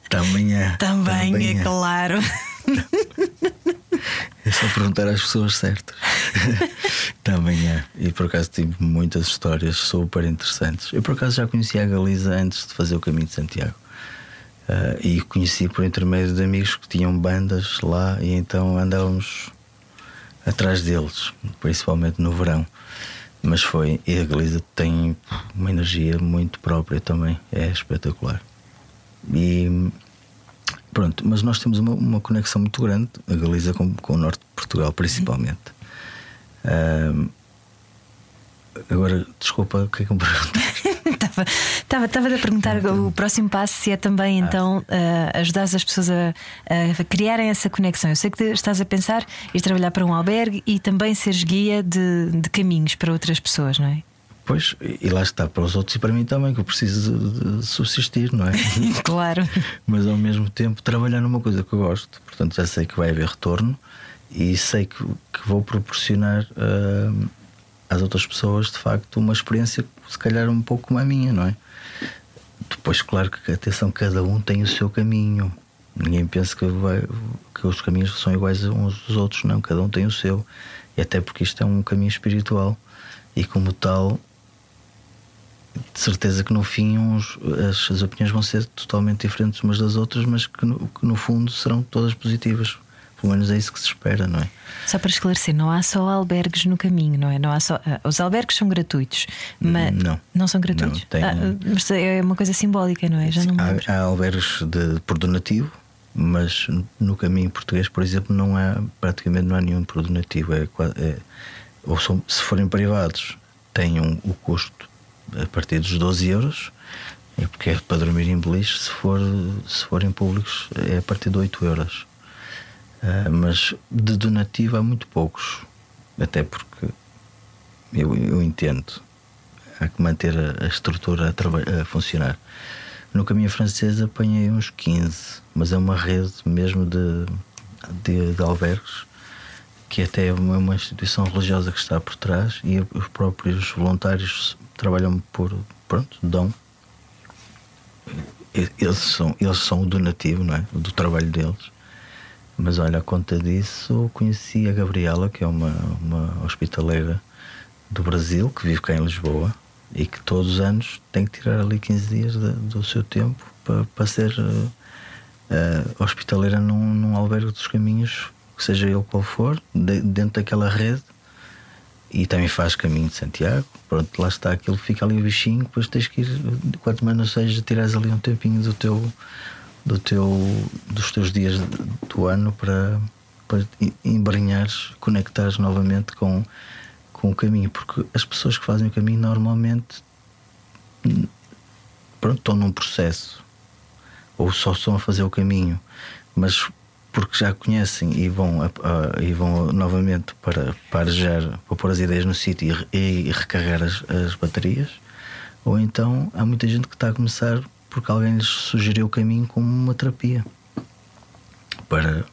Também 0.09 0.53
é. 0.53 0.75
Também, 0.77 1.57
é 1.59 1.63
claro. 1.63 2.19
É 4.45 4.51
só 4.51 4.67
perguntar 4.69 5.07
às 5.07 5.21
pessoas 5.21 5.55
certas. 5.55 5.95
Também 7.23 7.67
é. 7.67 7.83
E 7.97 8.11
por 8.11 8.27
acaso 8.27 8.49
tive 8.49 8.75
muitas 8.79 9.27
histórias 9.27 9.77
super 9.77 10.23
interessantes. 10.23 10.93
Eu 10.93 11.01
por 11.01 11.13
acaso 11.15 11.35
já 11.35 11.47
conhecia 11.47 11.83
a 11.83 11.85
Galiza 11.85 12.31
antes 12.31 12.67
de 12.67 12.73
fazer 12.73 12.95
o 12.95 12.99
caminho 12.99 13.27
de 13.27 13.33
Santiago. 13.33 13.75
Ah, 14.67 14.97
e 15.01 15.21
conheci 15.21 15.69
por 15.69 15.85
intermédio 15.85 16.35
de 16.35 16.43
amigos 16.43 16.75
que 16.75 16.87
tinham 16.87 17.17
bandas 17.17 17.79
lá 17.81 18.17
e 18.21 18.33
então 18.33 18.77
andávamos 18.77 19.49
atrás 20.45 20.81
deles, 20.81 21.31
principalmente 21.59 22.21
no 22.21 22.31
verão. 22.31 22.65
Mas 23.41 23.63
foi. 23.63 24.01
E 24.05 24.19
a 24.19 24.25
Galiza 24.25 24.61
tem 24.75 25.15
uma 25.55 25.69
energia 25.69 26.17
muito 26.17 26.59
própria 26.59 26.99
também. 26.99 27.39
É 27.51 27.67
espetacular. 27.67 28.41
E 29.33 29.89
pronto, 30.97 31.27
mas 31.27 31.43
nós 31.43 31.59
temos 31.59 31.77
uma, 31.77 31.91
uma 31.91 32.19
conexão 32.19 32.59
muito 32.59 32.81
grande, 32.81 33.07
a 33.29 33.35
Galiza 33.35 33.71
com, 33.71 33.93
com 33.93 34.13
o 34.13 34.17
norte 34.17 34.39
de 34.39 34.45
Portugal, 34.55 34.91
principalmente. 34.91 35.59
Ahm, 36.65 37.27
agora, 38.89 39.27
desculpa, 39.39 39.83
o 39.83 39.89
que 39.89 40.01
é 40.01 40.05
que 40.07 40.13
me 40.13 40.17
perguntaste? 40.17 40.97
Estava, 41.87 42.05
estava, 42.05 42.27
a 42.27 42.37
perguntar 42.37 42.85
o 42.85 43.11
próximo 43.13 43.47
passo 43.47 43.73
se 43.73 43.91
é 43.91 43.97
também 43.97 44.39
então 44.39 44.79
uh, 44.79 45.39
ajudar 45.39 45.63
as 45.63 45.83
pessoas 45.83 46.09
a, 46.09 46.33
a 46.99 47.03
criarem 47.05 47.49
essa 47.49 47.69
conexão. 47.69 48.09
Eu 48.09 48.15
sei 48.15 48.29
que 48.29 48.43
estás 48.43 48.81
a 48.81 48.85
pensar 48.85 49.25
ir 49.53 49.61
trabalhar 49.61 49.89
para 49.91 50.05
um 50.05 50.13
albergue 50.13 50.61
e 50.67 50.79
também 50.79 51.15
seres 51.15 51.43
guia 51.43 51.81
de, 51.81 52.31
de 52.31 52.49
caminhos 52.49 52.95
para 52.95 53.11
outras 53.11 53.39
pessoas, 53.39 53.79
não 53.79 53.87
é? 53.87 54.03
Pois, 54.47 54.77
e 54.79 55.09
lá 55.09 55.21
está 55.21 55.45
para 55.45 55.61
os 55.61 55.75
outros 55.75 55.97
e 55.97 55.99
para 55.99 56.13
mim 56.13 56.23
também, 56.23 56.53
que 56.53 56.59
eu 56.61 56.63
preciso 56.63 57.11
de, 57.11 57.57
de 57.57 57.65
subsistir, 57.65 58.31
não 58.31 58.47
é? 58.47 58.53
Claro. 59.03 59.47
mas 59.85 60.07
ao 60.07 60.15
mesmo 60.15 60.49
tempo 60.49 60.81
trabalhar 60.81 61.19
numa 61.19 61.41
coisa 61.41 61.63
que 61.63 61.73
eu 61.73 61.79
gosto. 61.79 62.21
Portanto, 62.25 62.55
já 62.55 62.65
sei 62.65 62.85
que 62.85 62.95
vai 62.95 63.09
haver 63.09 63.27
retorno 63.27 63.77
e 64.31 64.55
sei 64.55 64.85
que, 64.85 65.03
que 65.03 65.45
vou 65.45 65.61
proporcionar 65.61 66.47
ah, 66.55 67.11
às 67.89 68.01
outras 68.01 68.25
pessoas, 68.25 68.71
de 68.71 68.77
facto, 68.77 69.19
uma 69.19 69.33
experiência, 69.33 69.83
se 70.07 70.17
calhar, 70.17 70.49
um 70.49 70.61
pouco 70.61 70.87
como 70.87 70.99
a 71.01 71.03
minha, 71.03 71.33
não 71.33 71.43
é? 71.43 71.55
Depois, 72.69 73.01
claro 73.01 73.29
que, 73.29 73.51
atenção, 73.51 73.91
cada 73.91 74.23
um 74.23 74.39
tem 74.39 74.63
o 74.63 74.67
seu 74.67 74.89
caminho. 74.89 75.51
Ninguém 75.93 76.25
pensa 76.25 76.55
que, 76.55 76.65
vai, 76.65 77.03
que 77.53 77.67
os 77.67 77.81
caminhos 77.81 78.17
são 78.17 78.31
iguais 78.33 78.63
uns 78.63 78.97
dos 79.01 79.17
outros, 79.17 79.43
não. 79.43 79.59
Cada 79.59 79.81
um 79.81 79.89
tem 79.89 80.05
o 80.05 80.11
seu. 80.11 80.45
E 80.95 81.01
até 81.01 81.19
porque 81.19 81.43
isto 81.43 81.61
é 81.61 81.65
um 81.65 81.83
caminho 81.83 82.09
espiritual 82.09 82.77
e, 83.35 83.43
como 83.43 83.73
tal, 83.73 84.17
de 85.93 85.99
certeza 85.99 86.43
que 86.43 86.53
no 86.53 86.63
fim 86.63 86.97
uns, 86.97 87.37
as, 87.69 87.91
as 87.91 88.01
opiniões 88.01 88.31
vão 88.31 88.41
ser 88.41 88.65
totalmente 88.65 89.27
diferentes 89.27 89.61
umas 89.61 89.77
das 89.79 89.95
outras, 89.95 90.25
mas 90.25 90.45
que 90.47 90.65
no, 90.65 90.87
que 90.87 91.05
no 91.05 91.15
fundo 91.15 91.51
serão 91.51 91.81
todas 91.83 92.13
positivas 92.13 92.77
pelo 93.19 93.33
menos 93.33 93.49
é 93.49 93.57
isso 93.57 93.73
que 93.73 93.79
se 93.79 93.87
espera, 93.87 94.27
não 94.27 94.39
é? 94.39 94.47
Só 94.85 94.99
para 94.99 95.09
esclarecer, 95.09 95.55
não 95.55 95.71
há 95.71 95.81
só 95.81 96.07
albergues 96.07 96.65
no 96.65 96.77
caminho, 96.77 97.17
não 97.19 97.31
é? 97.31 97.39
Não 97.39 97.51
há 97.51 97.59
só, 97.59 97.81
ah, 97.83 97.99
os 98.03 98.19
albergues 98.19 98.55
são 98.55 98.69
gratuitos, 98.69 99.25
mas 99.59 99.91
Não. 99.91 100.21
não 100.35 100.47
são 100.47 100.61
gratuitos. 100.61 100.99
Não, 100.99 101.07
tem- 101.07 101.23
Ah, 101.23 101.33
mas 101.65 101.89
é 101.89 102.21
uma 102.21 102.35
coisa 102.35 102.53
simbólica, 102.53 103.09
não 103.09 103.19
é? 103.19 103.31
Já 103.31 103.43
não. 103.43 103.55
Há, 103.57 103.91
há 103.91 104.01
albergues 104.01 104.59
de, 104.61 104.99
por 105.01 105.17
donativo, 105.17 105.71
mas 106.13 106.67
no 106.99 107.15
caminho 107.17 107.49
português, 107.49 107.89
por 107.89 108.03
exemplo, 108.03 108.35
não 108.35 108.55
há 108.55 108.79
praticamente 109.01 109.45
não 109.47 109.55
há 109.55 109.61
nenhum 109.61 109.83
por 109.83 110.03
donativo. 110.03 110.53
É, 110.53 110.67
é- 110.97 111.17
ou 111.83 111.99
são- 111.99 112.21
se 112.27 112.43
forem 112.43 112.67
privados, 112.67 113.35
têm 113.73 113.99
um- 113.99 114.19
o 114.23 114.35
custo 114.35 114.87
a 115.35 115.45
partir 115.47 115.79
dos 115.79 115.97
12 115.97 116.27
euros, 116.27 116.71
é 117.37 117.45
porque 117.47 117.69
é 117.69 117.79
para 117.79 117.97
dormir 117.97 118.27
em 118.29 118.39
beliche. 118.39 118.79
Se, 118.79 118.89
for, 118.89 119.19
se 119.67 119.85
forem 119.85 120.11
públicos, 120.11 120.69
é 120.89 120.97
a 120.97 121.01
partir 121.01 121.29
de 121.29 121.37
8 121.37 121.65
euros. 121.65 122.07
Ah, 123.01 123.29
mas 123.29 123.73
de 123.91 124.17
donativo 124.17 124.77
há 124.77 124.83
muito 124.83 125.07
poucos, 125.07 125.61
até 126.19 126.43
porque 126.43 126.87
eu, 127.93 128.15
eu 128.15 128.41
entendo 128.41 129.01
há 129.79 129.87
que 129.87 130.01
manter 130.01 130.35
a, 130.37 130.65
a 130.65 130.67
estrutura 130.67 131.33
a, 131.33 131.81
a 131.81 131.85
funcionar. 131.85 132.37
No 133.13 133.23
caminho 133.23 133.49
francês 133.49 134.01
apanhei 134.01 134.49
uns 134.49 134.69
15, 134.69 135.41
mas 135.53 135.71
é 135.71 135.77
uma 135.77 135.95
rede 135.95 136.33
mesmo 136.45 136.85
de, 136.85 137.25
de, 138.03 138.33
de 138.33 138.41
albergues 138.41 139.05
que 139.89 140.01
até 140.01 140.27
é 140.27 140.33
uma 140.33 140.75
instituição 140.75 141.23
religiosa 141.23 141.71
que 141.71 141.79
está 141.79 141.99
por 141.99 142.15
trás 142.15 142.59
e 142.63 142.85
os 142.93 143.07
próprios 143.07 143.71
voluntários 143.71 144.57
trabalham 144.77 145.21
por 145.33 145.53
pronto, 145.87 146.17
dão. 146.21 146.53
Eles 148.53 148.97
são, 148.97 149.35
eles 149.39 149.57
são 149.59 149.81
o 149.83 149.85
donativo 149.85 150.43
não 150.43 150.55
é? 150.55 150.65
do 150.71 150.91
trabalho 150.91 151.29
deles. 151.29 151.71
Mas 152.57 152.79
olha, 152.79 152.97
a 152.97 153.01
conta 153.01 153.37
disso, 153.37 154.09
conheci 154.13 154.67
a 154.67 154.71
Gabriela, 154.73 155.29
que 155.29 155.43
é 155.43 155.47
uma, 155.47 155.69
uma 156.01 156.43
hospitaleira 156.43 157.21
do 157.91 158.01
Brasil, 158.01 158.49
que 158.49 158.63
vive 158.65 158.81
cá 158.81 158.95
em 158.95 159.03
Lisboa 159.03 159.53
e 159.93 160.05
que 160.07 160.19
todos 160.21 160.53
os 160.53 160.59
anos 160.59 160.99
tem 161.11 161.25
que 161.25 161.39
tirar 161.39 161.59
ali 161.61 161.77
15 161.79 162.07
dias 162.07 162.33
de- 162.33 162.51
do 162.53 162.83
seu 162.83 163.03
tempo 163.03 163.45
para, 163.63 163.83
para 163.95 164.07
ser 164.07 164.35
eh, 164.39 164.67
eh, 165.51 165.83
hospitaleira 165.99 166.59
num, 166.59 166.93
num 166.93 167.15
albergue 167.15 167.51
dos 167.51 167.67
caminhos, 167.67 168.27
seja 168.57 168.87
ele 168.89 169.03
qual 169.09 169.21
for, 169.21 169.61
de- 169.73 170.01
dentro 170.01 170.41
daquela 170.41 170.67
rede. 170.67 171.03
E 172.11 172.25
também 172.25 172.47
faz 172.47 172.75
caminho 172.75 173.09
de 173.09 173.15
Santiago. 173.15 173.65
Pronto, 173.89 174.21
lá 174.21 174.27
está, 174.27 174.51
aquilo 174.51 174.77
fica 174.77 175.05
ali 175.05 175.19
o 175.19 175.23
bichinho, 175.23 175.63
depois 175.63 175.87
tens 175.87 176.07
que 176.07 176.21
ir, 176.21 176.41
quanto 176.81 177.03
mais 177.03 177.17
não 177.17 177.25
seja, 177.25 177.61
tirares 177.61 177.95
ali 177.95 178.09
um 178.09 178.17
tempinho 178.17 178.61
do 178.61 178.73
teu, 178.73 179.13
do 179.85 179.99
teu, 179.99 180.29
dos 180.87 181.11
teus 181.11 181.31
dias 181.31 181.59
do 182.09 182.27
ano 182.27 182.51
para, 182.53 182.99
para 183.47 183.65
em- 183.79 183.93
embrenhares, 184.03 184.91
conectares 184.99 185.57
novamente 185.57 186.13
com, 186.15 186.43
com 187.11 187.31
o 187.31 187.35
caminho, 187.35 187.69
porque 187.69 188.05
as 188.13 188.23
pessoas 188.23 188.57
que 188.57 188.65
fazem 188.65 188.87
o 188.87 188.91
caminho 188.91 189.19
normalmente 189.19 190.03
hum, 191.05 191.25
pronto, 192.21 192.37
estão 192.39 192.55
num 192.55 192.71
processo 192.71 193.43
ou 194.37 194.51
só 194.51 194.71
estão 194.71 194.95
a 194.95 194.99
fazer 194.99 195.23
o 195.23 195.29
caminho, 195.29 195.79
mas 196.35 196.69
porque 197.17 197.35
já 197.35 197.51
conhecem 197.51 198.13
e 198.13 198.29
vão, 198.29 198.59
e 199.19 199.33
vão 199.33 199.73
novamente 199.73 200.35
para, 200.35 200.75
para 200.91 201.09
para 201.67 201.75
pôr 201.75 201.89
as 201.89 201.97
ideias 201.97 202.25
no 202.25 202.33
sítio 202.35 202.85
e, 202.93 202.99
e 203.27 203.31
recarregar 203.31 203.81
as, 203.81 204.03
as 204.07 204.35
baterias, 204.35 204.91
ou 205.65 205.79
então 205.79 206.31
há 206.35 206.45
muita 206.45 206.67
gente 206.67 206.87
que 206.87 206.93
está 206.93 207.09
a 207.09 207.13
começar 207.13 207.59
porque 207.89 208.11
alguém 208.11 208.35
lhes 208.35 208.45
sugeriu 208.45 209.07
o 209.07 209.09
caminho 209.09 209.47
como 209.47 209.65
uma 209.65 209.95
terapia 209.95 210.45
para 211.89 212.23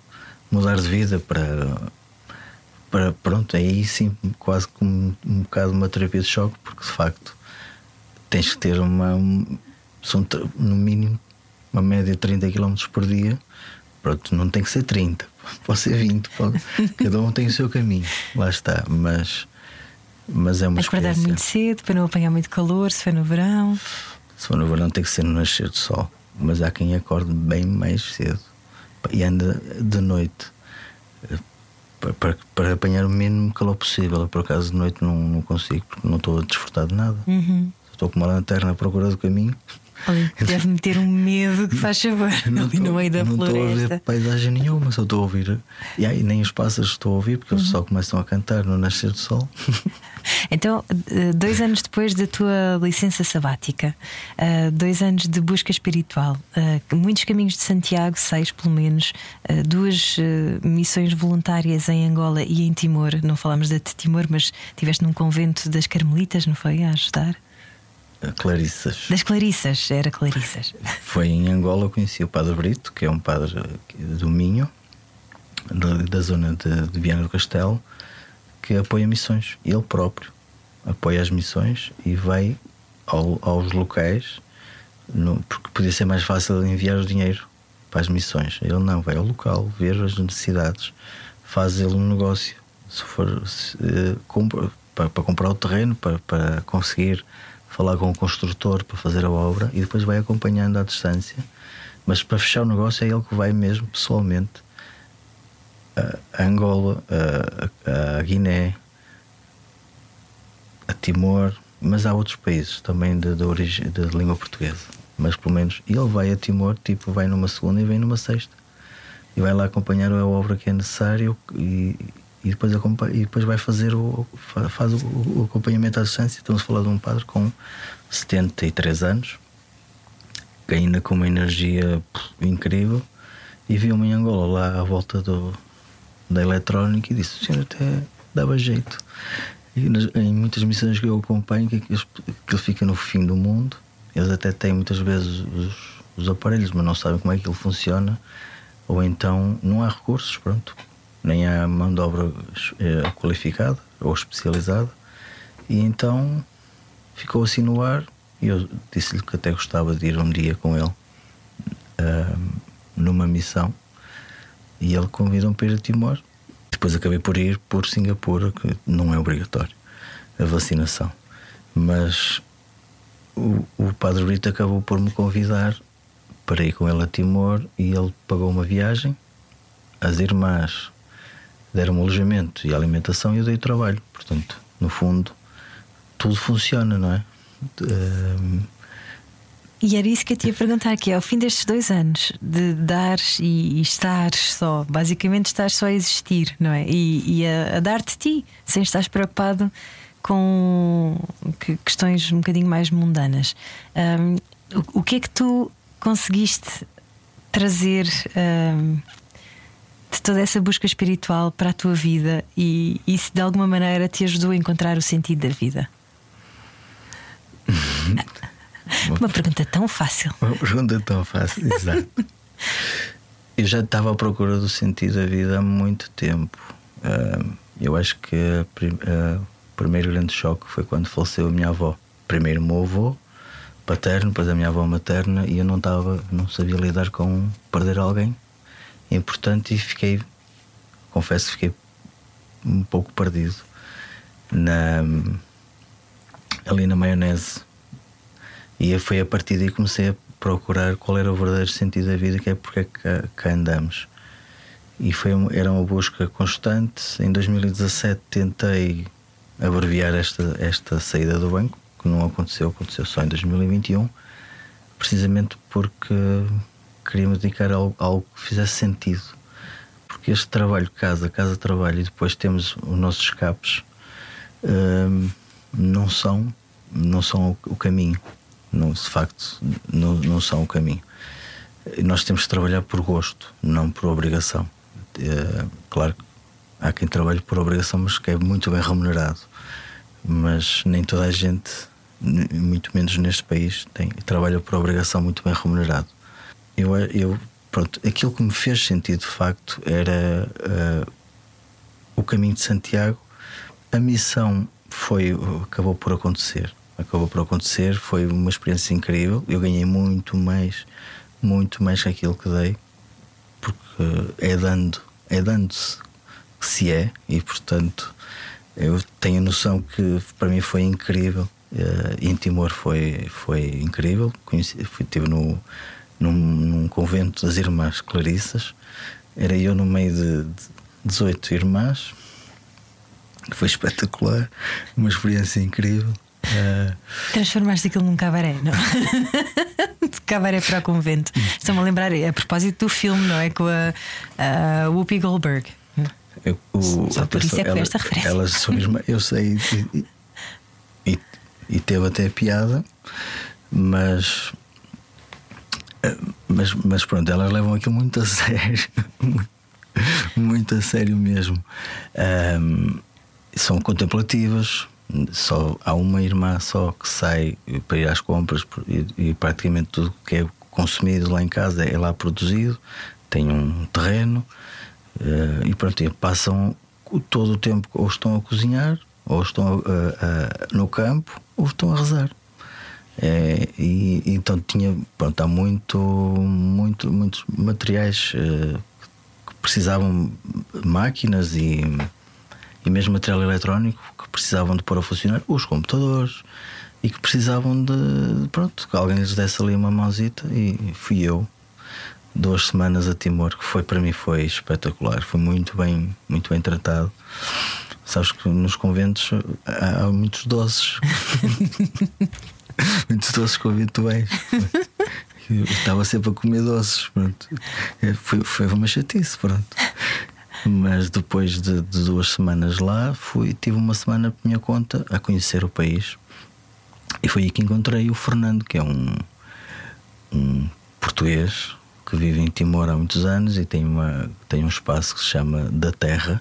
mudar 0.50 0.76
de 0.76 0.86
vida, 0.86 1.18
para, 1.18 1.80
para 2.90 3.12
pronto, 3.22 3.56
aí 3.56 3.86
sim, 3.86 4.14
quase 4.38 4.68
como 4.68 5.16
um 5.24 5.40
bocado 5.44 5.72
uma 5.72 5.88
terapia 5.88 6.20
de 6.20 6.26
choque, 6.26 6.56
porque 6.62 6.82
de 6.84 6.90
facto 6.90 7.34
tens 8.28 8.52
que 8.52 8.58
ter 8.58 8.78
uma. 8.78 9.14
um- 9.14 9.56
São 10.02 10.26
no 10.58 10.76
mínimo 10.76 11.18
uma 11.72 11.80
média 11.80 12.12
de 12.12 12.18
30 12.18 12.50
km 12.52 12.74
por 12.92 13.06
dia. 13.06 13.38
Pronto, 14.04 14.34
não 14.36 14.50
tem 14.50 14.62
que 14.62 14.68
ser 14.70 14.82
30, 14.82 15.26
pode 15.64 15.78
ser 15.80 15.96
20, 15.96 16.28
pode, 16.36 16.60
cada 16.98 17.20
um 17.22 17.32
tem 17.32 17.46
o 17.46 17.50
seu 17.50 17.70
caminho, 17.70 18.04
lá 18.36 18.50
está, 18.50 18.84
mas, 18.86 19.48
mas 20.28 20.60
é 20.60 20.68
uma 20.68 20.78
Acordar 20.78 21.12
experiência. 21.12 21.22
muito 21.26 21.40
cedo 21.40 21.82
para 21.84 21.94
não 21.94 22.04
apanhar 22.04 22.30
muito 22.30 22.50
calor, 22.50 22.92
se 22.92 23.02
for 23.02 23.14
no 23.14 23.24
verão. 23.24 23.78
Se 24.36 24.46
for 24.46 24.58
no 24.58 24.66
verão, 24.66 24.90
tem 24.90 25.02
que 25.02 25.08
ser 25.08 25.24
no 25.24 25.32
nascer 25.32 25.70
do 25.70 25.76
sol. 25.76 26.10
Mas 26.38 26.60
há 26.60 26.70
quem 26.70 26.94
acorde 26.94 27.32
bem 27.32 27.64
mais 27.64 28.02
cedo 28.02 28.38
e 29.10 29.22
anda 29.22 29.58
de 29.80 30.00
noite 30.02 30.52
eh, 31.30 31.38
para, 31.98 32.12
para, 32.12 32.36
para 32.54 32.72
apanhar 32.74 33.06
o 33.06 33.08
mínimo 33.08 33.54
calor 33.54 33.74
possível. 33.76 34.20
Eu, 34.20 34.28
Por 34.28 34.42
acaso, 34.42 34.70
de 34.72 34.76
noite 34.76 35.02
não, 35.02 35.16
não 35.16 35.40
consigo, 35.40 35.82
porque 35.88 36.06
não 36.06 36.18
estou 36.18 36.40
a 36.40 36.42
desfrutar 36.42 36.86
de 36.86 36.94
nada. 36.94 37.16
Uhum. 37.26 37.72
Estou 37.90 38.10
com 38.10 38.20
uma 38.20 38.26
lanterna 38.26 38.72
à 38.72 38.74
procura 38.74 39.08
do 39.08 39.16
caminho. 39.16 39.56
Ali 40.06 40.30
deve-me 40.44 40.78
ter 40.78 40.98
um 40.98 41.06
medo 41.06 41.68
que 41.68 41.76
faz 41.76 42.00
favor. 42.00 42.28
ali 42.46 42.56
estou- 42.64 42.80
no 42.80 42.92
meio 42.94 43.10
da 43.10 43.24
não 43.24 43.32
estou 43.32 43.46
a 43.48 43.52
ver 43.52 43.72
floresta. 43.72 44.02
paisagem 44.04 44.50
nenhuma, 44.52 44.90
só 44.92 45.02
estou 45.02 45.20
a 45.20 45.22
ouvir. 45.22 45.58
E 45.98 46.04
aí 46.06 46.22
nem 46.22 46.40
os 46.40 46.50
pássaros 46.52 46.92
estou 46.92 47.12
a 47.12 47.16
ouvir, 47.16 47.38
porque 47.38 47.54
eles 47.54 47.64
Uhum. 47.66 47.70
só 47.70 47.82
começam 47.82 48.18
a 48.18 48.24
cantar 48.24 48.64
no 48.64 48.76
nascer 48.78 49.10
do 49.10 49.18
sol. 49.18 49.48
Então, 50.50 50.82
eh, 51.10 51.32
dois 51.34 51.60
anos 51.60 51.82
depois 51.82 52.14
da 52.14 52.26
tua 52.26 52.80
licença 52.82 53.22
sabática, 53.22 53.94
eh, 54.38 54.70
dois 54.70 55.02
anos 55.02 55.28
de 55.28 55.38
busca 55.38 55.70
espiritual, 55.70 56.38
eh, 56.56 56.80
muitos 56.94 57.24
caminhos 57.24 57.52
de 57.54 57.62
Santiago, 57.62 58.18
seis 58.18 58.50
pelo 58.50 58.74
menos, 58.74 59.12
duas 59.66 60.16
missões 60.62 61.12
voluntárias 61.12 61.90
em 61.90 62.06
Angola 62.08 62.42
e 62.42 62.62
em 62.62 62.72
Timor. 62.72 63.10
Não 63.22 63.36
falamos 63.36 63.68
de 63.68 63.78
Timor, 63.80 64.24
mas 64.30 64.50
estiveste 64.68 65.02
num 65.04 65.12
convento 65.12 65.68
das 65.68 65.86
Carmelitas, 65.86 66.46
não 66.46 66.54
foi? 66.54 66.82
A 66.82 66.90
ajudar? 66.92 67.36
Clarissas. 68.32 69.06
Das 69.10 69.22
Clarissas, 69.22 69.90
era 69.90 70.10
Clarissas. 70.10 70.74
Foi 71.02 71.28
em 71.28 71.48
Angola, 71.48 71.88
conheci 71.88 72.22
o 72.24 72.28
Padre 72.28 72.54
Brito, 72.54 72.92
que 72.92 73.04
é 73.06 73.10
um 73.10 73.18
padre 73.18 73.62
do 73.96 74.28
Minho, 74.28 74.68
da, 75.70 75.94
da 75.98 76.20
zona 76.20 76.54
de, 76.54 76.88
de 76.88 77.00
Viana 77.00 77.22
do 77.22 77.28
Castelo, 77.28 77.82
que 78.62 78.76
apoia 78.76 79.06
missões. 79.06 79.56
Ele 79.64 79.82
próprio 79.82 80.32
apoia 80.86 81.20
as 81.22 81.30
missões 81.30 81.92
e 82.04 82.14
vai 82.14 82.56
ao- 83.06 83.38
aos 83.42 83.72
locais, 83.72 84.40
no- 85.12 85.42
porque 85.48 85.68
podia 85.72 85.92
ser 85.92 86.04
mais 86.04 86.22
fácil 86.22 86.64
enviar 86.66 86.96
o 86.98 87.04
dinheiro 87.06 87.46
para 87.90 88.00
as 88.00 88.08
missões. 88.08 88.58
Ele 88.62 88.78
não, 88.78 89.00
vai 89.00 89.16
ao 89.16 89.24
local, 89.24 89.70
ver 89.78 90.02
as 90.02 90.16
necessidades, 90.18 90.92
faz 91.44 91.78
ele 91.80 91.94
um 91.94 92.08
negócio. 92.10 92.56
Se 92.88 93.02
for 93.02 93.46
se, 93.48 93.76
eh, 93.82 94.16
compra- 94.28 94.70
para, 94.94 95.08
para 95.10 95.22
comprar 95.24 95.48
o 95.50 95.54
terreno, 95.54 95.94
para, 95.96 96.18
para 96.20 96.60
conseguir 96.62 97.24
falar 97.74 97.96
com 97.96 98.08
o 98.08 98.16
construtor 98.16 98.84
para 98.84 98.96
fazer 98.96 99.24
a 99.24 99.30
obra 99.30 99.68
e 99.72 99.80
depois 99.80 100.04
vai 100.04 100.18
acompanhando 100.18 100.78
à 100.78 100.84
distância. 100.84 101.36
Mas 102.06 102.22
para 102.22 102.38
fechar 102.38 102.62
o 102.62 102.64
negócio 102.64 103.04
é 103.04 103.08
ele 103.08 103.22
que 103.22 103.34
vai 103.34 103.52
mesmo 103.52 103.86
pessoalmente 103.88 104.62
a 105.96 106.42
Angola, 106.42 107.02
a, 107.84 108.22
Guiné, 108.22 108.76
a 110.86 110.92
Timor, 110.94 111.52
mas 111.80 112.06
há 112.06 112.14
outros 112.14 112.36
países 112.36 112.80
também 112.80 113.18
de, 113.18 113.34
de 113.34 113.42
origem 113.42 113.90
de 113.90 114.02
língua 114.16 114.36
portuguesa. 114.36 114.86
Mas 115.18 115.34
pelo 115.34 115.54
menos 115.54 115.82
ele 115.88 116.08
vai 116.08 116.30
a 116.30 116.36
Timor, 116.36 116.76
tipo, 116.82 117.10
vai 117.10 117.26
numa 117.26 117.48
segunda 117.48 117.80
e 117.80 117.84
vem 117.84 117.98
numa 117.98 118.16
sexta. 118.16 118.54
E 119.36 119.40
vai 119.40 119.52
lá 119.52 119.64
acompanhar 119.64 120.12
a 120.12 120.24
obra 120.24 120.56
que 120.56 120.70
é 120.70 120.72
necessário 120.72 121.36
e, 121.52 121.96
e, 122.44 122.50
depois, 122.50 122.72
e 122.72 123.18
depois 123.20 123.44
vai 123.44 123.56
fazer 123.58 123.94
o, 123.94 124.26
fa- 124.36 124.68
faz 124.68 124.92
o, 124.92 124.96
o 125.06 125.44
acompanhamento 125.48 125.98
à 125.98 126.02
distância. 126.02 126.38
Estamos 126.38 126.62
a 126.62 126.64
falar 126.64 126.82
de 126.82 126.88
um 126.88 126.98
padre 126.98 127.24
com 127.24 127.50
73 128.10 129.02
anos, 129.02 129.38
que 130.68 130.74
ainda 130.74 131.00
com 131.00 131.14
uma 131.14 131.26
energia 131.26 132.02
incrível, 132.40 133.02
e 133.68 133.76
viu-me 133.78 134.08
em 134.08 134.12
Angola 134.12 134.46
lá 134.46 134.80
à 134.80 134.84
volta 134.84 135.22
do, 135.22 135.52
da 136.28 136.42
eletrónica 136.42 137.12
e 137.12 137.16
disse: 137.16 137.42
O 137.42 137.46
senhor 137.46 137.62
até 137.62 138.02
dava 138.34 138.58
jeito. 138.58 138.98
E 139.74 139.88
nas- 139.88 140.08
em 140.14 140.32
muitas 140.34 140.62
missões 140.64 140.98
que 141.00 141.06
eu 141.06 141.18
acompanho, 141.18 141.68
que, 141.68 141.76
eles- 141.88 142.04
que 142.46 142.54
ele 142.54 142.58
fica 142.62 142.84
no 142.84 142.94
fim 142.94 143.24
do 143.26 143.34
mundo, 143.34 143.76
eles 144.14 144.30
até 144.30 144.52
têm 144.52 144.72
muitas 144.72 144.98
vezes 144.98 145.40
os, 145.40 145.74
os 146.16 146.28
aparelhos, 146.28 146.70
mas 146.72 146.84
não 146.84 146.94
sabem 146.94 147.18
como 147.18 147.32
é 147.32 147.38
que 147.38 147.48
ele 147.48 147.56
funciona, 147.56 148.20
ou 148.86 149.02
então 149.02 149.58
não 149.62 149.82
há 149.82 149.88
recursos, 149.88 150.36
pronto, 150.36 150.76
nem 151.24 151.48
há 151.48 151.66
mão 151.66 151.92
de 151.92 152.00
obra 152.00 152.30
eh, 152.78 153.10
qualificada 153.16 153.78
ou 153.98 154.12
especializada, 154.12 154.90
e 155.68 155.80
então 155.80 156.44
ficou 157.16 157.42
assim 157.42 157.62
no 157.62 157.82
ar. 157.82 158.04
E 158.42 158.48
eu 158.48 158.68
disse-lhe 158.92 159.22
que 159.22 159.34
até 159.34 159.50
gostava 159.50 159.94
de 159.94 160.06
ir 160.06 160.18
um 160.18 160.28
dia 160.28 160.54
com 160.54 160.76
ele 160.76 160.92
ah, 161.96 162.36
numa 162.94 163.26
missão, 163.26 163.72
e 164.78 164.94
ele 164.94 165.08
convidou-me 165.08 165.56
para 165.56 165.68
ir 165.68 165.74
a 165.74 165.78
Timor. 165.78 166.20
Depois 166.70 166.94
acabei 166.94 167.18
por 167.18 167.38
ir 167.38 167.58
por 167.68 167.86
Singapura, 167.86 168.52
que 168.52 168.76
não 168.86 169.14
é 169.14 169.18
obrigatório 169.18 169.74
a 170.38 170.44
vacinação. 170.44 171.10
Mas 171.74 172.42
o, 173.34 173.64
o 173.78 173.94
Padre 173.94 174.24
Brito 174.24 174.48
acabou 174.48 174.82
por 174.82 175.00
me 175.00 175.10
convidar 175.10 175.74
para 176.44 176.62
ir 176.62 176.72
com 176.72 176.88
ele 176.88 177.02
a 177.02 177.06
Timor 177.06 177.64
e 177.78 177.94
ele 177.94 178.14
pagou 178.28 178.50
uma 178.50 178.64
viagem 178.64 179.16
as 180.00 180.18
irmãs 180.18 180.92
deram-me 181.74 182.00
alojamento 182.00 182.66
e 182.66 182.72
alimentação 182.72 183.34
e 183.34 183.38
eu 183.38 183.44
dei 183.44 183.56
trabalho. 183.56 184.00
Portanto, 184.12 184.60
no 184.80 184.88
fundo, 184.88 185.32
tudo 186.16 186.36
funciona, 186.36 186.96
não 186.96 187.12
é? 187.12 187.24
Um, 187.82 188.60
e 189.82 189.96
era 189.96 190.08
isso 190.08 190.24
que 190.24 190.32
eu 190.32 190.36
te 190.36 190.46
ia 190.46 190.54
perguntar, 190.54 190.96
que 190.96 191.10
é 191.10 191.14
ao 191.14 191.20
fim 191.20 191.38
destes 191.38 191.66
dois 191.66 191.90
anos 191.90 192.32
de 192.40 192.72
dar 192.72 193.18
e, 193.38 193.78
e 193.78 193.80
estar 193.82 194.32
só, 194.34 194.86
basicamente 194.88 195.46
estar 195.46 195.70
só 195.70 195.86
a 195.86 195.92
existir, 195.92 196.56
não 196.58 196.70
é? 196.70 196.86
E, 196.88 197.40
e 197.40 197.46
a, 197.46 197.76
a 197.76 197.80
dar-te 197.80 198.16
ti, 198.16 198.44
sem 198.64 198.82
estar 198.82 199.06
preocupado 199.10 199.70
com 200.22 201.18
questões 201.84 202.32
um 202.32 202.36
bocadinho 202.36 202.66
mais 202.66 202.88
mundanas. 202.88 203.54
Um, 203.94 204.36
o, 204.74 205.00
o, 205.00 205.02
que 205.02 205.16
é 205.16 205.20
que 205.20 205.28
tu 205.28 205.70
conseguiste 206.00 206.86
trazer 207.52 208.08
um, 208.34 208.96
de 210.14 210.22
toda 210.22 210.40
essa 210.40 210.60
busca 210.60 210.86
espiritual 210.86 211.50
para 211.50 211.70
a 211.70 211.72
tua 211.72 211.92
vida 211.92 212.44
e 212.56 213.00
isso 213.06 213.32
de 213.34 213.40
alguma 213.40 213.66
maneira 213.66 214.08
te 214.08 214.24
ajudou 214.24 214.52
a 214.52 214.56
encontrar 214.56 214.96
o 214.96 215.02
sentido 215.02 215.48
da 215.48 215.54
vida? 215.54 215.88
Uma 219.18 219.28
pergunta 219.28 219.64
tão 219.64 219.88
fácil. 219.88 220.32
Uma 220.40 220.54
pergunta 220.54 221.00
tão 221.00 221.24
fácil, 221.24 221.66
exato. 221.74 222.06
eu 223.56 223.66
já 223.66 223.80
estava 223.80 224.12
à 224.12 224.14
procura 224.14 224.58
do 224.58 224.68
sentido 224.68 225.14
da 225.14 225.26
vida 225.26 225.58
há 225.58 225.62
muito 225.62 226.08
tempo. 226.10 226.58
Eu 227.80 227.96
acho 227.96 228.16
que 228.20 228.36
o 228.36 229.46
primeiro 229.74 230.12
grande 230.12 230.32
choque 230.32 230.64
foi 230.68 230.84
quando 230.84 231.08
faleceu 231.08 231.48
a 231.48 231.50
minha 231.50 231.68
avó. 231.68 231.96
Primeiro 232.28 232.60
o 232.60 232.64
meu 232.64 232.82
avô 232.82 233.16
paterno, 233.84 234.30
depois 234.30 234.48
a 234.48 234.54
minha 234.54 234.68
avó 234.68 234.86
materna, 234.86 235.44
e 235.46 235.58
eu 235.58 235.64
não 235.64 235.76
estava, 235.76 236.22
não 236.32 236.48
sabia 236.48 236.76
lidar 236.76 237.10
com 237.10 237.46
perder 237.70 237.98
alguém 237.98 238.34
importante 239.10 239.74
e 239.74 239.78
fiquei, 239.78 240.20
confesso, 241.10 241.52
fiquei 241.52 241.72
um 242.64 242.82
pouco 242.82 243.12
perdido 243.12 243.56
na, 244.50 245.02
ali 246.66 246.86
na 246.86 246.96
maionese 246.96 247.62
e 248.78 248.98
foi 248.98 249.20
a 249.20 249.26
partir 249.26 249.56
daí 249.56 249.68
que 249.68 249.76
comecei 249.76 250.10
a 250.10 250.14
procurar 250.40 250.96
qual 250.96 251.16
era 251.16 251.32
o 251.32 251.34
verdadeiro 251.34 251.70
sentido 251.70 252.08
da 252.08 252.16
vida, 252.16 252.38
que 252.38 252.50
é 252.50 252.54
porque 252.54 252.80
é 252.80 252.84
que 252.84 253.28
cá 253.34 253.50
andamos. 253.50 254.08
E 254.98 255.12
foi, 255.12 255.32
era 255.52 255.72
uma 255.72 255.82
busca 255.82 256.26
constante. 256.26 257.22
Em 257.22 257.32
2017 257.32 258.20
tentei 258.30 259.06
abreviar 259.60 260.14
esta, 260.14 260.56
esta 260.60 261.00
saída 261.00 261.38
do 261.38 261.50
banco, 261.50 261.78
que 262.00 262.08
não 262.08 262.26
aconteceu, 262.26 262.68
aconteceu 262.68 263.04
só 263.04 263.22
em 263.22 263.28
2021, 263.28 264.08
precisamente 264.98 265.56
porque 265.70 266.14
queria 267.04 267.28
me 267.28 267.36
dedicar 267.36 267.72
algo, 267.72 267.94
algo 267.98 268.26
que 268.34 268.40
fizesse 268.40 268.72
sentido. 268.72 269.22
Porque 270.08 270.30
este 270.30 270.48
trabalho, 270.48 270.90
casa, 270.90 271.28
casa, 271.28 271.56
trabalho, 271.56 272.00
e 272.00 272.04
depois 272.04 272.34
temos 272.34 272.76
os 272.82 272.98
nossos 272.98 273.22
escapes, 273.22 273.82
hum, 274.62 275.28
não 275.72 276.08
são, 276.08 276.54
não 276.90 277.20
são 277.20 277.50
o, 277.50 277.72
o 277.72 277.76
caminho 277.76 278.20
não, 278.74 278.92
de 278.92 279.00
facto 279.00 279.58
não, 279.90 280.14
não 280.14 280.40
são 280.40 280.62
o 280.62 280.66
caminho. 280.66 281.02
Nós 282.02 282.24
temos 282.24 282.42
que 282.42 282.48
trabalhar 282.48 282.82
por 282.82 283.00
gosto, 283.00 283.54
não 283.62 283.90
por 283.90 284.08
obrigação. 284.08 284.68
É, 285.18 285.64
claro 285.88 286.14
que 286.14 286.24
há 286.80 286.92
quem 286.92 287.06
trabalhe 287.06 287.40
por 287.40 287.58
obrigação, 287.58 288.00
mas 288.00 288.18
que 288.18 288.30
é 288.30 288.36
muito 288.36 288.70
bem 288.70 288.80
remunerado. 288.80 289.40
Mas 290.24 290.82
nem 290.84 291.04
toda 291.04 291.24
a 291.24 291.30
gente, 291.30 291.70
muito 292.20 292.90
menos 292.94 293.16
neste 293.16 293.44
país, 293.44 293.86
tem, 293.94 294.08
trabalha 294.08 294.58
por 294.60 294.74
obrigação 294.74 295.20
muito 295.20 295.42
bem 295.44 295.54
remunerado. 295.54 296.08
Eu, 296.76 296.96
eu, 296.96 297.38
pronto, 297.70 298.00
aquilo 298.06 298.32
que 298.32 298.42
me 298.42 298.52
fez 298.52 298.84
sentido 298.84 299.20
de 299.20 299.26
facto 299.26 299.80
era 299.86 300.48
uh, 300.60 301.12
o 302.16 302.22
caminho 302.22 302.54
de 302.54 302.60
Santiago. 302.60 303.18
A 303.92 303.98
missão 303.98 304.68
foi 304.88 305.36
acabou 305.62 305.94
por 305.94 306.12
acontecer 306.12 306.74
acabou 306.98 307.28
por 307.28 307.42
acontecer. 307.42 307.94
Foi 307.94 308.26
uma 308.26 308.50
experiência 308.50 308.94
incrível. 308.94 309.44
Eu 309.48 309.60
ganhei 309.60 309.84
muito 309.84 310.36
mais, 310.36 310.86
muito 311.42 311.82
mais 311.82 312.02
que 312.02 312.08
aquilo 312.08 312.34
que 312.34 312.48
dei, 312.48 312.76
porque 313.60 314.34
é 314.38 314.56
dando, 314.56 315.00
é 315.28 315.42
dando-se 315.42 315.98
que 316.58 316.66
se 316.66 316.90
é, 316.90 317.10
e 317.28 317.40
portanto 317.42 318.14
eu 318.76 319.00
tenho 319.20 319.38
a 319.38 319.42
noção 319.42 319.80
que 319.80 320.20
para 320.38 320.48
mim 320.48 320.60
foi 320.60 320.82
incrível. 320.82 321.48
Uh, 321.72 322.16
em 322.20 322.36
Timor 322.36 322.70
foi, 322.70 323.26
foi 323.28 323.66
incrível. 323.80 324.32
Conheci, 324.44 324.84
fui, 324.84 325.04
estive 325.04 325.28
no, 325.28 325.60
num, 326.18 326.32
num, 326.32 326.88
convento 326.88 327.46
das 327.46 327.56
Irmãs 327.56 328.00
Clarissas. 328.00 328.74
Era 329.36 329.56
eu 329.56 329.74
no 329.74 329.84
meio 329.84 330.12
de, 330.12 330.44
de 330.44 330.68
18 331.04 331.54
irmãs, 331.54 332.14
que 333.50 333.56
foi 333.56 333.66
espetacular, 333.66 334.48
uma 334.96 335.08
experiência 335.08 335.60
incrível. 335.60 336.12
Uh... 336.44 336.96
Transformaste 337.32 337.88
aquilo 337.88 338.04
num 338.04 338.16
cabaré, 338.16 338.54
não? 338.62 338.72
de 340.08 340.20
cabaré 340.22 340.60
para 340.60 340.78
o 340.78 340.82
convento. 340.82 341.32
Estou-me 341.36 341.80
a 341.80 341.84
lembrar, 341.84 342.12
a 342.12 342.32
propósito 342.32 342.86
do 342.86 342.88
filme, 342.88 343.26
não 343.26 343.36
é? 343.36 343.50
Com 343.50 343.66
a, 343.66 343.94
a 344.38 344.88
Whoopi 344.90 345.18
Goldberg. 345.18 345.70
Eu, 346.44 346.58
o, 346.72 347.10
Só 347.10 347.26
por 347.26 347.42
isso 347.42 347.58
é 347.60 347.64
que 347.64 347.78
esta 347.78 347.98
referência. 347.98 348.28
Elas 348.28 348.52
são 348.52 348.74
eu 349.06 349.20
sei, 349.20 349.58
e, 349.94 350.04
e, 351.06 351.18
e 351.68 351.80
teve 351.80 352.06
até 352.06 352.28
piada, 352.28 352.84
mas 353.70 354.52
mas, 356.48 356.74
mas 356.74 357.04
pronto, 357.04 357.30
elas 357.30 357.52
levam 357.52 357.74
aquilo 357.74 357.94
muito 357.94 358.20
a 358.20 358.24
sério, 358.26 358.88
muito 360.36 360.74
a 360.74 360.82
sério 360.82 361.16
mesmo. 361.16 361.62
Um, 362.60 362.98
são 363.54 363.80
contemplativas, 363.80 364.86
só 365.30 365.76
há 365.84 365.94
uma 365.94 366.22
irmã 366.22 366.58
só 366.58 366.92
que 366.92 367.08
sai 367.08 367.56
para 367.86 367.98
ir 367.98 368.08
às 368.08 368.20
compras 368.20 368.66
e, 368.88 369.06
e 369.16 369.34
praticamente 369.34 369.90
tudo 369.90 370.14
que 370.26 370.36
é 370.36 370.46
consumido 370.70 371.30
lá 371.30 371.42
em 371.42 371.48
casa 371.48 371.84
é 371.84 371.96
lá 371.96 372.12
produzido. 372.12 372.78
Tem 373.30 373.50
um 373.50 373.86
terreno 373.86 374.44
uh, 375.20 375.66
e 375.66 375.74
pronto, 375.74 376.10
passam 376.20 376.76
todo 377.30 377.52
o 377.52 377.56
tempo 377.56 377.88
ou 377.92 378.06
estão 378.06 378.36
a 378.36 378.40
cozinhar, 378.40 378.98
ou 379.24 379.42
estão 379.42 379.76
uh, 379.76 379.80
uh, 379.80 380.76
no 380.76 380.88
campo, 380.88 381.40
ou 381.56 381.66
estão 381.66 381.92
a 381.92 381.96
rezar. 381.96 382.30
É, 383.20 383.68
e, 383.78 384.22
então 384.26 384.60
tinha 384.60 384.96
pronto, 385.16 385.40
há 385.40 385.46
muito, 385.46 385.98
muito, 385.98 387.10
muitos 387.12 387.44
materiais 387.48 388.32
que 389.46 389.54
precisavam 389.62 390.32
máquinas 390.84 391.54
e, 391.54 391.80
e 392.84 392.90
mesmo 392.90 393.12
material 393.12 393.42
eletrónico 393.42 394.14
precisavam 394.34 394.76
de 394.76 394.82
pôr 394.82 394.98
a 394.98 395.02
funcionar 395.02 395.40
os 395.46 395.64
computadores 395.64 396.42
e 397.02 397.08
que 397.08 397.20
precisavam 397.20 397.84
de 397.84 398.48
pronto, 398.50 398.88
que 398.88 398.96
alguém 398.96 399.16
lhes 399.16 399.34
desse 399.34 399.62
ali 399.62 399.74
uma 399.74 399.92
mãozita 399.92 400.44
e 400.48 400.76
fui 400.92 401.20
eu 401.20 401.46
duas 402.34 402.66
semanas 402.66 403.08
a 403.08 403.14
Timor 403.14 403.56
que 403.56 403.64
foi 403.64 403.84
para 403.84 404.00
mim 404.00 404.10
foi 404.10 404.42
espetacular 404.44 405.22
foi 405.22 405.38
muito 405.38 405.76
bem 405.76 406.14
muito 406.28 406.50
bem 406.50 406.60
tratado. 406.60 407.12
Sabes 408.04 408.32
que 408.32 408.48
nos 408.48 408.74
conventos 408.74 409.30
há, 409.64 410.04
há 410.04 410.12
muitos 410.12 410.44
doces 410.44 410.98
muitos 413.08 413.32
doces 413.32 413.56
conventuais 413.56 414.28
eu 415.50 415.64
estava 415.64 416.04
sempre 416.04 416.30
a 416.30 416.32
comer 416.32 416.62
doces 416.62 417.08
pronto. 417.08 417.48
É, 418.00 418.14
foi, 418.14 418.42
foi 418.42 418.66
uma 418.66 418.86
chatice 418.86 419.36
pronto. 419.36 419.64
Mas 420.64 421.10
depois 421.10 421.60
de, 421.60 421.82
de, 421.82 422.04
duas 422.04 422.30
semanas 422.30 422.78
lá, 422.78 423.12
fui, 423.14 423.52
tive 423.52 423.76
uma 423.76 423.92
semana 423.92 424.30
por 424.30 424.46
minha 424.46 424.58
conta 424.58 425.04
a 425.10 425.18
conhecer 425.18 425.62
o 425.62 425.68
país. 425.68 426.16
E 427.22 427.28
foi 427.28 427.42
aí 427.42 427.50
que 427.50 427.62
encontrei 427.62 428.10
o 428.10 428.14
Fernando, 428.14 428.64
que 428.64 428.78
é 428.78 428.82
um, 428.82 429.14
um 430.32 430.68
português 430.98 431.76
que 432.06 432.16
vive 432.16 432.40
em 432.40 432.46
Timor 432.46 432.88
há 432.88 432.96
muitos 432.96 433.24
anos 433.24 433.58
e 433.58 433.64
tem, 433.64 433.84
uma, 433.84 434.30
tem 434.48 434.64
um 434.64 434.68
espaço 434.68 435.14
que 435.14 435.20
se 435.20 435.26
chama 435.26 435.68
Da 435.70 435.92
Terra, 435.92 436.40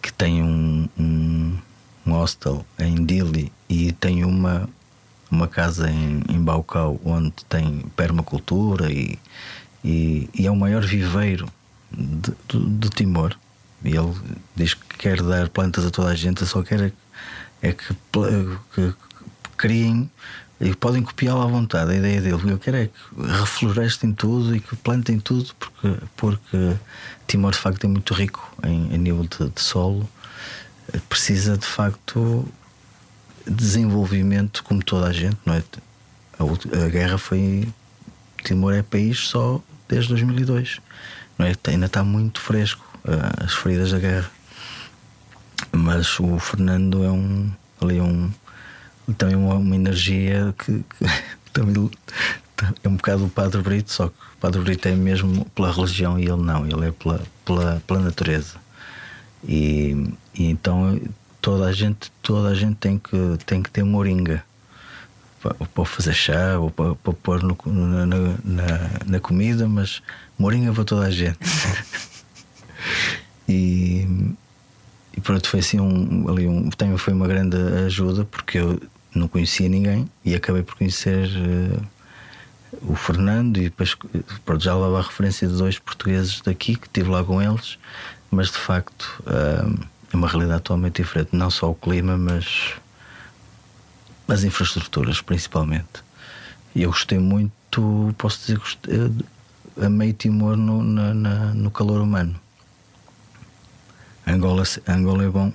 que 0.00 0.12
tem 0.12 0.42
um, 0.42 0.88
um, 0.98 1.58
um 2.06 2.12
hostel 2.12 2.64
em 2.78 3.04
Dili 3.04 3.52
e 3.68 3.92
tem 3.92 4.24
uma, 4.24 4.68
uma 5.30 5.48
casa 5.48 5.90
em, 5.90 6.22
em 6.28 6.40
Baucau 6.40 7.00
onde 7.04 7.32
tem 7.48 7.80
permacultura 7.96 8.90
e, 8.90 9.18
e, 9.84 10.28
e 10.34 10.46
é 10.46 10.50
o 10.50 10.56
maior 10.56 10.84
viveiro 10.84 11.48
de, 11.92 12.32
de, 12.48 12.70
de 12.78 12.90
Timor. 12.90 13.36
E 13.84 13.96
ele 13.96 14.14
diz 14.54 14.74
que 14.74 14.96
quer 14.98 15.22
dar 15.22 15.48
plantas 15.48 15.84
a 15.84 15.90
toda 15.90 16.08
a 16.08 16.14
gente, 16.14 16.44
só 16.46 16.62
quer 16.62 16.80
é, 16.80 16.92
é 17.62 17.72
que, 17.72 17.94
que, 18.74 18.94
criem 19.56 20.10
e 20.60 20.74
podem 20.74 21.02
copiá-lo 21.02 21.42
à 21.42 21.46
vontade. 21.46 21.92
A 21.92 21.96
ideia 21.96 22.20
dele, 22.20 22.50
eu 22.50 22.58
quero 22.58 22.76
é 22.76 22.86
que 22.86 23.22
reflorestem 23.38 24.12
tudo 24.12 24.56
e 24.56 24.60
que 24.60 24.74
plantem 24.76 25.20
tudo, 25.20 25.54
porque, 25.58 25.98
porque 26.16 26.76
Timor 27.26 27.52
de 27.52 27.58
facto 27.58 27.84
é 27.84 27.88
muito 27.88 28.14
rico 28.14 28.50
em, 28.62 28.94
em 28.94 28.98
nível 28.98 29.24
de, 29.24 29.50
de 29.50 29.60
solo, 29.60 30.08
precisa 31.08 31.56
de 31.56 31.66
facto 31.66 32.46
desenvolvimento 33.46 34.62
como 34.64 34.82
toda 34.82 35.06
a 35.06 35.12
gente, 35.12 35.38
não 35.44 35.54
é? 35.54 35.62
A, 36.38 36.84
a 36.84 36.88
guerra 36.88 37.18
foi. 37.18 37.68
Timor 38.44 38.74
é 38.74 38.82
país 38.82 39.18
só 39.18 39.60
desde 39.88 40.10
2002. 40.10 40.80
Não 41.38 41.46
é? 41.46 41.54
Ainda 41.68 41.86
está 41.86 42.04
muito 42.04 42.40
fresco 42.40 42.84
uh, 43.04 43.44
as 43.44 43.54
feridas 43.54 43.90
da 43.90 43.98
guerra. 43.98 44.30
Mas 45.72 46.18
o 46.20 46.38
Fernando 46.38 47.04
é 47.04 47.10
um 47.10 47.50
ali 47.80 48.00
um 48.00 48.30
também 49.16 49.36
uma, 49.36 49.54
uma 49.54 49.74
energia 49.74 50.54
que, 50.58 50.82
que 50.82 51.06
também 51.52 51.90
é 52.82 52.88
um 52.88 52.96
bocado 52.96 53.26
o 53.26 53.30
Padre 53.30 53.60
Brito, 53.60 53.92
só 53.92 54.08
que 54.08 54.14
o 54.14 54.40
Padre 54.40 54.60
Brito 54.62 54.88
é 54.88 54.94
mesmo 54.94 55.44
pela 55.54 55.72
religião 55.72 56.18
e 56.18 56.22
ele 56.22 56.42
não, 56.42 56.66
ele 56.66 56.86
é 56.86 56.92
pela, 56.92 57.22
pela, 57.44 57.82
pela 57.86 58.00
natureza. 58.00 58.54
E, 59.46 60.12
e 60.34 60.46
então 60.46 60.98
toda 61.46 61.66
a 61.66 61.72
gente, 61.72 62.10
toda 62.22 62.48
a 62.48 62.54
gente 62.56 62.74
tem 62.74 62.98
que, 62.98 63.38
tem 63.46 63.62
que 63.62 63.70
ter 63.70 63.84
moringa 63.84 64.44
para 65.72 65.84
fazer 65.84 66.12
chá 66.12 66.58
ou 66.58 66.72
para, 66.72 66.96
para 66.96 67.12
pôr 67.12 67.40
no, 67.40 67.56
na, 67.64 68.04
na, 68.04 68.90
na, 69.06 69.20
comida, 69.20 69.68
mas 69.68 70.02
moringa 70.36 70.72
para 70.72 70.82
toda 70.82 71.06
a 71.06 71.10
gente. 71.10 71.38
e, 73.48 74.34
e 75.16 75.20
pronto, 75.20 75.48
foi 75.48 75.60
assim 75.60 75.78
um, 75.78 76.28
ali 76.28 76.48
um, 76.48 76.68
também 76.70 76.98
foi 76.98 77.12
uma 77.12 77.28
grande 77.28 77.56
ajuda 77.86 78.24
porque 78.24 78.58
eu 78.58 78.82
não 79.14 79.28
conhecia 79.28 79.68
ninguém 79.68 80.10
e 80.24 80.34
acabei 80.34 80.64
por 80.64 80.74
conhecer 80.74 81.28
uh, 81.28 81.86
o 82.90 82.96
Fernando 82.96 83.58
e 83.58 83.64
depois 83.64 83.96
pronto, 84.44 84.64
já 84.64 84.74
levava 84.74 84.98
a 84.98 85.02
referência 85.02 85.46
de 85.46 85.56
dois 85.56 85.78
portugueses 85.78 86.40
daqui 86.40 86.74
que 86.74 86.88
estive 86.88 87.08
lá 87.08 87.22
com 87.22 87.40
eles, 87.40 87.78
mas 88.32 88.48
de 88.48 88.58
facto 88.58 89.22
uh, 89.28 89.86
é 90.16 90.18
uma 90.18 90.28
realidade 90.28 90.62
totalmente 90.62 91.02
diferente, 91.02 91.28
não 91.32 91.50
só 91.50 91.70
o 91.70 91.74
clima, 91.74 92.16
mas 92.16 92.72
as 94.26 94.44
infraestruturas 94.44 95.20
principalmente. 95.20 96.02
E 96.74 96.82
eu 96.82 96.90
gostei 96.90 97.18
muito, 97.18 98.14
posso 98.16 98.40
dizer, 98.40 98.58
gostei, 98.58 99.12
amei 99.80 100.12
Timor 100.14 100.56
no, 100.56 100.82
na, 100.82 101.12
na, 101.14 101.54
no 101.54 101.70
calor 101.70 102.00
humano. 102.00 102.38
Angola, 104.26 104.64
Angola 104.88 105.24
é 105.24 105.28
bom, 105.28 105.52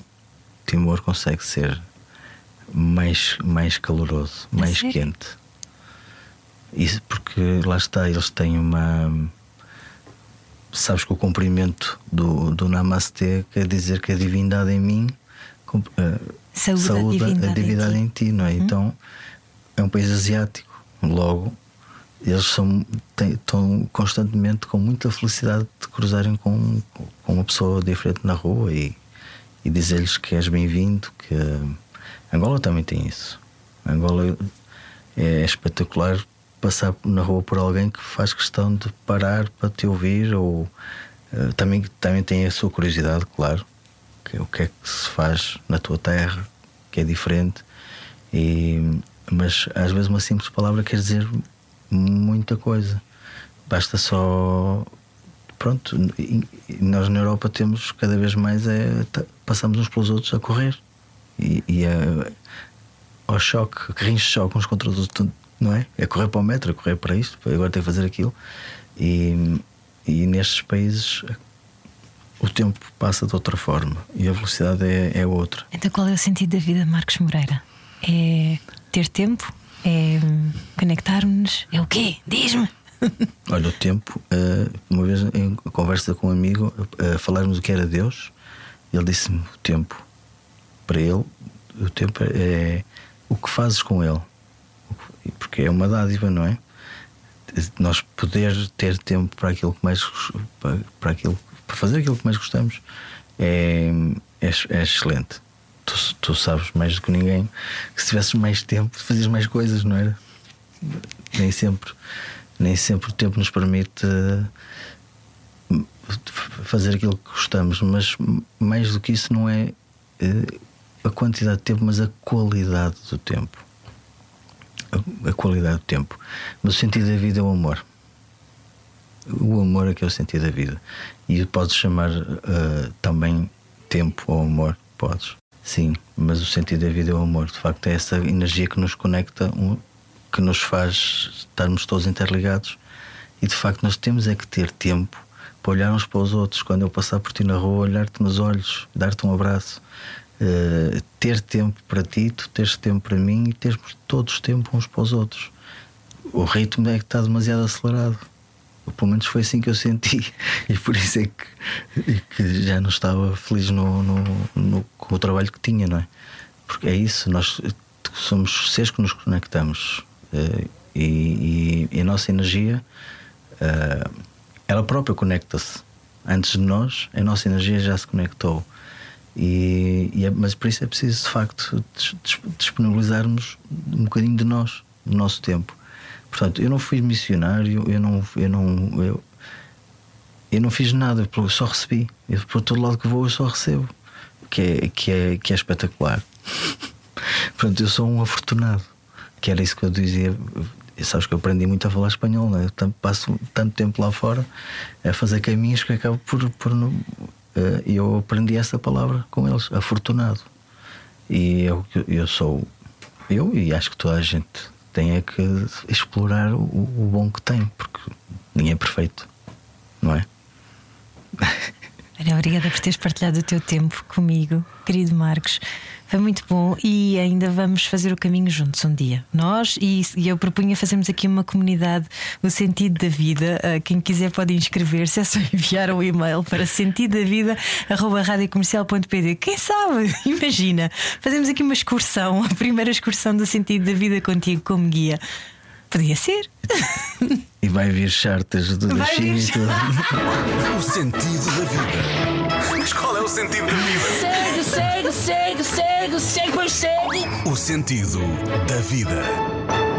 Timor 0.66 1.02
consegue 1.02 1.44
ser 1.44 1.82
mais, 2.72 3.38
mais 3.44 3.78
caloroso, 3.78 4.48
mais 4.52 4.80
quente. 4.80 5.28
Isso 6.72 7.02
porque 7.02 7.62
lá 7.66 7.78
está, 7.78 8.08
eles 8.08 8.30
têm 8.30 8.58
uma. 8.58 9.12
Sabes 10.72 11.04
que 11.04 11.12
o 11.14 11.16
cumprimento 11.16 12.00
do, 12.12 12.56
do 12.56 12.70
Namastê 12.70 13.46
quer 13.52 13.68
dizer 13.68 14.02
que 14.02 14.12
a 14.12 14.16
divindade 14.16 14.72
em 14.72 14.80
mim 14.80 15.08
saúde, 16.54 16.82
saúde 16.82 17.24
a 17.24 17.28
divindade, 17.28 17.52
a 17.52 17.54
divindade 17.54 17.98
em, 17.98 18.08
ti. 18.08 18.26
em, 18.26 18.28
ti. 18.28 18.32
não 18.32 18.46
é? 18.46 18.52
Hum? 18.52 18.58
Então 18.64 18.96
é 19.76 19.84
um 19.84 19.90
país 19.90 20.10
asiático, 20.10 20.84
logo 21.02 21.56
eles 22.26 22.46
são, 22.46 22.86
têm, 23.16 23.32
estão 23.32 23.90
constantemente 23.92 24.68
com 24.68 24.78
muita 24.78 25.10
felicidade 25.10 25.68
de 25.80 25.88
cruzarem 25.88 26.36
com, 26.36 26.82
com 27.24 27.34
uma 27.34 27.44
pessoa 27.44 27.82
diferente 27.82 28.20
na 28.24 28.34
rua 28.34 28.72
e, 28.72 28.96
e 29.66 29.70
dizer-lhes 29.70 30.18
que 30.18 30.36
és 30.36 30.48
bem-vindo, 30.48 31.12
que 31.18 31.36
Angola 32.32 32.60
também 32.60 32.84
tem 32.84 33.08
isso. 33.08 33.40
Angola 33.86 34.38
é 35.18 35.44
espetacular 35.44 36.24
passar 36.62 36.96
na 37.04 37.22
rua 37.22 37.42
por 37.42 37.58
alguém 37.58 37.90
que 37.90 38.02
faz 38.02 38.34
questão 38.34 38.74
de 38.74 38.88
parar 39.06 39.50
para 39.50 39.70
te 39.70 39.88
ouvir 39.88 40.34
ou 40.36 40.70
uh, 41.34 41.54
também, 41.58 41.84
também 42.00 42.22
tem 42.24 42.46
a 42.46 42.52
sua 42.52 42.70
curiosidade, 42.70 43.26
claro, 43.36 43.66
que 44.24 44.38
é 44.38 44.42
o 44.42 44.46
que 44.46 44.64
é 44.64 44.68
que 44.68 44.90
se 44.90 45.10
faz 45.10 45.58
na 45.68 45.80
tua 45.80 45.98
terra, 45.98 46.48
que 46.92 47.02
é 47.02 47.04
diferente. 47.04 47.66
E, 48.32 49.02
mas 49.30 49.68
às 49.76 49.92
vezes 49.92 50.08
uma 50.08 50.20
simples 50.20 50.50
palavra 50.50 50.84
quer 50.84 50.98
dizer 50.98 51.28
muita 51.90 52.56
coisa. 52.56 53.02
Basta 53.68 53.98
só. 53.98 54.86
Pronto, 55.58 55.96
nós 56.80 57.08
na 57.08 57.20
Europa 57.20 57.48
temos 57.50 57.92
cada 57.92 58.18
vez 58.18 58.36
mais 58.36 58.68
é. 58.68 59.06
Passamos 59.46 59.80
uns 59.80 59.90
pelos 59.90 60.10
outros 60.10 60.34
a 60.34 60.40
correr 60.40 60.78
e, 61.38 61.64
e 61.68 61.86
a, 61.86 62.32
ao 63.28 63.40
choque, 63.40 63.94
carrinhos 63.94 64.22
de 64.22 64.28
choque 64.28 64.58
uns 64.58 64.66
contra 64.66 64.90
os 64.90 64.98
outros, 64.98 65.30
não 65.62 65.74
é? 65.74 65.86
É 65.98 66.08
correr 66.08 66.28
para 66.28 66.42
o 66.42 66.44
metro, 66.44 66.72
é 66.72 66.74
correr 66.74 66.96
para 66.96 67.16
isto, 67.16 67.38
agora 67.46 67.70
tem 67.70 67.82
que 67.82 67.86
fazer 67.86 68.04
aquilo. 68.04 68.34
E, 68.98 69.62
e 70.06 70.26
nestes 70.26 70.62
países 70.62 71.24
o 72.40 72.50
tempo 72.50 72.80
passa 72.98 73.28
de 73.28 73.36
outra 73.36 73.56
forma 73.56 73.96
e 74.16 74.28
a 74.28 74.32
velocidade 74.34 74.84
é, 74.84 75.20
é 75.20 75.28
outra. 75.28 75.64
Então 75.72 75.92
qual 75.92 76.08
é 76.08 76.14
o 76.14 76.18
sentido 76.18 76.58
da 76.58 76.60
vida, 76.60 76.86
Marcos 76.86 77.20
Moreira? 77.20 77.62
É 78.04 78.58
ter 78.92 79.08
tempo? 79.08 79.54
É 79.86 80.20
conectar-nos? 80.78 81.68
É 81.72 81.80
o 81.80 81.86
quê? 81.86 82.18
Diz-me! 82.28 82.68
Olha, 83.50 83.70
o 83.70 83.72
tempo, 83.72 84.22
eh, 84.30 84.68
uma 84.90 85.06
vez 85.06 85.22
em 85.34 85.56
conversa 85.56 86.14
com 86.14 86.28
um 86.28 86.32
amigo, 86.32 86.74
a 87.00 87.18
falarmos 87.18 87.58
o 87.58 87.62
que 87.62 87.72
era 87.72 87.86
Deus, 87.86 88.32
ele 88.94 89.06
disse-me: 89.06 89.40
o 89.40 89.58
tempo 89.64 90.04
para 90.86 91.00
ele, 91.00 91.24
o 91.80 91.90
tempo 91.90 92.24
é 92.24 92.84
o 93.28 93.36
que 93.36 93.50
fazes 93.50 93.82
com 93.82 94.04
ele. 94.04 94.22
Porque 95.38 95.64
é 95.64 95.70
uma 95.70 95.88
dádiva, 95.88 96.30
não 96.30 96.46
é? 96.46 96.58
Nós 97.80 98.02
poder 98.16 98.56
ter 98.78 98.98
tempo 98.98 99.36
para 99.36 99.50
aquilo 99.50 99.74
que 99.74 99.84
mais 99.84 100.02
para, 100.60 100.80
para 101.00 101.12
aquilo 101.12 101.38
para 101.68 101.76
fazer 101.76 102.00
aquilo 102.00 102.16
que 102.16 102.26
mais 102.26 102.38
gostamos 102.38 102.82
é, 103.40 103.92
é, 104.40 104.50
é 104.70 104.84
excelente. 104.84 105.42
Tu, 105.86 106.16
tu, 106.22 106.36
sabes 106.36 106.72
mais 106.74 106.96
do 106.96 107.02
que 107.02 107.12
ninguém 107.12 107.50
que 107.96 108.02
se 108.02 108.10
tivesses 108.10 108.34
mais 108.34 108.62
tempo 108.62 108.98
fazias 108.98 109.28
mais 109.28 109.48
coisas, 109.48 109.84
não 109.84 109.96
era? 109.96 110.18
Nem 111.38 111.52
sempre, 111.52 111.92
nem 112.60 112.76
sempre 112.76 113.10
o 113.10 113.14
tempo 113.14 113.38
nos 113.38 113.50
permite 113.50 114.06
fazer 116.64 116.96
aquilo 116.96 117.18
que 117.18 117.30
gostamos, 117.32 117.82
mas 117.82 118.16
mais 118.60 118.94
do 118.94 119.00
que 119.00 119.12
isso 119.12 119.34
não 119.34 119.48
é 119.48 119.74
eh, 120.20 120.60
a 121.04 121.10
quantidade 121.10 121.58
de 121.58 121.64
tempo, 121.64 121.84
mas 121.84 122.00
a 122.00 122.10
qualidade 122.22 122.96
do 123.10 123.18
tempo. 123.18 123.64
A, 124.92 125.34
qualidade 125.34 125.78
do 125.78 125.84
tempo. 125.84 126.20
Mas 126.62 126.76
o 126.76 126.78
sentido 126.78 127.08
da 127.08 127.18
vida 127.18 127.40
é 127.40 127.44
o 127.44 127.50
amor. 127.50 127.84
O 129.40 129.62
amor 129.62 129.88
é 129.88 129.94
que 129.94 130.04
é 130.04 130.08
o 130.08 130.10
sentido 130.10 130.44
da 130.44 130.52
vida. 130.52 130.82
E 131.30 131.46
podes 131.46 131.76
chamar 131.76 132.10
uh, 132.10 132.94
também 133.02 133.50
tempo 133.88 134.24
ou 134.28 134.42
amor? 134.42 134.78
Podes. 134.98 135.36
Sim, 135.64 135.94
mas 136.18 136.42
o 136.42 136.46
sentido 136.46 136.86
da 136.86 136.92
vida 136.92 137.12
é 137.12 137.14
o 137.14 137.22
amor. 137.22 137.48
De 137.48 137.58
facto, 137.58 137.88
é 137.88 137.94
essa 137.94 138.18
energia 138.18 138.68
que 138.68 138.80
nos 138.80 138.96
conecta, 138.96 139.52
que 140.32 140.42
nos 140.42 140.60
faz 140.60 141.30
estarmos 141.34 141.86
todos 141.86 142.08
interligados. 142.08 142.78
E 143.42 143.48
de 143.48 143.56
facto, 143.56 143.84
nós 143.84 143.96
temos 143.96 144.28
é 144.28 144.36
que 144.36 144.46
ter 144.46 144.72
tempo 144.72 145.18
para 145.62 145.72
olhar 145.72 145.94
uns 145.94 146.06
para 146.06 146.20
os 146.20 146.34
outros. 146.34 146.64
Quando 146.64 146.82
eu 146.82 146.90
passar 146.90 147.20
por 147.20 147.32
ti 147.32 147.44
na 147.44 147.56
rua, 147.56 147.84
olhar-te 147.84 148.22
nos 148.22 148.40
olhos, 148.40 148.88
dar-te 148.96 149.26
um 149.26 149.34
abraço 149.34 149.82
uh, 150.42 151.02
ter 151.20 151.40
tempo 151.40 151.80
para 151.88 152.02
ti, 152.02 152.32
tu 152.32 152.50
teres 152.50 152.76
tempo 152.76 153.10
para 153.10 153.18
mim 153.18 153.50
e 153.50 153.54
termos 153.54 153.96
todos 154.08 154.42
tempo 154.42 154.76
uns 154.76 154.88
para 154.88 155.02
os 155.02 155.14
outros. 155.14 155.52
O 156.34 156.44
ritmo 156.44 156.90
é 156.90 156.98
que 156.98 157.04
está 157.04 157.22
demasiado 157.22 157.64
acelerado. 157.64 158.18
Pelo 158.98 159.12
menos 159.12 159.26
foi 159.28 159.42
assim 159.42 159.62
que 159.62 159.70
eu 159.70 159.76
senti. 159.76 160.34
E 160.68 160.78
por 160.78 160.96
isso 160.96 161.20
é 161.20 161.26
que, 161.26 162.22
que 162.36 162.64
já 162.64 162.82
não 162.82 162.90
estava 162.90 163.36
feliz 163.36 163.70
no, 163.70 164.02
no, 164.04 164.24
no, 164.56 164.86
com 164.98 165.16
o 165.16 165.20
trabalho 165.20 165.52
que 165.52 165.60
tinha, 165.60 165.88
não 165.88 165.98
é? 165.98 166.08
Porque 166.66 166.88
é 166.88 166.96
isso, 166.96 167.30
nós 167.30 167.60
somos 168.14 168.74
seres 168.74 168.92
que 168.92 169.02
nos 169.02 169.14
conectamos. 169.14 170.04
Uh, 170.34 170.70
e, 170.96 171.88
e, 171.90 171.90
e, 171.92 172.02
a 172.02 172.04
nossa 172.04 172.32
energia, 172.32 172.84
uh, 173.54 174.24
ela 174.68 174.84
própria 174.84 175.14
conecta-se. 175.14 175.80
Antes 176.26 176.52
de 176.52 176.60
nós, 176.60 177.10
a 177.14 177.22
nossa 177.22 177.50
energia 177.50 177.80
já 177.80 177.98
se 177.98 178.08
conectou. 178.08 178.66
E, 179.36 180.12
e 180.14 180.26
é, 180.26 180.30
mas 180.30 180.54
por 180.54 180.68
isso 180.68 180.84
é 180.84 180.88
preciso, 180.88 181.24
de 181.24 181.30
facto, 181.30 181.84
disponibilizarmos 182.58 183.58
um 183.92 184.04
bocadinho 184.04 184.36
de 184.36 184.44
nós, 184.44 184.84
do 185.06 185.16
nosso 185.16 185.42
tempo. 185.42 185.76
Portanto, 186.30 186.62
eu 186.62 186.70
não 186.70 186.80
fui 186.80 187.02
missionário, 187.02 187.90
eu 187.90 188.00
não, 188.00 188.24
eu 188.36 188.50
não, 188.50 189.04
eu, 189.04 189.24
eu 190.52 190.62
não 190.62 190.70
fiz 190.70 190.94
nada, 190.94 191.30
eu 191.36 191.50
só 191.50 191.66
recebi. 191.66 192.10
Eu, 192.30 192.42
por 192.48 192.62
todo 192.62 192.82
lado 192.82 192.98
que 192.98 193.08
vou, 193.08 193.26
eu 193.26 193.30
só 193.30 193.46
recebo, 193.46 193.88
que 194.50 194.62
é, 194.62 194.88
que 194.90 195.12
é, 195.12 195.38
que 195.38 195.54
é 195.54 195.56
espetacular. 195.56 196.24
Portanto, 197.58 197.84
eu 197.84 197.88
sou 197.88 198.10
um 198.10 198.22
afortunado, 198.22 198.84
que 199.40 199.52
era 199.52 199.62
isso 199.62 199.76
que 199.76 199.84
eu 199.84 199.90
dizia. 199.90 200.36
Sabes 201.04 201.26
que 201.26 201.34
eu 201.34 201.38
aprendi 201.38 201.66
muito 201.66 201.88
a 201.88 201.92
falar 201.92 202.10
espanhol, 202.10 202.50
né? 202.50 202.68
eu 202.80 202.94
passo 203.02 203.40
tanto 203.54 203.74
tempo 203.74 204.02
lá 204.02 204.12
fora 204.12 204.46
a 205.04 205.12
fazer 205.12 205.40
caminhos 205.40 205.84
que 205.84 205.94
acabo 205.94 206.20
por, 206.20 206.48
por 206.52 206.72
eu 207.86 208.18
aprendi 208.18 208.56
essa 208.56 208.80
palavra 208.80 209.26
com 209.30 209.48
eles, 209.48 209.72
afortunado. 209.72 210.42
E 211.30 211.64
eu, 211.64 211.86
eu 212.08 212.28
sou 212.28 212.66
eu 213.30 213.56
e 213.56 213.74
acho 213.74 213.92
que 213.92 213.98
toda 213.98 214.16
a 214.16 214.22
gente 214.22 214.48
tem 214.92 215.16
é 215.16 215.22
que 215.22 215.42
explorar 215.88 216.54
o, 216.54 216.62
o 216.62 217.10
bom 217.12 217.32
que 217.32 217.42
tem, 217.42 217.66
porque 217.78 218.02
ninguém 218.54 218.74
é 218.74 218.76
perfeito, 218.76 219.28
não 220.02 220.16
é? 220.16 220.26
Olha, 222.20 222.36
obrigada 222.36 222.70
por 222.70 222.80
teres 222.80 222.98
partilhado 222.98 223.40
o 223.40 223.44
teu 223.44 223.60
tempo 223.62 224.04
comigo 224.08 224.64
querido 224.86 225.16
Marcos. 225.16 225.60
Foi 226.12 226.20
muito 226.20 226.44
bom 226.50 226.76
e 226.84 227.18
ainda 227.18 227.50
vamos 227.50 227.86
fazer 227.86 228.12
o 228.12 228.18
caminho 228.18 228.50
juntos 228.50 228.84
um 228.84 228.94
dia. 228.94 229.24
Nós 229.34 229.78
e, 229.80 230.02
e 230.18 230.28
eu 230.28 230.38
propunha 230.38 230.76
fazermos 230.76 231.10
aqui 231.10 231.26
uma 231.26 231.42
comunidade, 231.42 232.06
o 232.44 232.50
sentido 232.50 233.00
da 233.00 233.08
vida. 233.08 233.62
Uh, 233.64 233.82
quem 233.82 234.02
quiser 234.02 234.30
pode 234.30 234.54
inscrever-se, 234.54 235.22
é 235.22 235.24
só 235.24 235.40
enviar 235.54 235.90
um 235.90 236.04
e-mail 236.04 236.44
para 236.44 236.66
sentido 236.66 237.18
da 237.18 237.24
vida 237.24 237.58
radiocomercial.pd. 237.88 239.36
Quem 239.36 239.58
sabe? 239.58 240.14
Imagina, 240.28 240.92
fazemos 241.22 241.48
aqui 241.48 241.64
uma 241.64 241.72
excursão, 241.72 242.44
a 242.44 242.50
primeira 242.56 242.92
excursão 242.92 243.34
do 243.34 243.46
sentido 243.46 243.86
da 243.86 243.94
vida 243.94 244.20
contigo 244.20 244.62
como 244.66 244.90
guia. 244.90 245.18
Podia 245.90 246.18
ser. 246.18 246.50
E 247.62 247.70
vai 247.70 247.90
vir 247.90 248.10
chartas 248.10 248.78
do 248.78 248.90
vir 248.90 248.98
Dachim. 248.98 249.36
O 250.78 250.82
sentido 250.82 251.46
da 251.46 251.66
vida. 251.66 252.70
Mas 252.70 252.92
qual 252.92 253.16
é 253.16 253.22
o 253.22 253.28
sentido 253.30 253.66
da 253.66 253.74
vida? 253.74 254.51
Segue, 255.12 255.62
segue, 255.62 256.20
segue, 256.22 256.52
pois 256.54 256.72
segue. 256.72 257.28
O 257.46 257.54
sentido 257.54 258.20
da 258.66 258.78
vida. 258.78 259.91